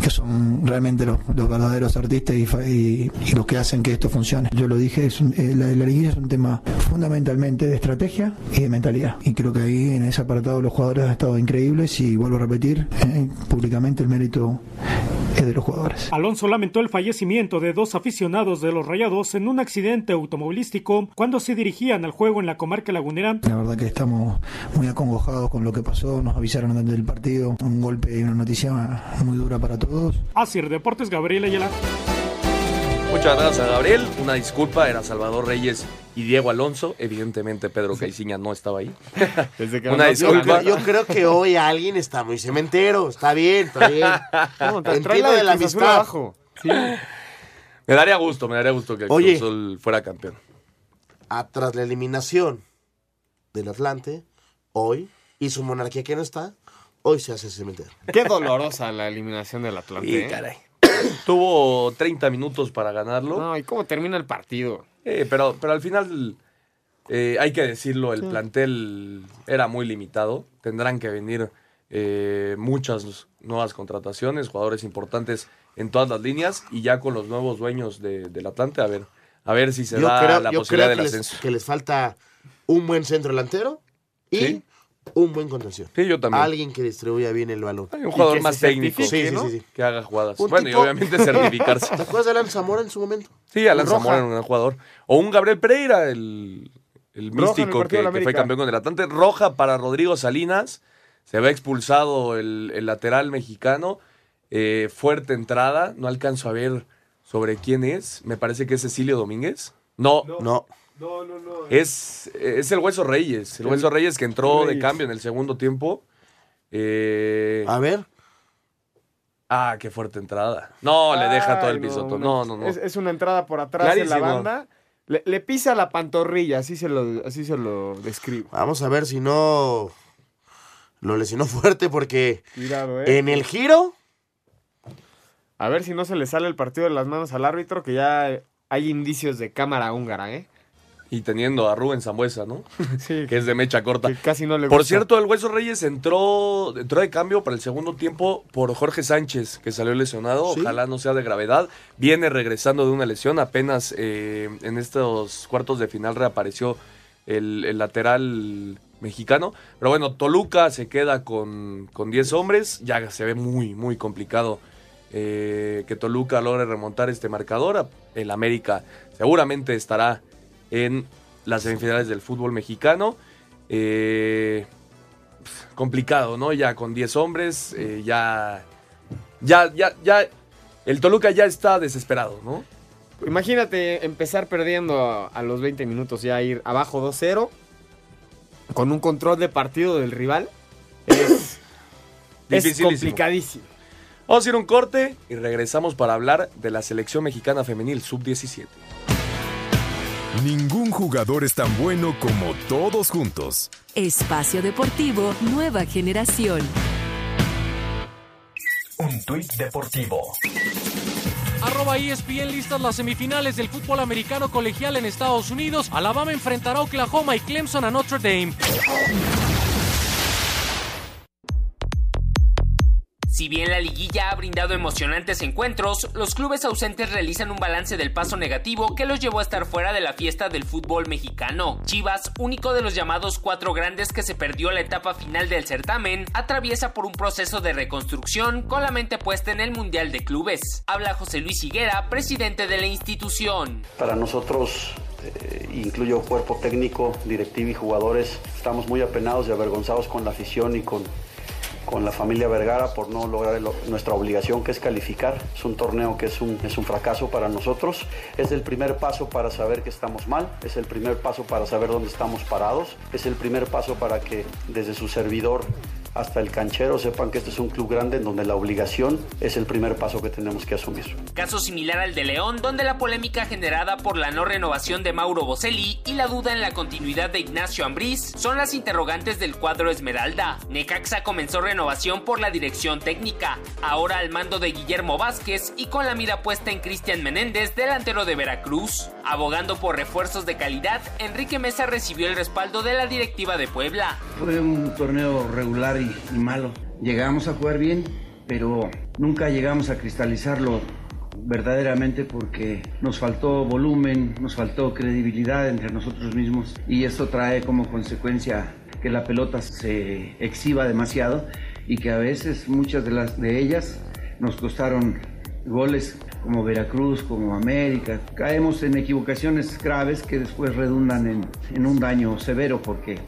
que 0.00 0.10
son 0.10 0.64
realmente 0.64 1.04
los, 1.04 1.18
los 1.34 1.48
verdaderos 1.48 1.96
artistas 1.96 2.36
y, 2.36 2.44
y- 2.70 3.10
y 3.26 3.32
los 3.34 3.44
que 3.46 3.56
hacen 3.56 3.82
que 3.82 3.92
esto 3.92 4.08
funcione. 4.08 4.48
Yo 4.54 4.68
lo 4.68 4.76
dije, 4.76 5.06
es 5.06 5.20
un- 5.20 5.34
eh, 5.36 5.54
la, 5.56 5.66
la 5.66 5.84
liguilla 5.86 6.10
es 6.10 6.16
un 6.16 6.28
tema 6.28 6.62
fundamentalmente 6.88 7.66
de 7.66 7.74
estrategia 7.74 8.32
y 8.56 8.60
de 8.60 8.68
mentalidad. 8.68 9.16
Y 9.24 9.34
creo 9.34 9.52
que 9.52 9.60
ahí 9.62 9.90
en 9.90 10.04
ese 10.04 10.20
apartado 10.22 10.62
los 10.62 10.72
jugadores 10.72 11.04
han 11.06 11.10
estado 11.10 11.36
increíbles 11.36 11.98
y 12.00 12.14
vuelvo 12.16 12.36
a 12.36 12.40
repetir, 12.40 12.86
eh, 13.04 13.28
públicamente 13.48 14.04
el 14.04 14.08
mérito 14.08 14.60
es 15.36 15.46
de 15.46 15.52
los 15.52 15.64
jugadores. 15.64 16.12
Alonso 16.12 16.48
lamentó 16.48 16.80
el 16.80 16.88
fallecimiento 17.12 17.58
de 17.58 17.72
dos 17.72 17.94
aficionados 17.94 18.60
de 18.60 18.70
los 18.70 18.86
Rayados 18.86 19.34
en 19.34 19.48
un 19.48 19.60
accidente 19.60 20.12
automovilístico 20.12 21.08
cuando 21.14 21.40
se 21.40 21.54
dirigían 21.54 22.04
al 22.04 22.10
juego 22.10 22.40
en 22.40 22.44
la 22.44 22.58
comarca 22.58 22.92
lagunera. 22.92 23.40
La 23.48 23.56
verdad 23.56 23.78
que 23.78 23.86
estamos 23.86 24.38
muy 24.74 24.88
acongojados 24.88 25.48
con 25.48 25.64
lo 25.64 25.72
que 25.72 25.82
pasó, 25.82 26.20
nos 26.20 26.36
avisaron 26.36 26.72
antes 26.72 26.92
del 26.92 27.04
partido, 27.04 27.56
un 27.62 27.80
golpe 27.80 28.14
y 28.18 28.22
una 28.22 28.34
noticia 28.34 28.70
muy 29.24 29.38
dura 29.38 29.58
para 29.58 29.78
todos. 29.78 30.16
Asir 30.34 30.68
Deportes 30.68 31.08
Gabriel 31.08 31.44
Ayala. 31.44 31.70
Muchas 33.10 33.38
gracias 33.38 33.66
a 33.66 33.70
Gabriel. 33.70 34.06
Una 34.22 34.34
disculpa, 34.34 34.86
era 34.90 35.02
Salvador 35.02 35.46
Reyes 35.46 35.86
y 36.14 36.24
Diego 36.24 36.50
Alonso. 36.50 36.94
Evidentemente 36.98 37.70
Pedro 37.70 37.96
Caiciña 37.96 38.36
no 38.36 38.52
estaba 38.52 38.80
ahí. 38.80 38.90
Una 39.90 40.12
Yo 40.12 40.30
disculpa. 40.34 40.60
creo, 40.60 40.76
yo 40.76 40.84
creo 40.84 41.06
que 41.06 41.24
hoy 41.24 41.56
alguien 41.56 41.96
está 41.96 42.22
muy 42.22 42.38
cementero. 42.38 43.08
Está 43.08 43.32
bien, 43.32 43.68
está 43.68 43.88
bien. 43.88 44.08
No, 44.60 44.78
Entiendo 44.92 45.32
de 45.32 45.42
la 45.42 45.52
amistad. 45.52 45.94
abajo. 45.94 46.34
Sí. 46.62 46.68
Me 46.68 47.94
daría 47.94 48.16
gusto, 48.16 48.48
me 48.48 48.56
daría 48.56 48.72
gusto 48.72 48.98
que 48.98 49.04
el 49.04 49.10
Oye. 49.10 49.38
Cruz 49.38 49.48
Azul 49.48 49.78
fuera 49.80 50.02
campeón. 50.02 50.34
Ah, 51.28 51.48
tras 51.50 51.74
la 51.74 51.82
eliminación 51.82 52.62
del 53.54 53.68
Atlante, 53.68 54.24
hoy, 54.72 55.08
y 55.38 55.50
su 55.50 55.62
monarquía 55.62 56.02
que 56.02 56.16
no 56.16 56.22
está, 56.22 56.54
hoy 57.02 57.20
se 57.20 57.32
hace 57.32 57.50
cementero. 57.50 57.90
Qué 58.12 58.24
dolorosa 58.24 58.92
la 58.92 59.08
eliminación 59.08 59.62
del 59.62 59.76
Atlante. 59.76 60.08
Sí, 60.08 60.16
¿eh? 60.16 60.28
caray. 60.28 60.56
Tuvo 61.26 61.92
30 61.92 62.30
minutos 62.30 62.70
para 62.70 62.92
ganarlo. 62.92 63.38
No, 63.38 63.56
¿y 63.56 63.62
cómo 63.62 63.84
termina 63.84 64.16
el 64.16 64.26
partido? 64.26 64.84
Eh, 65.04 65.26
pero, 65.28 65.56
pero 65.60 65.72
al 65.72 65.80
final, 65.80 66.36
eh, 67.08 67.36
hay 67.40 67.52
que 67.52 67.62
decirlo, 67.62 68.12
el 68.12 68.24
plantel 68.24 69.24
era 69.46 69.68
muy 69.68 69.86
limitado. 69.86 70.44
Tendrán 70.60 70.98
que 70.98 71.08
venir 71.08 71.50
eh, 71.90 72.56
muchas 72.58 73.28
nuevas 73.40 73.72
contrataciones, 73.72 74.48
jugadores 74.48 74.84
importantes 74.84 75.48
en 75.78 75.90
todas 75.90 76.08
las 76.08 76.20
líneas 76.20 76.64
y 76.70 76.82
ya 76.82 77.00
con 77.00 77.14
los 77.14 77.26
nuevos 77.28 77.58
dueños 77.58 78.00
de- 78.00 78.28
del 78.28 78.46
Atlante, 78.46 78.80
a 78.80 78.86
ver, 78.86 79.06
a 79.44 79.52
ver 79.52 79.72
si 79.72 79.86
se 79.86 80.00
yo 80.00 80.06
da 80.08 80.20
creo, 80.24 80.40
la 80.40 80.50
yo 80.50 80.58
posibilidad 80.60 80.88
creo 80.88 80.96
del 80.96 80.98
que 80.98 81.02
les, 81.04 81.14
ascenso. 81.14 81.40
que 81.42 81.50
les 81.50 81.64
falta 81.64 82.16
un 82.66 82.86
buen 82.86 83.04
centro 83.04 83.30
delantero 83.30 83.80
y 84.30 84.36
Sí. 84.38 84.62
un 85.14 85.32
buen 85.32 85.48
contención. 85.48 85.88
Sí, 85.96 86.06
yo 86.06 86.20
también. 86.20 86.42
Alguien 86.42 86.72
que 86.72 86.82
distribuya 86.82 87.32
bien 87.32 87.48
el 87.48 87.62
balón. 87.64 87.88
Hay 87.92 88.04
un 88.04 88.10
jugador 88.10 88.42
más 88.42 88.58
técnico 88.60 89.02
Sí, 89.02 89.08
sí, 89.08 89.28
sí, 89.28 89.50
sí. 89.50 89.62
que 89.72 89.82
haga 89.82 90.02
jugadas. 90.02 90.38
Un 90.38 90.50
bueno, 90.50 90.68
y 90.68 90.74
obviamente 90.74 91.16
certificarse. 91.18 91.86
¿Te 91.96 92.02
acuerdas 92.02 92.26
de 92.26 92.30
Alan 92.32 92.46
Zamora 92.48 92.82
en 92.82 92.90
su 92.90 93.00
momento? 93.00 93.30
Sí, 93.46 93.66
Alan 93.66 93.86
Roja. 93.86 93.98
Zamora 93.98 94.16
era 94.16 94.24
un 94.26 94.30
gran 94.32 94.42
jugador. 94.42 94.76
O 95.06 95.16
un 95.16 95.30
Gabriel 95.30 95.58
Pereira, 95.58 96.10
el, 96.10 96.70
el 97.14 97.32
místico 97.32 97.84
que, 97.88 98.02
fue 98.22 98.34
campeón 98.34 98.58
con 98.58 98.68
el 98.68 98.74
Atlante. 98.74 99.06
Roja 99.06 99.54
para 99.54 99.78
Rodrigo 99.78 100.16
Salinas. 100.18 100.82
Se 101.24 101.40
ve 101.40 101.50
expulsado 101.50 102.36
el, 102.38 102.70
el 102.74 102.84
lateral 102.86 103.30
mexicano. 103.30 103.98
Eh, 104.50 104.88
fuerte 104.94 105.34
entrada. 105.34 105.94
No 105.96 106.08
alcanzo 106.08 106.48
a 106.48 106.52
ver 106.52 106.86
sobre 107.22 107.56
quién 107.56 107.84
es. 107.84 108.24
Me 108.24 108.36
parece 108.36 108.66
que 108.66 108.74
es 108.74 108.82
Cecilio 108.82 109.16
Domínguez. 109.16 109.74
No. 109.96 110.22
No. 110.40 110.66
No, 110.98 111.24
no, 111.24 111.38
no. 111.38 111.66
Es, 111.70 112.26
es 112.34 112.72
el 112.72 112.80
Hueso 112.80 113.04
Reyes. 113.04 113.60
El 113.60 113.66
El- 113.66 113.72
Hueso 113.72 113.88
Reyes 113.90 114.18
que 114.18 114.24
entró 114.24 114.66
de 114.66 114.78
cambio 114.78 115.04
en 115.04 115.12
el 115.12 115.20
segundo 115.20 115.56
tiempo. 115.56 116.02
Eh, 116.72 117.64
A 117.68 117.78
ver. 117.78 118.04
Ah, 119.48 119.76
qué 119.78 119.90
fuerte 119.90 120.18
entrada. 120.18 120.72
No, 120.82 121.16
le 121.16 121.26
deja 121.28 121.58
todo 121.60 121.70
el 121.70 121.82
Ay, 121.82 121.90
no, 121.90 122.18
No, 122.18 122.44
no, 122.44 122.56
no. 122.58 122.66
Es, 122.66 122.76
es 122.76 122.96
una 122.96 123.10
entrada 123.10 123.46
por 123.46 123.60
atrás 123.60 123.94
de 123.94 124.04
la 124.04 124.16
Clarísimo. 124.16 124.34
banda. 124.34 124.66
Le, 125.06 125.22
le 125.24 125.40
pisa 125.40 125.74
la 125.74 125.88
pantorrilla, 125.88 126.58
así 126.58 126.76
se 126.76 126.88
lo, 126.88 127.24
así 127.24 127.44
se 127.46 127.56
lo 127.56 127.94
describo. 128.02 128.50
Vamos 128.52 128.82
a 128.82 128.88
ver 128.90 129.06
si 129.06 129.20
no 129.20 129.90
lo 131.00 131.16
lesionó 131.16 131.46
fuerte 131.46 131.88
porque 131.88 132.42
Cuidado, 132.54 133.00
eh. 133.02 133.18
en 133.18 133.28
el 133.30 133.42
giro 133.44 133.94
A 135.58 135.68
ver 135.68 135.82
si 135.82 135.92
no 135.94 136.04
se 136.04 136.16
le 136.16 136.26
sale 136.26 136.46
el 136.46 136.54
partido 136.54 136.88
de 136.88 136.94
las 136.94 137.06
manos 137.06 137.32
al 137.32 137.44
árbitro, 137.44 137.82
que 137.82 137.94
ya 137.94 138.40
hay 138.68 138.88
indicios 138.90 139.38
de 139.38 139.52
cámara 139.52 139.92
húngara, 139.92 140.32
¿eh? 140.32 140.46
Y 141.10 141.22
teniendo 141.22 141.70
a 141.70 141.74
Rubén 141.74 142.02
Zambuesa, 142.02 142.44
¿no? 142.44 142.64
Sí. 142.98 143.24
que 143.28 143.38
es 143.38 143.46
de 143.46 143.54
mecha 143.54 143.82
corta. 143.82 144.10
casi 144.22 144.46
no 144.46 144.58
le 144.58 144.68
Por 144.68 144.78
gusta. 144.80 144.88
cierto, 144.88 145.18
el 145.18 145.24
Hueso 145.24 145.48
Reyes 145.48 145.82
entró, 145.82 146.76
entró 146.76 147.00
de 147.00 147.08
cambio 147.08 147.42
para 147.42 147.54
el 147.54 147.62
segundo 147.62 147.94
tiempo 147.96 148.44
por 148.52 148.72
Jorge 148.74 149.02
Sánchez, 149.02 149.58
que 149.58 149.72
salió 149.72 149.94
lesionado. 149.94 150.52
Sí. 150.52 150.60
Ojalá 150.60 150.86
no 150.86 150.98
sea 150.98 151.14
de 151.14 151.22
gravedad. 151.22 151.68
Viene 151.96 152.28
regresando 152.28 152.84
de 152.84 152.92
una 152.92 153.06
lesión. 153.06 153.38
Apenas 153.38 153.94
eh, 153.96 154.50
en 154.62 154.76
estos 154.76 155.48
cuartos 155.48 155.78
de 155.78 155.88
final 155.88 156.14
reapareció 156.14 156.76
el, 157.26 157.64
el 157.64 157.78
lateral 157.78 158.78
mexicano. 159.00 159.54
Pero 159.78 159.88
bueno, 159.90 160.12
Toluca 160.12 160.70
se 160.70 160.88
queda 160.88 161.24
con, 161.24 161.88
con 161.94 162.10
10 162.10 162.34
hombres. 162.34 162.80
Ya 162.84 163.10
se 163.10 163.24
ve 163.24 163.34
muy, 163.34 163.74
muy 163.74 163.96
complicado 163.96 164.60
eh, 165.12 165.84
que 165.86 165.96
Toluca 165.96 166.40
logre 166.40 166.64
remontar 166.64 167.10
este 167.10 167.28
marcador. 167.28 167.88
El 168.14 168.30
América 168.30 168.84
seguramente 169.16 169.74
estará 169.74 170.20
en 170.70 171.06
las 171.44 171.62
semifinales 171.62 172.08
del 172.08 172.20
fútbol 172.20 172.52
mexicano. 172.52 173.16
Eh, 173.68 174.66
complicado, 175.74 176.36
¿no? 176.36 176.52
Ya 176.52 176.74
con 176.74 176.94
10 176.94 177.16
hombres, 177.16 177.74
eh, 177.76 178.02
ya, 178.04 178.64
ya, 179.40 179.72
ya, 179.74 179.94
ya, 180.02 180.26
el 180.84 181.00
Toluca 181.00 181.30
ya 181.30 181.44
está 181.44 181.78
desesperado, 181.78 182.40
¿no? 182.44 182.64
Imagínate 183.26 184.04
empezar 184.04 184.46
perdiendo 184.46 185.00
a, 185.00 185.26
a 185.28 185.42
los 185.42 185.60
20 185.60 185.86
minutos, 185.86 186.22
ya 186.22 186.40
ir 186.42 186.62
abajo 186.64 187.00
2-0, 187.00 187.48
con 188.74 188.92
un 188.92 189.00
control 189.00 189.38
de 189.38 189.48
partido 189.48 189.98
del 189.98 190.10
rival. 190.10 190.48
Es, 191.06 191.60
complicadísimo. 192.82 193.64
Vamos 194.28 194.44
a 194.44 194.50
ir 194.50 194.54
a 194.56 194.58
un 194.58 194.66
corte 194.66 195.16
y 195.30 195.36
regresamos 195.36 195.94
para 195.94 196.12
hablar 196.12 196.50
de 196.56 196.70
la 196.70 196.82
selección 196.82 197.24
mexicana 197.24 197.64
femenil 197.64 198.02
sub-17. 198.02 198.66
Ningún 200.44 200.90
jugador 200.90 201.44
es 201.44 201.54
tan 201.54 201.74
bueno 201.78 202.14
como 202.20 202.52
todos 202.68 203.08
juntos. 203.08 203.70
Espacio 203.94 204.60
Deportivo 204.60 205.32
Nueva 205.40 205.86
Generación. 205.86 206.60
Un 208.98 209.24
tuit 209.24 209.50
deportivo. 209.54 210.34
Arroba 211.62 211.96
ESPN 211.96 212.52
listas 212.52 212.82
las 212.82 212.96
semifinales 212.96 213.56
del 213.56 213.70
fútbol 213.70 214.00
americano 214.00 214.50
colegial 214.50 214.98
en 214.98 215.06
Estados 215.06 215.50
Unidos. 215.50 215.88
Alabama 215.90 216.34
enfrentará 216.34 216.80
a 216.80 216.82
Oklahoma 216.82 217.34
y 217.34 217.40
Clemson 217.40 217.82
a 217.86 217.90
Notre 217.90 218.18
Dame. 218.18 218.52
Si 223.38 223.48
bien 223.48 223.70
la 223.70 223.78
liguilla 223.78 224.30
ha 224.30 224.34
brindado 224.34 224.74
emocionantes 224.74 225.42
encuentros, 225.42 226.08
los 226.12 226.34
clubes 226.34 226.64
ausentes 226.64 227.12
realizan 227.12 227.52
un 227.52 227.56
balance 227.58 227.96
del 227.96 228.12
paso 228.12 228.36
negativo 228.36 228.96
que 228.96 229.06
los 229.06 229.20
llevó 229.20 229.38
a 229.38 229.42
estar 229.42 229.64
fuera 229.64 229.92
de 229.92 230.00
la 230.00 230.12
fiesta 230.12 230.48
del 230.48 230.64
fútbol 230.64 231.06
mexicano. 231.06 231.80
Chivas, 231.84 232.32
único 232.40 232.72
de 232.72 232.82
los 232.82 232.96
llamados 232.96 233.38
cuatro 233.38 233.74
grandes 233.74 234.12
que 234.12 234.24
se 234.24 234.34
perdió 234.34 234.72
la 234.72 234.80
etapa 234.80 235.14
final 235.14 235.48
del 235.48 235.66
certamen, 235.66 236.24
atraviesa 236.34 236.92
por 236.92 237.06
un 237.06 237.12
proceso 237.12 237.60
de 237.60 237.72
reconstrucción 237.72 238.62
con 238.62 238.82
la 238.82 238.90
mente 238.90 239.18
puesta 239.18 239.52
en 239.52 239.60
el 239.60 239.70
Mundial 239.70 240.10
de 240.10 240.24
Clubes. 240.24 240.82
Habla 240.88 241.14
José 241.14 241.38
Luis 241.38 241.62
Higuera, 241.62 242.08
presidente 242.10 242.66
de 242.66 242.78
la 242.78 242.86
institución. 242.86 243.84
Para 244.00 244.16
nosotros, 244.16 244.94
eh, 245.22 245.68
incluyo 245.72 246.22
cuerpo 246.22 246.58
técnico, 246.60 247.16
directivo 247.24 247.70
y 247.70 247.74
jugadores, 247.74 248.40
estamos 248.56 248.88
muy 248.88 249.00
apenados 249.00 249.46
y 249.46 249.52
avergonzados 249.52 250.08
con 250.08 250.24
la 250.24 250.32
afición 250.32 250.74
y 250.74 250.80
con, 250.80 251.04
con 251.84 252.04
la 252.04 252.12
familia 252.12 252.48
Vergara 252.48 252.94
por 252.94 253.08
no 253.08 253.26
lograr 253.26 253.60
nuestra 253.88 254.14
obligación 254.14 254.62
que 254.62 254.70
es 254.70 254.80
calificar. 254.80 255.38
Es 255.54 255.64
un 255.64 255.76
torneo 255.76 256.16
que 256.16 256.26
es 256.26 256.40
un, 256.40 256.58
es 256.64 256.78
un 256.78 256.84
fracaso 256.84 257.28
para 257.28 257.48
nosotros. 257.48 258.06
Es 258.36 258.52
el 258.52 258.62
primer 258.62 258.96
paso 258.96 259.28
para 259.28 259.50
saber 259.50 259.82
que 259.82 259.90
estamos 259.90 260.28
mal, 260.28 260.48
es 260.64 260.76
el 260.76 260.84
primer 260.84 261.18
paso 261.18 261.44
para 261.44 261.66
saber 261.66 261.90
dónde 261.90 262.08
estamos 262.08 262.42
parados, 262.44 262.96
es 263.12 263.26
el 263.26 263.34
primer 263.34 263.66
paso 263.66 263.94
para 263.94 264.20
que 264.20 264.44
desde 264.68 264.94
su 264.94 265.08
servidor 265.08 265.64
hasta 266.14 266.40
el 266.40 266.50
canchero 266.50 266.98
sepan 266.98 267.30
que 267.30 267.38
este 267.38 267.50
es 267.50 267.58
un 267.58 267.68
club 267.68 267.90
grande 267.90 268.18
en 268.18 268.24
donde 268.24 268.44
la 268.44 268.54
obligación 268.54 269.18
es 269.40 269.56
el 269.56 269.66
primer 269.66 269.96
paso 269.96 270.20
que 270.22 270.30
tenemos 270.30 270.66
que 270.66 270.74
asumir. 270.74 271.16
Caso 271.34 271.58
similar 271.58 271.98
al 271.98 272.14
de 272.14 272.24
León, 272.24 272.56
donde 272.62 272.84
la 272.84 272.98
polémica 272.98 273.46
generada 273.46 273.96
por 273.96 274.16
la 274.16 274.30
no 274.30 274.44
renovación 274.44 275.02
de 275.02 275.12
Mauro 275.12 275.44
Boselli 275.44 276.00
y 276.04 276.14
la 276.14 276.26
duda 276.26 276.52
en 276.52 276.60
la 276.60 276.72
continuidad 276.72 277.30
de 277.30 277.40
Ignacio 277.40 277.84
Ambriz 277.84 278.32
son 278.36 278.56
las 278.56 278.74
interrogantes 278.74 279.38
del 279.38 279.56
cuadro 279.56 279.90
Esmeralda. 279.90 280.58
Necaxa 280.68 281.22
comenzó 281.22 281.60
renovación 281.60 282.24
por 282.24 282.40
la 282.40 282.50
dirección 282.50 283.00
técnica, 283.00 283.58
ahora 283.82 284.18
al 284.18 284.30
mando 284.30 284.58
de 284.58 284.72
Guillermo 284.72 285.18
Vázquez 285.18 285.72
y 285.76 285.86
con 285.86 286.06
la 286.06 286.14
mira 286.14 286.42
puesta 286.42 286.70
en 286.70 286.80
Cristian 286.80 287.22
Menéndez, 287.22 287.74
delantero 287.74 288.24
de 288.24 288.34
Veracruz. 288.34 289.10
Abogando 289.24 289.76
por 289.76 289.96
refuerzos 289.96 290.46
de 290.46 290.56
calidad, 290.56 291.02
Enrique 291.18 291.58
Mesa 291.58 291.86
recibió 291.86 292.28
el 292.28 292.36
respaldo 292.36 292.82
de 292.82 292.94
la 292.94 293.06
directiva 293.06 293.56
de 293.56 293.68
Puebla. 293.68 294.18
Fue 294.38 294.58
un 294.58 294.94
torneo 294.94 295.46
regular 295.48 295.97
y, 296.00 296.38
malo. 296.38 296.72
Llegamos 297.02 297.48
a 297.48 297.54
jugar 297.54 297.78
bien, 297.78 298.04
pero 298.46 298.90
nunca 299.18 299.48
llegamos 299.50 299.90
a 299.90 299.98
cristalizarlo 299.98 300.80
verdaderamente 301.44 302.24
porque 302.24 302.82
nos 303.00 303.18
faltó 303.18 303.64
volumen, 303.64 304.34
nos 304.40 304.56
faltó 304.56 304.92
credibilidad 304.92 305.68
entre 305.68 305.90
nosotros 305.90 306.34
mismos 306.34 306.74
y 306.88 307.04
esto 307.04 307.28
trae 307.28 307.62
como 307.62 307.88
consecuencia 307.88 308.74
que 309.00 309.08
la 309.08 309.24
pelota 309.24 309.62
se 309.62 310.36
exhiba 310.40 310.88
demasiado 310.88 311.46
y 311.86 311.96
que 311.96 312.10
a 312.10 312.18
veces 312.18 312.68
muchas 312.68 313.04
de 313.04 313.12
las 313.12 313.40
de 313.40 313.58
ellas 313.58 314.02
nos 314.40 314.56
costaron 314.56 315.18
goles 315.64 316.18
como 316.42 316.64
Veracruz, 316.64 317.22
como 317.22 317.54
América. 317.54 318.20
Caemos 318.34 318.82
en 318.82 318.96
equivocaciones 318.96 319.78
graves 319.82 320.22
que 320.22 320.38
después 320.38 320.74
redundan 320.74 321.26
en, 321.26 321.46
en 321.74 321.86
un 321.86 321.98
daño 321.98 322.38
severo 322.38 322.80
porque 322.82 323.18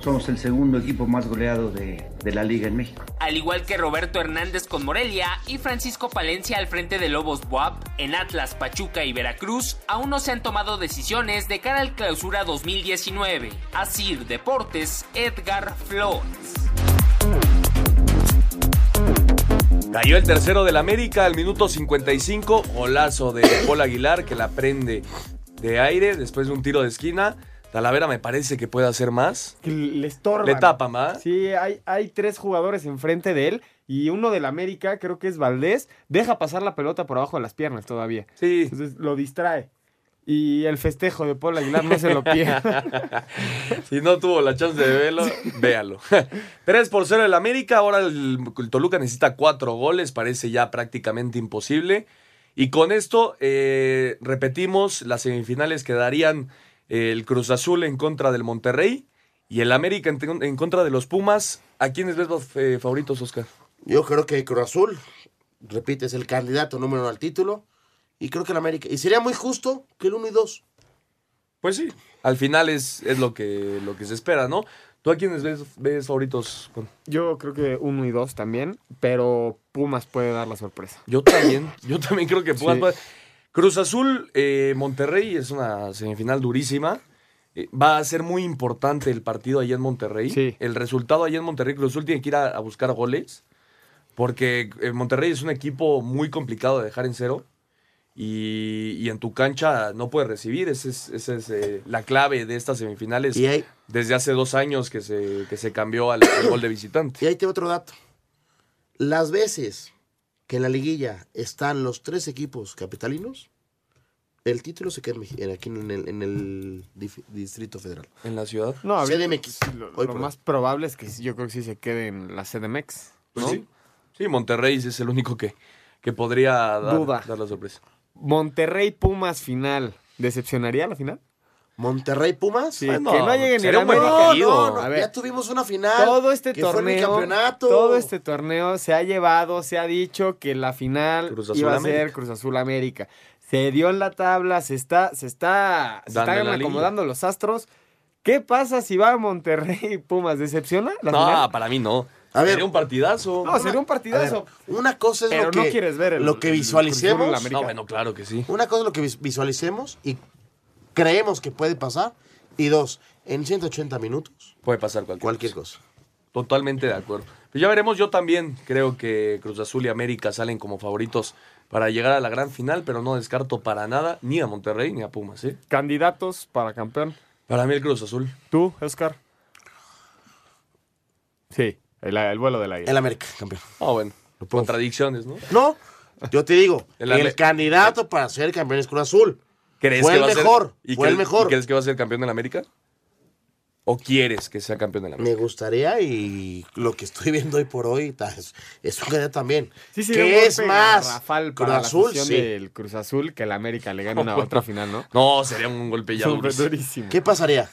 somos 0.00 0.28
el 0.28 0.38
segundo 0.38 0.78
equipo 0.78 1.06
más 1.06 1.28
goleado 1.28 1.70
de, 1.70 2.04
de 2.22 2.32
la 2.32 2.44
liga 2.44 2.68
en 2.68 2.76
México. 2.76 3.04
Al 3.18 3.36
igual 3.36 3.64
que 3.66 3.76
Roberto 3.76 4.20
Hernández 4.20 4.66
con 4.66 4.84
Morelia 4.84 5.28
y 5.46 5.58
Francisco 5.58 6.08
Palencia 6.08 6.58
al 6.58 6.66
frente 6.66 6.98
de 6.98 7.08
Lobos 7.08 7.48
Buap, 7.48 7.84
en 7.98 8.14
Atlas, 8.14 8.54
Pachuca 8.54 9.04
y 9.04 9.12
Veracruz 9.12 9.76
aún 9.86 10.10
no 10.10 10.20
se 10.20 10.32
han 10.32 10.42
tomado 10.42 10.78
decisiones 10.78 11.48
de 11.48 11.60
cara 11.60 11.80
al 11.80 11.94
clausura 11.94 12.44
2019. 12.44 13.50
Asir 13.74 14.26
Deportes, 14.26 15.04
Edgar 15.14 15.74
Flores. 15.76 16.24
Cayó 19.92 20.16
el 20.16 20.22
tercero 20.22 20.62
del 20.64 20.76
América 20.76 21.26
al 21.26 21.34
minuto 21.34 21.68
55. 21.68 22.62
Golazo 22.74 23.32
de 23.32 23.42
Paul 23.66 23.80
Aguilar 23.80 24.24
que 24.24 24.36
la 24.36 24.48
prende 24.48 25.02
de 25.60 25.80
aire 25.80 26.16
después 26.16 26.46
de 26.46 26.52
un 26.52 26.62
tiro 26.62 26.82
de 26.82 26.88
esquina. 26.88 27.36
Talavera 27.72 28.08
me 28.08 28.18
parece 28.18 28.56
que 28.56 28.66
puede 28.66 28.86
hacer 28.86 29.10
más. 29.10 29.56
Que 29.62 29.70
le 29.70 30.06
estorban. 30.06 30.46
Le 30.46 30.56
tapan, 30.56 30.96
¿ah? 30.96 31.14
Sí, 31.14 31.48
hay, 31.48 31.80
hay 31.86 32.08
tres 32.08 32.38
jugadores 32.38 32.84
enfrente 32.84 33.32
de 33.34 33.48
él 33.48 33.62
y 33.86 34.10
uno 34.10 34.30
del 34.30 34.44
América, 34.44 34.98
creo 34.98 35.18
que 35.18 35.28
es 35.28 35.38
Valdés, 35.38 35.88
deja 36.08 36.38
pasar 36.38 36.62
la 36.62 36.74
pelota 36.74 37.06
por 37.06 37.18
abajo 37.18 37.36
de 37.36 37.42
las 37.42 37.54
piernas 37.54 37.86
todavía. 37.86 38.26
Sí. 38.34 38.62
Entonces 38.70 38.96
lo 38.98 39.16
distrae. 39.16 39.68
Y 40.26 40.66
el 40.66 40.78
festejo 40.78 41.26
de 41.26 41.34
Paul 41.34 41.58
Aguilar 41.58 41.84
no 41.84 41.98
se 41.98 42.12
lo 42.12 42.22
pierda. 42.22 43.26
si 43.88 44.00
no 44.00 44.18
tuvo 44.18 44.40
la 44.42 44.54
chance 44.54 44.80
de 44.80 44.96
verlo, 44.96 45.24
véalo. 45.58 45.98
3 46.66 46.88
por 46.88 47.06
0 47.06 47.24
el 47.24 47.34
América. 47.34 47.78
Ahora 47.78 47.98
el, 47.98 48.38
el 48.56 48.70
Toluca 48.70 48.98
necesita 48.98 49.34
cuatro 49.34 49.72
goles. 49.72 50.12
Parece 50.12 50.50
ya 50.50 50.70
prácticamente 50.70 51.38
imposible. 51.38 52.06
Y 52.54 52.70
con 52.70 52.92
esto, 52.92 53.36
eh, 53.40 54.18
repetimos, 54.20 55.02
las 55.02 55.22
semifinales 55.22 55.82
quedarían 55.82 56.48
el 56.90 57.24
Cruz 57.24 57.48
Azul 57.50 57.84
en 57.84 57.96
contra 57.96 58.30
del 58.32 58.44
Monterrey 58.44 59.06
Y 59.48 59.62
el 59.62 59.72
América 59.72 60.10
en, 60.10 60.42
en 60.42 60.56
contra 60.56 60.84
de 60.84 60.90
los 60.90 61.06
Pumas. 61.06 61.62
¿A 61.78 61.90
quiénes 61.92 62.16
ves 62.16 62.28
los 62.28 62.54
eh, 62.56 62.78
favoritos, 62.78 63.22
Oscar? 63.22 63.46
Yo 63.86 64.04
creo 64.04 64.26
que 64.26 64.44
Cruz 64.44 64.64
Azul, 64.64 64.98
repite, 65.60 66.04
es 66.06 66.12
el 66.14 66.26
candidato 66.26 66.78
número 66.78 67.00
uno 67.02 67.08
al 67.08 67.18
título. 67.18 67.64
Y 68.18 68.28
creo 68.28 68.44
que 68.44 68.52
el 68.52 68.58
América. 68.58 68.86
Y 68.90 68.98
sería 68.98 69.18
muy 69.20 69.32
justo 69.32 69.86
que 69.98 70.08
el 70.08 70.14
1 70.14 70.28
y 70.28 70.30
2. 70.30 70.64
Pues 71.60 71.76
sí. 71.76 71.88
Al 72.22 72.36
final 72.36 72.68
es, 72.68 73.02
es 73.04 73.18
lo, 73.18 73.32
que, 73.32 73.80
lo 73.82 73.96
que 73.96 74.04
se 74.04 74.12
espera, 74.14 74.46
¿no? 74.46 74.62
¿Tú 75.02 75.10
a 75.10 75.16
quiénes 75.16 75.42
ves, 75.42 75.60
ves 75.78 76.06
favoritos? 76.06 76.70
Yo 77.06 77.38
creo 77.38 77.54
que 77.54 77.78
uno 77.80 78.04
y 78.04 78.10
dos 78.10 78.34
también, 78.34 78.78
pero 79.00 79.58
Pumas 79.72 80.04
puede 80.04 80.30
dar 80.32 80.46
la 80.46 80.56
sorpresa. 80.56 81.02
Yo 81.06 81.22
también. 81.22 81.72
Yo 81.88 81.98
también 81.98 82.28
creo 82.28 82.44
que 82.44 82.52
Pumas 82.54 82.74
Sí. 82.74 82.80
puede- 82.80 82.94
Cruz 83.52 83.76
Azul, 83.78 84.30
eh, 84.34 84.74
Monterrey 84.76 85.36
es 85.36 85.50
una 85.50 85.92
semifinal 85.92 86.40
durísima. 86.40 87.00
Eh, 87.54 87.68
va 87.74 87.98
a 87.98 88.04
ser 88.04 88.22
muy 88.22 88.44
importante 88.44 89.10
el 89.10 89.22
partido 89.22 89.58
allá 89.60 89.74
en 89.74 89.80
Monterrey. 89.80 90.30
El 90.60 90.74
resultado 90.76 91.24
allá 91.24 91.38
en 91.38 91.44
Monterrey, 91.44 91.74
Cruz 91.74 91.92
Azul 91.92 92.04
tiene 92.04 92.22
que 92.22 92.28
ir 92.28 92.36
a, 92.36 92.48
a 92.48 92.60
buscar 92.60 92.92
goles. 92.92 93.42
Porque 94.14 94.70
eh, 94.80 94.92
Monterrey 94.92 95.30
es 95.32 95.42
un 95.42 95.50
equipo 95.50 96.00
muy 96.02 96.30
complicado 96.30 96.78
de 96.78 96.84
dejar 96.86 97.06
en 97.06 97.14
cero. 97.14 97.44
Y, 98.14 98.96
y 98.98 99.08
en 99.08 99.18
tu 99.18 99.32
cancha 99.32 99.92
no 99.94 100.10
puedes 100.10 100.28
recibir. 100.28 100.68
Esa 100.68 100.88
es, 100.88 101.08
esa 101.08 101.34
es, 101.34 101.52
la 101.86 102.02
clave 102.02 102.44
de 102.46 102.54
estas 102.56 102.78
semifinales. 102.78 103.36
Y 103.36 103.46
hay- 103.46 103.64
Desde 103.88 104.14
hace 104.14 104.32
dos 104.32 104.54
años 104.54 104.90
que 104.90 105.00
se, 105.00 105.46
que 105.48 105.56
se 105.56 105.72
cambió 105.72 106.12
al, 106.12 106.20
al 106.22 106.48
gol 106.48 106.60
de 106.60 106.68
visitante. 106.68 107.18
Y 107.24 107.28
ahí 107.28 107.34
te 107.36 107.46
otro 107.46 107.68
dato. 107.68 107.92
Las 108.98 109.30
veces 109.30 109.92
que 110.50 110.56
en 110.56 110.62
la 110.62 110.68
liguilla 110.68 111.28
están 111.32 111.84
los 111.84 112.02
tres 112.02 112.26
equipos 112.26 112.74
capitalinos, 112.74 113.50
el 114.44 114.64
título 114.64 114.90
se 114.90 115.00
queda 115.00 115.14
en 115.36 115.50
aquí 115.52 115.68
en 115.68 115.88
el, 115.92 116.08
en 116.08 116.22
el 116.24 116.84
dif- 116.98 117.22
Distrito 117.28 117.78
Federal. 117.78 118.08
¿En 118.24 118.34
la 118.34 118.44
ciudad? 118.46 118.74
No, 118.82 118.98
a 118.98 119.04
ver, 119.04 119.16
CDMX. 119.16 119.60
Lo, 119.76 119.92
Hoy 119.94 120.06
lo 120.08 120.12
por 120.12 120.20
más 120.20 120.36
probable 120.36 120.88
es 120.88 120.96
que 120.96 121.08
yo 121.08 121.36
creo 121.36 121.46
que 121.46 121.52
sí 121.52 121.62
se 121.62 121.76
quede 121.76 122.08
en 122.08 122.34
la 122.34 122.42
CDMX. 122.42 123.12
Pues 123.32 123.46
¿no? 123.46 123.52
sí. 123.52 123.64
Sí, 124.18 124.26
Monterrey 124.26 124.74
es 124.78 124.98
el 124.98 125.08
único 125.08 125.36
que, 125.36 125.54
que 126.00 126.12
podría 126.12 126.52
dar, 126.80 126.98
Duda. 126.98 127.22
dar 127.28 127.38
la 127.38 127.46
sorpresa. 127.46 127.80
Monterrey 128.14 128.90
Pumas 128.90 129.40
final. 129.42 129.94
¿Decepcionaría 130.18 130.88
la 130.88 130.96
final? 130.96 131.20
Monterrey 131.80 132.34
Pumas. 132.34 132.74
Sí, 132.74 132.86
Bueno, 132.86 133.10
que 133.10 133.18
no 133.20 133.34
llegue 133.34 133.54
ni 133.54 133.60
sería 133.60 133.72
la 133.72 133.78
un 133.80 133.86
buen 133.86 133.98
América. 133.98 134.46
No, 134.46 134.70
no, 134.74 134.80
A 134.80 134.88
ver, 134.88 134.98
ya 135.00 135.12
tuvimos 135.12 135.48
una 135.48 135.64
final. 135.64 136.04
todo 136.04 136.30
este 136.30 136.52
que 136.52 136.60
fue 136.60 136.82
mi 136.82 137.00
torneo, 137.00 137.10
campeonato. 137.10 137.68
todo 137.68 137.96
este 137.96 138.20
torneo 138.20 138.76
se 138.76 138.92
ha 138.92 139.02
llevado, 139.02 139.62
se 139.62 139.78
ha 139.78 139.86
dicho 139.86 140.38
que 140.38 140.54
la 140.54 140.72
final 140.74 141.30
Cruz 141.30 141.46
Azul 141.50 141.58
iba 141.58 141.72
a 141.72 141.76
América. 141.76 141.98
ser 142.02 142.12
Cruz 142.12 142.28
Azul 142.28 142.56
América. 142.58 143.08
Se 143.48 143.70
dio 143.72 143.88
en 143.88 143.98
la 143.98 144.10
tabla, 144.10 144.60
se 144.60 144.74
está, 144.74 145.10
se 145.14 145.26
está, 145.26 146.02
se 146.06 146.18
están 146.18 146.46
acomodando 146.48 147.04
los 147.06 147.24
astros. 147.24 147.66
¿Qué 148.22 148.42
pasa 148.42 148.82
si 148.82 148.98
va 148.98 149.12
a 149.12 149.16
Monterrey 149.16 149.96
Pumas? 150.06 150.38
¿Decepciona 150.38 150.92
la 151.00 151.10
No, 151.10 151.26
final? 151.26 151.50
para 151.50 151.68
mí 151.68 151.78
no. 151.78 152.06
A 152.34 152.42
ver. 152.42 152.50
Sería 152.50 152.64
un 152.66 152.72
partidazo. 152.72 153.42
No, 153.44 153.58
sería 153.58 153.80
un 153.80 153.86
partidazo. 153.86 154.44
ver, 154.66 154.76
una 154.78 154.98
cosa 154.98 155.24
es 155.24 155.30
Pero 155.30 155.44
lo 155.44 155.50
no 155.52 155.62
que, 155.64 155.70
quieres 155.70 155.96
ver 155.96 156.12
el- 156.12 156.24
lo 156.24 156.38
que 156.38 156.50
visualicemos. 156.50 157.50
No, 157.50 157.62
bueno, 157.62 157.86
claro 157.86 158.12
que 158.14 158.24
sí. 158.26 158.44
Una 158.48 158.68
cosa 158.68 158.80
es 158.82 158.84
lo 158.84 158.92
que 158.92 159.00
vis- 159.00 159.18
visualicemos 159.20 159.98
y 160.04 160.16
creemos 160.94 161.40
que 161.40 161.50
puede 161.50 161.76
pasar. 161.76 162.12
Y 162.56 162.68
dos, 162.68 163.00
en 163.24 163.46
180 163.46 163.98
minutos, 163.98 164.56
Puede 164.62 164.78
pasar 164.78 165.04
cualquier, 165.04 165.22
cualquier 165.22 165.54
cosa. 165.54 165.78
Totalmente 166.32 166.86
de 166.86 166.94
acuerdo. 166.94 167.24
Pues 167.50 167.62
ya 167.62 167.68
veremos, 167.68 167.96
yo 167.96 168.10
también 168.10 168.56
creo 168.66 168.96
que 168.96 169.40
Cruz 169.42 169.58
Azul 169.58 169.84
y 169.86 169.88
América 169.88 170.30
salen 170.32 170.58
como 170.58 170.78
favoritos 170.78 171.34
para 171.68 171.90
llegar 171.90 172.12
a 172.12 172.20
la 172.20 172.28
gran 172.28 172.50
final, 172.50 172.82
pero 172.84 173.02
no 173.02 173.14
descarto 173.14 173.60
para 173.60 173.88
nada 173.88 174.18
ni 174.22 174.40
a 174.40 174.46
Monterrey 174.46 174.92
ni 174.92 175.02
a 175.02 175.08
Pumas, 175.08 175.42
¿eh? 175.44 175.56
Candidatos 175.68 176.48
para 176.52 176.74
campeón. 176.74 177.14
Para 177.46 177.66
mí 177.66 177.74
el 177.74 177.80
Cruz 177.80 178.02
Azul. 178.02 178.28
¿Tú, 178.50 178.72
Oscar? 178.80 179.16
Sí, 181.50 181.78
el, 182.02 182.16
el 182.16 182.38
vuelo 182.38 182.60
del 182.60 182.72
aire. 182.72 182.90
El 182.90 182.96
América, 182.96 183.26
campeón. 183.38 183.62
Ah, 183.80 183.92
bueno. 183.92 184.12
Contradicciones, 184.48 185.26
¿no? 185.26 185.36
No, 185.50 185.76
yo 186.30 186.44
te 186.44 186.54
digo, 186.54 186.86
El 186.98 187.34
candidato 187.34 188.08
para 188.08 188.28
ser 188.28 188.52
campeón 188.52 188.80
es 188.80 188.86
Cruz 188.86 189.02
Azul. 189.02 189.40
¿Crees 189.80 190.02
Fue 190.02 190.12
que 190.12 190.16
el 190.18 190.22
va 190.22 190.26
a 190.26 190.30
ser- 190.30 190.44
mejor, 190.44 190.74
¿Y 190.84 190.94
fue 190.94 191.08
el 191.08 191.14
crees- 191.14 191.18
mejor. 191.18 191.46
¿y 191.46 191.48
crees 191.48 191.66
que 191.66 191.72
va 191.72 191.80
a 191.80 191.82
ser 191.82 191.96
campeón 191.96 192.20
de 192.20 192.26
la 192.26 192.32
América? 192.32 192.62
¿O 193.84 193.96
quieres 193.96 194.48
que 194.50 194.60
sea 194.60 194.76
campeón 194.76 195.04
de 195.04 195.10
la 195.10 195.16
América? 195.16 195.34
Me 195.36 195.42
gustaría 195.42 196.00
y 196.00 196.64
lo 196.76 196.92
que 196.92 197.04
estoy 197.06 197.32
viendo 197.32 197.56
hoy 197.56 197.64
por 197.64 197.86
hoy 197.86 198.14
es, 198.36 198.54
es 198.82 199.02
un 199.02 199.30
también. 199.30 199.70
Sí, 199.92 200.06
que 200.06 200.46
es 200.46 200.64
más? 200.64 201.22
Cruz 201.54 201.66
para 201.66 201.78
Azul, 201.78 202.02
la 202.04 202.08
afición 202.08 202.26
sí. 202.26 202.34
del 202.34 202.70
Cruz 202.70 202.94
Azul 202.94 203.32
que 203.34 203.44
el 203.44 203.52
América 203.52 203.92
le 203.94 204.04
gane 204.04 204.20
una 204.20 204.34
Bueno. 204.34 204.46
otra 204.46 204.62
final, 204.62 204.92
¿no? 204.92 205.04
No, 205.12 205.42
sería 205.44 205.66
un 205.68 205.90
golpe 205.90 206.16
ya 206.16 206.26
durísimo. 206.28 206.68
durísimo. 206.68 207.08
¿Qué 207.08 207.22
pasaría? 207.22 207.68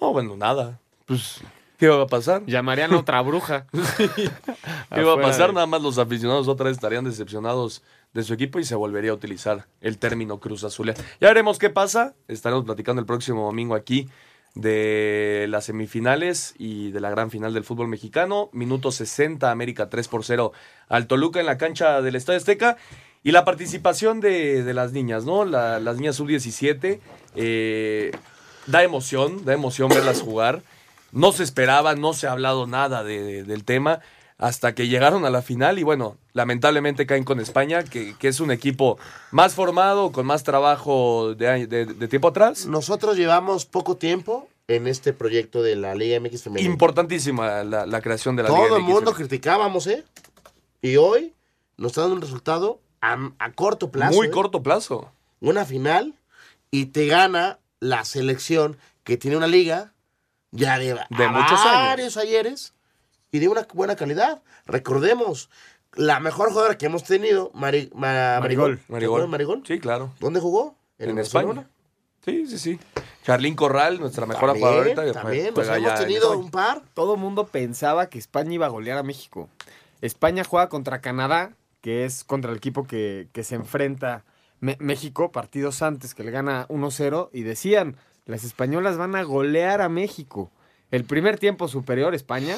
No, 0.00 0.12
bueno, 0.12 0.36
nada. 0.36 0.78
Pues, 1.04 1.40
¿qué 1.76 1.88
va 1.88 2.04
a 2.04 2.06
pasar? 2.06 2.46
Llamarían 2.46 2.92
a 2.94 2.98
otra 3.00 3.20
bruja. 3.20 3.66
¿Qué 4.94 5.02
va 5.02 5.14
a 5.14 5.20
pasar? 5.20 5.48
de- 5.48 5.54
Nada 5.54 5.66
más 5.66 5.82
los 5.82 5.98
aficionados 5.98 6.46
otra 6.48 6.66
vez 6.66 6.76
estarían 6.76 7.04
decepcionados 7.04 7.82
de 8.14 8.22
su 8.22 8.34
equipo 8.34 8.58
y 8.58 8.64
se 8.64 8.74
volvería 8.74 9.10
a 9.10 9.14
utilizar 9.14 9.66
el 9.80 9.98
término 9.98 10.40
Cruz 10.40 10.64
Azul. 10.64 10.92
Ya 11.20 11.28
veremos 11.28 11.58
qué 11.58 11.70
pasa. 11.70 12.14
Estaremos 12.26 12.64
platicando 12.64 13.00
el 13.00 13.06
próximo 13.06 13.44
domingo 13.46 13.74
aquí 13.74 14.08
de 14.54 15.46
las 15.48 15.66
semifinales 15.66 16.54
y 16.58 16.90
de 16.90 17.00
la 17.00 17.10
gran 17.10 17.30
final 17.30 17.54
del 17.54 17.64
fútbol 17.64 17.88
mexicano. 17.88 18.50
Minuto 18.52 18.90
60, 18.90 19.50
América 19.50 19.88
3 19.88 20.08
por 20.08 20.24
0 20.24 20.52
al 20.88 21.06
Toluca 21.06 21.38
en 21.40 21.46
la 21.46 21.58
cancha 21.58 22.02
del 22.02 22.16
Estadio 22.16 22.38
Azteca. 22.38 22.76
Y 23.22 23.32
la 23.32 23.44
participación 23.44 24.20
de, 24.20 24.62
de 24.64 24.74
las 24.74 24.92
niñas, 24.92 25.24
¿no? 25.24 25.44
La- 25.44 25.80
las 25.80 25.96
niñas 25.96 26.16
sub-17. 26.16 27.00
eh, 27.36 28.10
da 28.66 28.82
emoción, 28.82 29.44
da 29.44 29.52
emoción 29.54 29.88
verlas 29.90 30.20
jugar. 30.22 30.62
No 31.12 31.32
se 31.32 31.42
esperaba, 31.42 31.94
no 31.94 32.12
se 32.12 32.26
ha 32.26 32.32
hablado 32.32 32.66
nada 32.66 33.02
de- 33.04 33.22
de- 33.22 33.44
del 33.44 33.64
tema 33.64 34.00
hasta 34.38 34.74
que 34.74 34.86
llegaron 34.88 35.24
a 35.24 35.30
la 35.30 35.42
final 35.42 35.78
y 35.78 35.82
bueno, 35.82 36.16
lamentablemente 36.32 37.06
caen 37.06 37.24
con 37.24 37.40
España, 37.40 37.82
que, 37.82 38.14
que 38.16 38.28
es 38.28 38.38
un 38.40 38.50
equipo 38.52 38.96
más 39.32 39.54
formado, 39.54 40.12
con 40.12 40.24
más 40.26 40.44
trabajo 40.44 41.34
de, 41.34 41.66
de- 41.66 41.86
de 41.86 42.08
tiempo 42.08 42.28
atrás. 42.28 42.66
Nosotros 42.66 43.16
llevamos 43.16 43.66
poco 43.66 43.96
tiempo 43.96 44.48
en 44.68 44.86
este 44.86 45.12
proyecto 45.12 45.62
de 45.62 45.74
la 45.76 45.94
Liga 45.96 46.20
MX 46.20 46.42
Femenina. 46.44 46.70
Importantísima 46.70 47.64
la, 47.64 47.84
la 47.86 48.00
creación 48.00 48.36
de 48.36 48.44
la 48.44 48.50
Liga 48.50 48.68
Todo 48.68 48.76
el 48.76 48.82
MX. 48.84 48.92
mundo 48.94 49.12
criticábamos, 49.14 49.86
¿eh? 49.88 50.04
Y 50.82 50.96
hoy 50.96 51.34
nos 51.76 51.90
está 51.92 52.02
dando 52.02 52.16
un 52.16 52.22
resultado 52.22 52.80
a, 53.00 53.16
a 53.40 53.52
corto 53.52 53.90
plazo. 53.90 54.14
Muy 54.14 54.28
¿eh? 54.28 54.30
corto 54.30 54.62
plazo. 54.62 55.10
Una 55.40 55.64
final 55.64 56.14
y 56.70 56.86
te 56.86 57.06
gana 57.06 57.58
la 57.80 58.04
selección 58.04 58.76
que 59.04 59.16
tiene 59.16 59.36
una 59.36 59.46
liga 59.48 59.94
ya 60.52 60.78
de, 60.78 60.86
De 61.10 61.28
muchos 61.28 61.60
años. 61.60 61.72
varios 61.88 62.16
ayeres 62.16 62.74
y 63.30 63.38
de 63.38 63.48
una 63.48 63.66
buena 63.74 63.96
calidad. 63.96 64.42
Recordemos, 64.66 65.50
la 65.94 66.20
mejor 66.20 66.50
jugadora 66.50 66.78
que 66.78 66.86
hemos 66.86 67.04
tenido, 67.04 67.50
Mari- 67.54 67.90
Ma- 67.94 68.38
Marigol. 68.40 68.78
¿Te 68.78 68.96
acuerdas 69.04 69.22
de 69.22 69.30
Marigol? 69.30 69.62
Sí, 69.66 69.78
claro. 69.80 70.12
¿Dónde 70.20 70.40
jugó? 70.40 70.76
En, 70.98 71.18
España. 71.18 71.68
Sí, 72.24 72.46
sí, 72.46 72.58
sí. 72.58 72.78
Charlín 73.24 73.54
Corral, 73.54 74.00
nuestra 74.00 74.26
mejor 74.26 74.50
jugadora 74.56 74.78
ahorita. 75.02 75.12
también, 75.12 75.54
nos 75.54 75.68
hemos 75.68 75.94
tenido 76.00 76.24
España. 76.24 76.36
un 76.44 76.50
par. 76.50 76.82
Todo 76.94 77.14
el 77.14 77.20
mundo 77.20 77.46
pensaba 77.46 78.08
que 78.08 78.18
España 78.18 78.52
iba 78.54 78.66
a 78.66 78.70
golear 78.70 78.98
a 78.98 79.02
México. 79.02 79.48
España 80.00 80.44
juega 80.44 80.68
contra 80.68 81.00
Canadá, 81.00 81.52
que 81.80 82.04
es 82.04 82.24
contra 82.24 82.50
el 82.50 82.56
equipo 82.56 82.86
que, 82.86 83.28
que 83.32 83.44
se 83.44 83.54
enfrenta 83.54 84.24
Me- 84.60 84.76
México, 84.80 85.30
partidos 85.30 85.82
antes, 85.82 86.14
que 86.14 86.24
le 86.24 86.30
gana 86.32 86.66
1-0, 86.68 87.30
y 87.32 87.42
decían, 87.42 87.96
las 88.26 88.44
españolas 88.44 88.96
van 88.96 89.14
a 89.14 89.22
golear 89.22 89.80
a 89.80 89.88
México. 89.88 90.50
El 90.90 91.04
primer 91.04 91.38
tiempo 91.38 91.68
superior 91.68 92.14
España, 92.14 92.56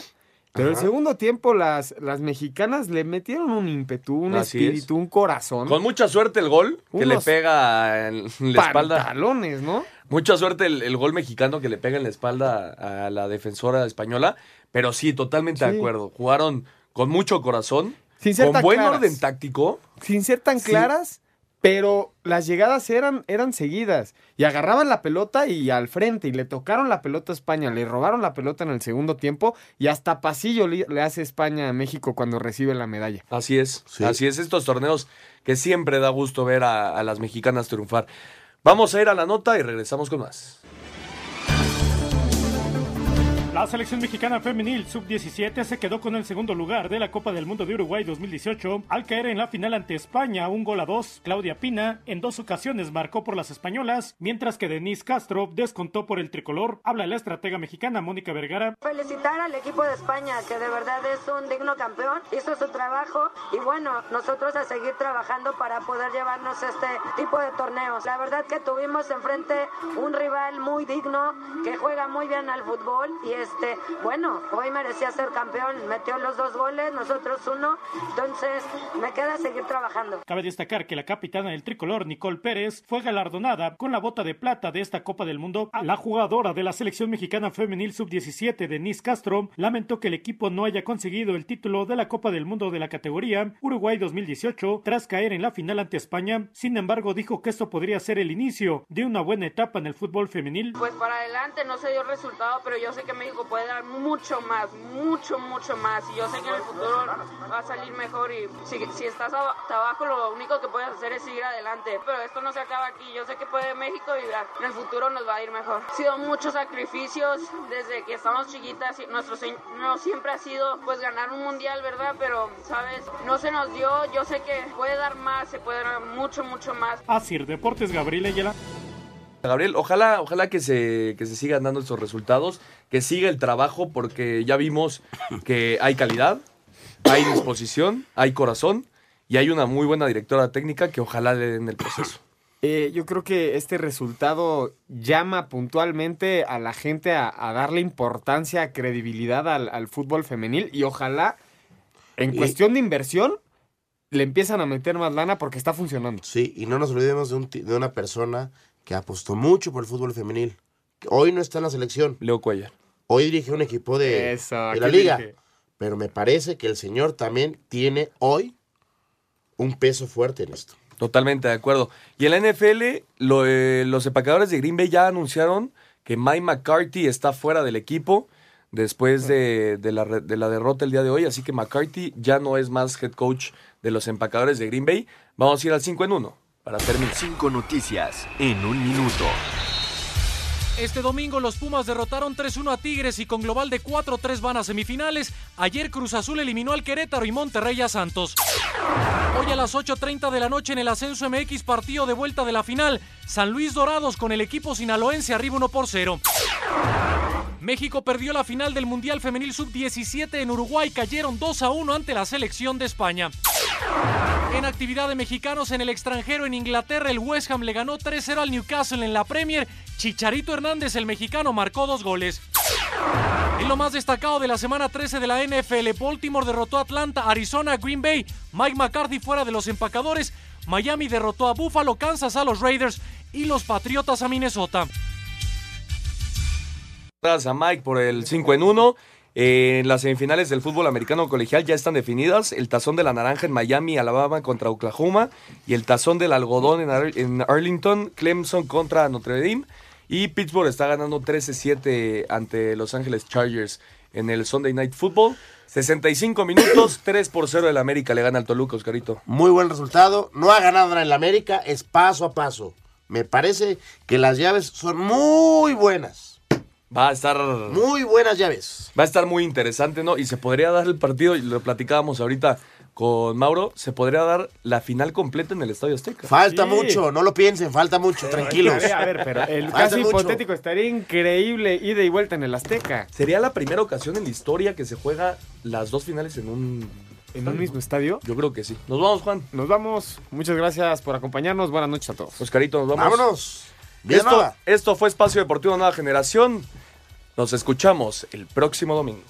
pero 0.52 0.70
el 0.70 0.76
segundo 0.76 1.16
tiempo 1.16 1.54
las, 1.54 1.94
las 2.00 2.20
mexicanas 2.20 2.88
le 2.88 3.04
metieron 3.04 3.50
un 3.50 3.68
ímpetu, 3.68 4.14
un 4.16 4.34
Así 4.34 4.58
espíritu, 4.64 4.96
un 4.96 5.06
corazón. 5.06 5.68
Con 5.68 5.82
mucha 5.82 6.08
suerte 6.08 6.40
el 6.40 6.48
gol 6.48 6.82
que 6.90 7.06
le 7.06 7.18
pega 7.20 8.08
en 8.08 8.24
la 8.40 8.62
espalda. 8.66 8.96
Pantalones, 8.96 9.62
¿no? 9.62 9.84
Mucha 10.08 10.36
suerte 10.36 10.66
el, 10.66 10.82
el 10.82 10.96
gol 10.96 11.12
mexicano 11.12 11.60
que 11.60 11.68
le 11.68 11.78
pega 11.78 11.96
en 11.98 12.02
la 12.02 12.08
espalda 12.08 12.70
a 13.06 13.10
la 13.10 13.28
defensora 13.28 13.86
española. 13.86 14.36
Pero 14.72 14.92
sí, 14.92 15.12
totalmente 15.12 15.64
de 15.64 15.76
acuerdo. 15.76 16.10
Jugaron 16.16 16.64
con 16.92 17.08
mucho 17.08 17.42
corazón, 17.42 17.94
Sin 18.18 18.34
ser 18.34 18.46
con 18.46 18.52
tan 18.54 18.62
buen 18.62 18.78
claras. 18.78 18.96
orden 18.96 19.18
táctico. 19.18 19.78
sin 20.00 20.24
ser 20.24 20.40
tan 20.40 20.58
claras, 20.60 21.20
pero 21.60 22.14
las 22.24 22.46
llegadas 22.46 22.88
eran, 22.90 23.24
eran 23.28 23.52
seguidas. 23.52 24.14
Y 24.36 24.44
agarraban 24.44 24.88
la 24.88 25.02
pelota 25.02 25.46
y 25.46 25.70
al 25.70 25.88
frente, 25.88 26.28
y 26.28 26.32
le 26.32 26.44
tocaron 26.44 26.88
la 26.88 27.02
pelota 27.02 27.32
a 27.32 27.34
España, 27.34 27.70
le 27.70 27.84
robaron 27.84 28.22
la 28.22 28.32
pelota 28.34 28.64
en 28.64 28.70
el 28.70 28.80
segundo 28.80 29.16
tiempo, 29.16 29.54
y 29.78 29.88
hasta 29.88 30.20
pasillo 30.20 30.66
le, 30.66 30.86
le 30.88 31.02
hace 31.02 31.20
España 31.22 31.68
a 31.68 31.72
México 31.72 32.14
cuando 32.14 32.38
recibe 32.38 32.74
la 32.74 32.86
medalla. 32.86 33.24
Así 33.30 33.58
es, 33.58 33.84
Sí. 33.86 34.04
así 34.04 34.26
es. 34.26 34.38
Estos 34.38 34.64
torneos 34.64 35.08
que 35.44 35.56
siempre 35.56 35.98
da 35.98 36.08
gusto 36.08 36.44
ver 36.44 36.64
a, 36.64 36.96
a 36.98 37.02
las 37.02 37.20
mexicanas 37.20 37.68
triunfar. 37.68 38.06
Vamos 38.64 38.94
a 38.94 39.00
ir 39.02 39.08
a 39.08 39.14
la 39.14 39.26
nota 39.26 39.58
y 39.58 39.62
regresamos 39.62 40.08
con 40.10 40.20
más. 40.20 40.60
La 43.52 43.66
selección 43.66 44.00
mexicana 44.00 44.38
femenil 44.38 44.86
sub-17 44.86 45.64
se 45.64 45.78
quedó 45.80 46.00
con 46.00 46.14
el 46.14 46.24
segundo 46.24 46.54
lugar 46.54 46.88
de 46.88 47.00
la 47.00 47.10
Copa 47.10 47.32
del 47.32 47.46
Mundo 47.46 47.66
de 47.66 47.74
Uruguay 47.74 48.04
2018 48.04 48.84
al 48.88 49.04
caer 49.06 49.26
en 49.26 49.38
la 49.38 49.48
final 49.48 49.74
ante 49.74 49.96
España 49.96 50.48
un 50.48 50.62
gol 50.62 50.78
a 50.78 50.86
dos. 50.86 51.20
Claudia 51.24 51.58
Pina 51.58 52.00
en 52.06 52.20
dos 52.20 52.38
ocasiones 52.38 52.92
marcó 52.92 53.24
por 53.24 53.34
las 53.34 53.50
españolas, 53.50 54.14
mientras 54.20 54.56
que 54.56 54.68
Denise 54.68 55.04
Castro 55.04 55.50
descontó 55.52 56.06
por 56.06 56.20
el 56.20 56.30
tricolor. 56.30 56.80
Habla 56.84 57.08
la 57.08 57.16
estratega 57.16 57.58
mexicana 57.58 58.00
Mónica 58.00 58.32
Vergara. 58.32 58.76
Felicitar 58.80 59.40
al 59.40 59.54
equipo 59.56 59.82
de 59.82 59.94
España, 59.94 60.36
que 60.46 60.56
de 60.56 60.68
verdad 60.68 61.00
es 61.12 61.20
un 61.26 61.48
digno 61.48 61.74
campeón, 61.74 62.22
hizo 62.30 62.54
su 62.54 62.70
trabajo 62.70 63.32
y 63.52 63.58
bueno, 63.58 63.90
nosotros 64.12 64.54
a 64.54 64.62
seguir 64.62 64.94
trabajando 64.96 65.54
para 65.58 65.80
poder 65.80 66.12
llevarnos 66.12 66.62
este 66.62 66.86
tipo 67.16 67.36
de 67.36 67.50
torneos. 67.56 68.06
La 68.06 68.16
verdad 68.16 68.44
que 68.46 68.60
tuvimos 68.60 69.10
enfrente 69.10 69.54
un 69.96 70.12
rival 70.12 70.60
muy 70.60 70.84
digno, 70.84 71.34
que 71.64 71.76
juega 71.76 72.06
muy 72.06 72.28
bien 72.28 72.48
al 72.48 72.62
fútbol 72.62 73.10
y 73.24 73.39
este, 73.40 73.76
bueno, 74.02 74.40
hoy 74.52 74.70
merecía 74.70 75.10
ser 75.10 75.30
campeón, 75.30 75.76
metió 75.88 76.18
los 76.18 76.36
dos 76.36 76.56
goles, 76.56 76.92
nosotros 76.92 77.40
uno, 77.46 77.76
entonces 78.10 78.64
me 79.00 79.12
queda 79.12 79.36
seguir 79.38 79.64
trabajando. 79.64 80.20
Cabe 80.26 80.42
destacar 80.42 80.86
que 80.86 80.96
la 80.96 81.04
capitana 81.04 81.50
del 81.50 81.64
tricolor, 81.64 82.06
Nicole 82.06 82.38
Pérez, 82.38 82.84
fue 82.86 83.00
galardonada 83.02 83.76
con 83.76 83.92
la 83.92 83.98
bota 83.98 84.22
de 84.22 84.34
plata 84.34 84.70
de 84.72 84.80
esta 84.80 85.02
Copa 85.02 85.24
del 85.24 85.38
Mundo. 85.38 85.70
La 85.82 85.96
jugadora 85.96 86.52
de 86.52 86.62
la 86.62 86.72
selección 86.72 87.10
mexicana 87.10 87.50
femenil 87.50 87.92
sub-17, 87.92 88.68
Denise 88.68 89.02
Castro, 89.02 89.50
lamentó 89.56 90.00
que 90.00 90.08
el 90.08 90.14
equipo 90.14 90.50
no 90.50 90.64
haya 90.64 90.84
conseguido 90.84 91.36
el 91.36 91.46
título 91.46 91.86
de 91.86 91.96
la 91.96 92.08
Copa 92.08 92.30
del 92.30 92.46
Mundo 92.46 92.70
de 92.70 92.78
la 92.78 92.88
categoría 92.88 93.54
Uruguay 93.60 93.98
2018 93.98 94.82
tras 94.84 95.06
caer 95.06 95.32
en 95.32 95.42
la 95.42 95.50
final 95.50 95.78
ante 95.78 95.96
España. 95.96 96.48
Sin 96.52 96.76
embargo, 96.76 97.14
dijo 97.14 97.42
que 97.42 97.50
esto 97.50 97.70
podría 97.70 98.00
ser 98.00 98.18
el 98.18 98.30
inicio 98.30 98.84
de 98.88 99.04
una 99.04 99.20
buena 99.20 99.46
etapa 99.46 99.78
en 99.78 99.86
el 99.86 99.94
fútbol 99.94 100.28
femenil. 100.28 100.72
Pues 100.72 100.92
para 100.94 101.16
adelante 101.16 101.64
no 101.64 101.78
se 101.78 101.90
dio 101.90 102.02
resultado, 102.02 102.60
pero 102.64 102.76
yo 102.78 102.92
sé 102.92 103.02
que 103.02 103.12
México 103.30 103.46
puede 103.48 103.66
dar 103.68 103.84
mucho 103.84 104.40
más, 104.40 104.72
mucho, 104.72 105.38
mucho 105.38 105.76
más. 105.76 106.02
Y 106.12 106.16
yo 106.16 106.28
sé 106.30 106.40
que 106.42 106.48
en 106.48 106.54
el 106.56 106.62
futuro 106.62 107.06
va 107.50 107.58
a 107.58 107.62
salir 107.62 107.92
mejor. 107.92 108.32
Y 108.32 108.48
si, 108.64 108.84
si 108.96 109.04
estás 109.04 109.32
abajo, 109.32 110.04
lo 110.04 110.32
único 110.32 110.60
que 110.60 110.66
puedes 110.66 110.88
hacer 110.88 111.12
es 111.12 111.22
seguir 111.22 111.44
adelante. 111.44 112.00
Pero 112.04 112.20
esto 112.22 112.40
no 112.40 112.52
se 112.52 112.58
acaba 112.58 112.86
aquí. 112.86 113.04
Yo 113.14 113.24
sé 113.26 113.36
que 113.36 113.46
puede 113.46 113.72
México 113.74 114.12
y 114.16 114.24
en 114.24 114.64
el 114.64 114.72
futuro 114.72 115.10
nos 115.10 115.26
va 115.28 115.36
a 115.36 115.42
ir 115.44 115.52
mejor. 115.52 115.80
Ha 115.88 115.94
sido 115.94 116.18
muchos 116.18 116.54
sacrificios 116.54 117.40
desde 117.68 118.02
que 118.04 118.14
estamos 118.14 118.48
chiquitas. 118.48 118.98
Nuestro 119.08 119.36
no 119.78 119.96
siempre 119.98 120.32
ha 120.32 120.38
sido 120.38 120.80
pues 120.84 120.98
ganar 120.98 121.30
un 121.32 121.44
mundial, 121.44 121.82
¿verdad? 121.82 122.16
Pero, 122.18 122.50
¿sabes? 122.64 123.04
No 123.26 123.38
se 123.38 123.52
nos 123.52 123.72
dio. 123.72 124.12
Yo 124.12 124.24
sé 124.24 124.42
que 124.42 124.64
puede 124.76 124.96
dar 124.96 125.14
más, 125.14 125.48
se 125.48 125.60
puede 125.60 125.84
dar 125.84 126.00
mucho, 126.00 126.42
mucho 126.42 126.74
más. 126.74 127.00
Así, 127.06 127.38
Deportes 127.38 127.92
Gabriel 127.92 128.26
Ayala. 128.26 128.54
Gabriel, 129.42 129.74
ojalá, 129.76 130.20
ojalá 130.20 130.50
que 130.50 130.60
se, 130.60 131.14
que 131.18 131.26
se 131.26 131.36
sigan 131.36 131.62
dando 131.62 131.80
estos 131.80 131.98
resultados, 131.98 132.60
que 132.90 133.00
siga 133.00 133.28
el 133.28 133.38
trabajo, 133.38 133.90
porque 133.90 134.44
ya 134.44 134.56
vimos 134.56 135.02
que 135.44 135.78
hay 135.80 135.94
calidad, 135.94 136.38
hay 137.04 137.24
disposición, 137.24 138.06
hay 138.14 138.32
corazón 138.32 138.86
y 139.28 139.38
hay 139.38 139.50
una 139.50 139.66
muy 139.66 139.86
buena 139.86 140.06
directora 140.06 140.52
técnica 140.52 140.90
que 140.90 141.00
ojalá 141.00 141.34
le 141.34 141.46
den 141.46 141.68
el 141.68 141.76
proceso. 141.76 142.20
Eh, 142.62 142.90
yo 142.92 143.06
creo 143.06 143.24
que 143.24 143.56
este 143.56 143.78
resultado 143.78 144.74
llama 144.88 145.48
puntualmente 145.48 146.44
a 146.44 146.58
la 146.58 146.74
gente 146.74 147.12
a, 147.12 147.32
a 147.34 147.54
darle 147.54 147.80
importancia, 147.80 148.74
credibilidad 148.74 149.48
al, 149.48 149.70
al, 149.70 149.88
fútbol 149.88 150.24
femenil 150.24 150.68
y 150.74 150.82
ojalá 150.82 151.38
en 152.18 152.36
cuestión 152.36 152.74
de 152.74 152.80
inversión 152.80 153.38
le 154.10 154.24
empiezan 154.24 154.60
a 154.60 154.66
meter 154.66 154.98
más 154.98 155.14
lana 155.14 155.38
porque 155.38 155.56
está 155.56 155.72
funcionando. 155.72 156.22
Sí, 156.22 156.52
y 156.54 156.66
no 156.66 156.78
nos 156.78 156.90
olvidemos 156.90 157.30
de, 157.30 157.36
un, 157.36 157.48
de 157.48 157.74
una 157.74 157.92
persona 157.92 158.50
que 158.90 158.96
apostó 158.96 159.36
mucho 159.36 159.70
por 159.70 159.84
el 159.84 159.88
fútbol 159.88 160.12
femenil. 160.12 160.56
Hoy 161.10 161.30
no 161.30 161.40
está 161.40 161.58
en 161.58 161.62
la 161.62 161.70
selección. 161.70 162.16
Leo 162.18 162.40
Cuellar. 162.40 162.72
Hoy 163.06 163.26
dirige 163.26 163.52
un 163.52 163.62
equipo 163.62 164.00
de, 164.00 164.32
Eso, 164.32 164.56
de 164.72 164.80
la 164.80 164.88
liga. 164.88 165.16
Dije? 165.16 165.36
Pero 165.78 165.96
me 165.96 166.08
parece 166.08 166.56
que 166.56 166.66
el 166.66 166.76
señor 166.76 167.12
también 167.12 167.56
tiene 167.68 168.10
hoy 168.18 168.56
un 169.56 169.78
peso 169.78 170.08
fuerte 170.08 170.42
en 170.42 170.52
esto. 170.52 170.74
Totalmente 170.98 171.46
de 171.46 171.54
acuerdo. 171.54 171.88
Y 172.18 172.26
en 172.26 172.32
la 172.32 172.50
NFL, 172.50 173.04
lo, 173.18 173.46
eh, 173.46 173.84
los 173.86 174.06
empacadores 174.06 174.50
de 174.50 174.58
Green 174.58 174.76
Bay 174.76 174.88
ya 174.88 175.06
anunciaron 175.06 175.72
que 176.02 176.16
Mike 176.16 176.40
McCarthy 176.40 177.06
está 177.06 177.32
fuera 177.32 177.62
del 177.62 177.76
equipo 177.76 178.26
después 178.72 179.28
de, 179.28 179.76
de, 179.76 179.92
la, 179.92 180.04
de, 180.04 180.36
la, 180.36 180.48
derrota 180.48 180.84
el 180.84 180.90
día 180.90 181.04
de 181.04 181.10
hoy. 181.10 181.26
Así 181.26 181.44
que 181.44 181.52
McCarthy 181.52 182.12
ya 182.16 182.40
no 182.40 182.56
es 182.56 182.70
más 182.70 183.00
head 183.00 183.12
coach 183.12 183.52
de 183.82 183.92
los 183.92 184.08
empacadores 184.08 184.58
de 184.58 184.66
Green 184.66 184.84
Bay. 184.84 185.06
Vamos 185.36 185.62
a 185.62 185.66
ir 185.68 185.72
al 185.74 185.80
5 185.80 186.06
en 186.06 186.10
1 186.10 186.39
para 186.62 186.78
terminar. 186.78 187.14
Cinco 187.14 187.50
noticias 187.50 188.26
en 188.38 188.64
un 188.64 188.82
minuto. 188.82 189.24
Este 190.78 191.02
domingo 191.02 191.40
los 191.40 191.56
Pumas 191.56 191.86
derrotaron 191.86 192.36
3-1 192.36 192.72
a 192.72 192.76
Tigres 192.76 193.18
y 193.18 193.26
con 193.26 193.42
global 193.42 193.68
de 193.70 193.82
4-3 193.82 194.40
van 194.40 194.56
a 194.56 194.64
semifinales. 194.64 195.32
Ayer 195.56 195.90
Cruz 195.90 196.14
Azul 196.14 196.40
eliminó 196.40 196.72
al 196.72 196.82
Querétaro 196.82 197.26
y 197.26 197.32
Monterrey 197.32 197.80
a 197.82 197.88
Santos. 197.88 198.34
Hoy 199.38 199.50
a 199.50 199.56
las 199.56 199.74
8.30 199.74 200.30
de 200.30 200.40
la 200.40 200.48
noche 200.48 200.72
en 200.72 200.78
el 200.78 200.88
Ascenso 200.88 201.28
MX 201.28 201.62
partido 201.64 202.06
de 202.06 202.14
vuelta 202.14 202.44
de 202.44 202.52
la 202.52 202.62
final. 202.62 203.00
San 203.26 203.50
Luis 203.50 203.74
Dorados 203.74 204.16
con 204.16 204.32
el 204.32 204.40
equipo 204.40 204.74
sinaloense 204.74 205.34
arriba 205.34 205.56
1 205.56 205.68
por 205.68 205.86
0. 205.86 206.20
México 207.60 208.02
perdió 208.02 208.32
la 208.32 208.42
final 208.42 208.72
del 208.72 208.86
Mundial 208.86 209.20
Femenil 209.20 209.52
Sub-17 209.52 210.34
en 210.40 210.50
Uruguay. 210.50 210.90
Cayeron 210.90 211.38
2 211.38 211.62
a 211.62 211.70
1 211.70 211.92
ante 211.92 212.14
la 212.14 212.24
selección 212.24 212.78
de 212.78 212.86
España. 212.86 213.30
En 214.54 214.64
actividad 214.64 215.08
de 215.08 215.14
mexicanos 215.14 215.70
en 215.70 215.80
el 215.80 215.90
extranjero 215.90 216.46
en 216.46 216.54
Inglaterra, 216.54 217.10
el 217.10 217.18
West 217.18 217.50
Ham 217.50 217.62
le 217.62 217.72
ganó 217.72 217.98
3-0 217.98 218.38
al 218.38 218.50
Newcastle 218.50 219.04
en 219.04 219.12
la 219.12 219.24
Premier. 219.24 219.68
Chicharito 219.98 220.54
Hernández, 220.54 220.96
el 220.96 221.06
mexicano, 221.06 221.52
marcó 221.52 221.86
dos 221.86 222.02
goles. 222.02 222.40
En 223.60 223.68
lo 223.68 223.76
más 223.76 223.92
destacado 223.92 224.40
de 224.40 224.48
la 224.48 224.56
semana 224.56 224.88
13 224.88 225.20
de 225.20 225.26
la 225.26 225.44
NFL, 225.44 226.02
Baltimore 226.02 226.46
derrotó 226.46 226.78
a 226.78 226.82
Atlanta, 226.82 227.28
Arizona, 227.28 227.76
Green 227.76 228.00
Bay, 228.00 228.24
Mike 228.52 228.76
McCarthy 228.76 229.20
fuera 229.20 229.44
de 229.44 229.52
los 229.52 229.68
empacadores, 229.68 230.32
Miami 230.66 231.08
derrotó 231.08 231.46
a 231.46 231.54
Buffalo, 231.54 231.96
Kansas 231.96 232.36
a 232.36 232.44
los 232.44 232.60
Raiders 232.60 233.00
y 233.32 233.44
los 233.44 233.64
Patriotas 233.64 234.22
a 234.22 234.28
Minnesota. 234.28 234.86
Gracias 237.22 237.48
a 237.48 237.52
Mike 237.52 237.82
por 237.82 238.00
el 238.00 238.26
5 238.26 238.54
en 238.54 238.62
1. 238.62 238.96
Eh, 239.34 239.82
las 239.84 240.00
semifinales 240.00 240.48
del 240.48 240.62
fútbol 240.62 240.86
americano 240.86 241.28
colegial 241.28 241.66
ya 241.66 241.74
están 241.74 241.92
definidas. 241.92 242.50
El 242.50 242.70
tazón 242.70 242.96
de 242.96 243.02
la 243.02 243.12
naranja 243.12 243.44
en 243.44 243.52
Miami, 243.52 243.98
Alabama 243.98 244.40
contra 244.40 244.70
Oklahoma. 244.70 245.28
Y 245.66 245.74
el 245.74 245.84
tazón 245.84 246.16
del 246.16 246.32
algodón 246.32 246.80
en, 246.80 246.88
Ar 246.88 247.18
en 247.18 247.44
Arlington, 247.46 248.10
Clemson 248.14 248.66
contra 248.66 249.06
Notre 249.10 249.38
Dame. 249.38 249.66
Y 250.08 250.28
Pittsburgh 250.28 250.66
está 250.66 250.86
ganando 250.86 251.20
13-7 251.20 252.24
ante 252.30 252.74
Los 252.74 252.94
Ángeles 252.94 253.28
Chargers 253.28 253.80
en 254.14 254.30
el 254.30 254.46
Sunday 254.46 254.72
Night 254.72 254.94
Football. 254.94 255.36
65 255.66 256.46
minutos, 256.46 257.00
3 257.04 257.28
por 257.28 257.50
0 257.50 257.68
el 257.68 257.76
América 257.76 258.14
le 258.14 258.22
gana 258.22 258.38
al 258.38 258.46
Toluca, 258.46 258.76
Oscarito. 258.76 259.20
Muy 259.26 259.50
buen 259.50 259.68
resultado. 259.68 260.30
No 260.32 260.52
ha 260.52 260.60
ganado 260.60 260.88
nada 260.88 261.02
en 261.02 261.08
el 261.08 261.12
América, 261.12 261.58
es 261.58 261.84
paso 261.84 262.24
a 262.24 262.32
paso. 262.32 262.72
Me 263.08 263.24
parece 263.24 263.76
que 264.06 264.16
las 264.16 264.38
llaves 264.38 264.68
son 264.68 264.96
muy 264.96 265.74
buenas. 265.74 266.29
Va 266.96 267.10
a 267.10 267.12
estar. 267.12 267.38
Muy 267.38 268.02
buenas 268.02 268.36
llaves. 268.36 268.90
Va 268.98 269.04
a 269.04 269.06
estar 269.06 269.26
muy 269.26 269.44
interesante, 269.44 270.02
¿no? 270.02 270.18
Y 270.18 270.26
se 270.26 270.36
podría 270.36 270.70
dar 270.70 270.86
el 270.86 270.96
partido, 270.96 271.36
y 271.36 271.42
lo 271.42 271.60
platicábamos 271.60 272.20
ahorita 272.20 272.58
con 272.94 273.36
Mauro, 273.36 273.72
se 273.76 273.92
podría 273.92 274.22
dar 274.24 274.50
la 274.62 274.80
final 274.80 275.12
completa 275.12 275.54
en 275.54 275.62
el 275.62 275.70
Estadio 275.70 275.94
Azteca. 275.94 276.26
Falta 276.26 276.64
sí. 276.64 276.68
mucho, 276.68 277.12
no 277.12 277.22
lo 277.22 277.32
piensen, 277.32 277.72
falta 277.72 277.98
mucho, 277.98 278.26
pero 278.28 278.42
tranquilos. 278.42 278.84
A 278.84 279.04
ver, 279.04 279.22
pero 279.24 279.44
el 279.44 279.70
caso 279.70 279.96
mucho. 279.96 280.10
hipotético 280.10 280.52
estaría 280.52 280.84
increíble 280.84 281.76
ida 281.76 282.02
y 282.02 282.08
vuelta 282.08 282.34
en 282.34 282.42
el 282.42 282.54
Azteca. 282.54 283.06
Sería 283.10 283.40
la 283.40 283.52
primera 283.52 283.80
ocasión 283.80 284.16
en 284.16 284.24
la 284.24 284.30
historia 284.30 284.74
que 284.74 284.84
se 284.84 284.96
juega 284.96 285.38
las 285.62 285.90
dos 285.90 286.04
finales 286.04 286.36
en 286.36 286.48
un 286.48 286.90
¿En 287.32 287.46
un 287.46 287.58
mismo 287.58 287.78
estadio? 287.78 288.18
Yo 288.24 288.34
creo 288.34 288.52
que 288.52 288.64
sí. 288.64 288.76
Nos 288.88 289.00
vamos, 289.00 289.22
Juan. 289.22 289.42
Nos 289.52 289.68
vamos. 289.68 290.18
Muchas 290.32 290.56
gracias 290.56 291.00
por 291.00 291.14
acompañarnos. 291.14 291.70
Buenas 291.70 291.88
noches 291.88 292.10
a 292.10 292.14
todos. 292.14 292.40
Oscarito, 292.40 292.80
nos 292.80 292.88
vamos. 292.88 293.04
Vámonos. 293.04 293.64
Bien 294.02 294.20
esto, 294.20 294.52
esto 294.66 294.96
fue 294.96 295.08
Espacio 295.08 295.40
Deportivo 295.40 295.76
Nueva 295.76 295.92
Generación. 295.92 296.64
Nos 297.40 297.54
escuchamos 297.54 298.26
el 298.32 298.46
próximo 298.46 298.94
domingo. 298.94 299.29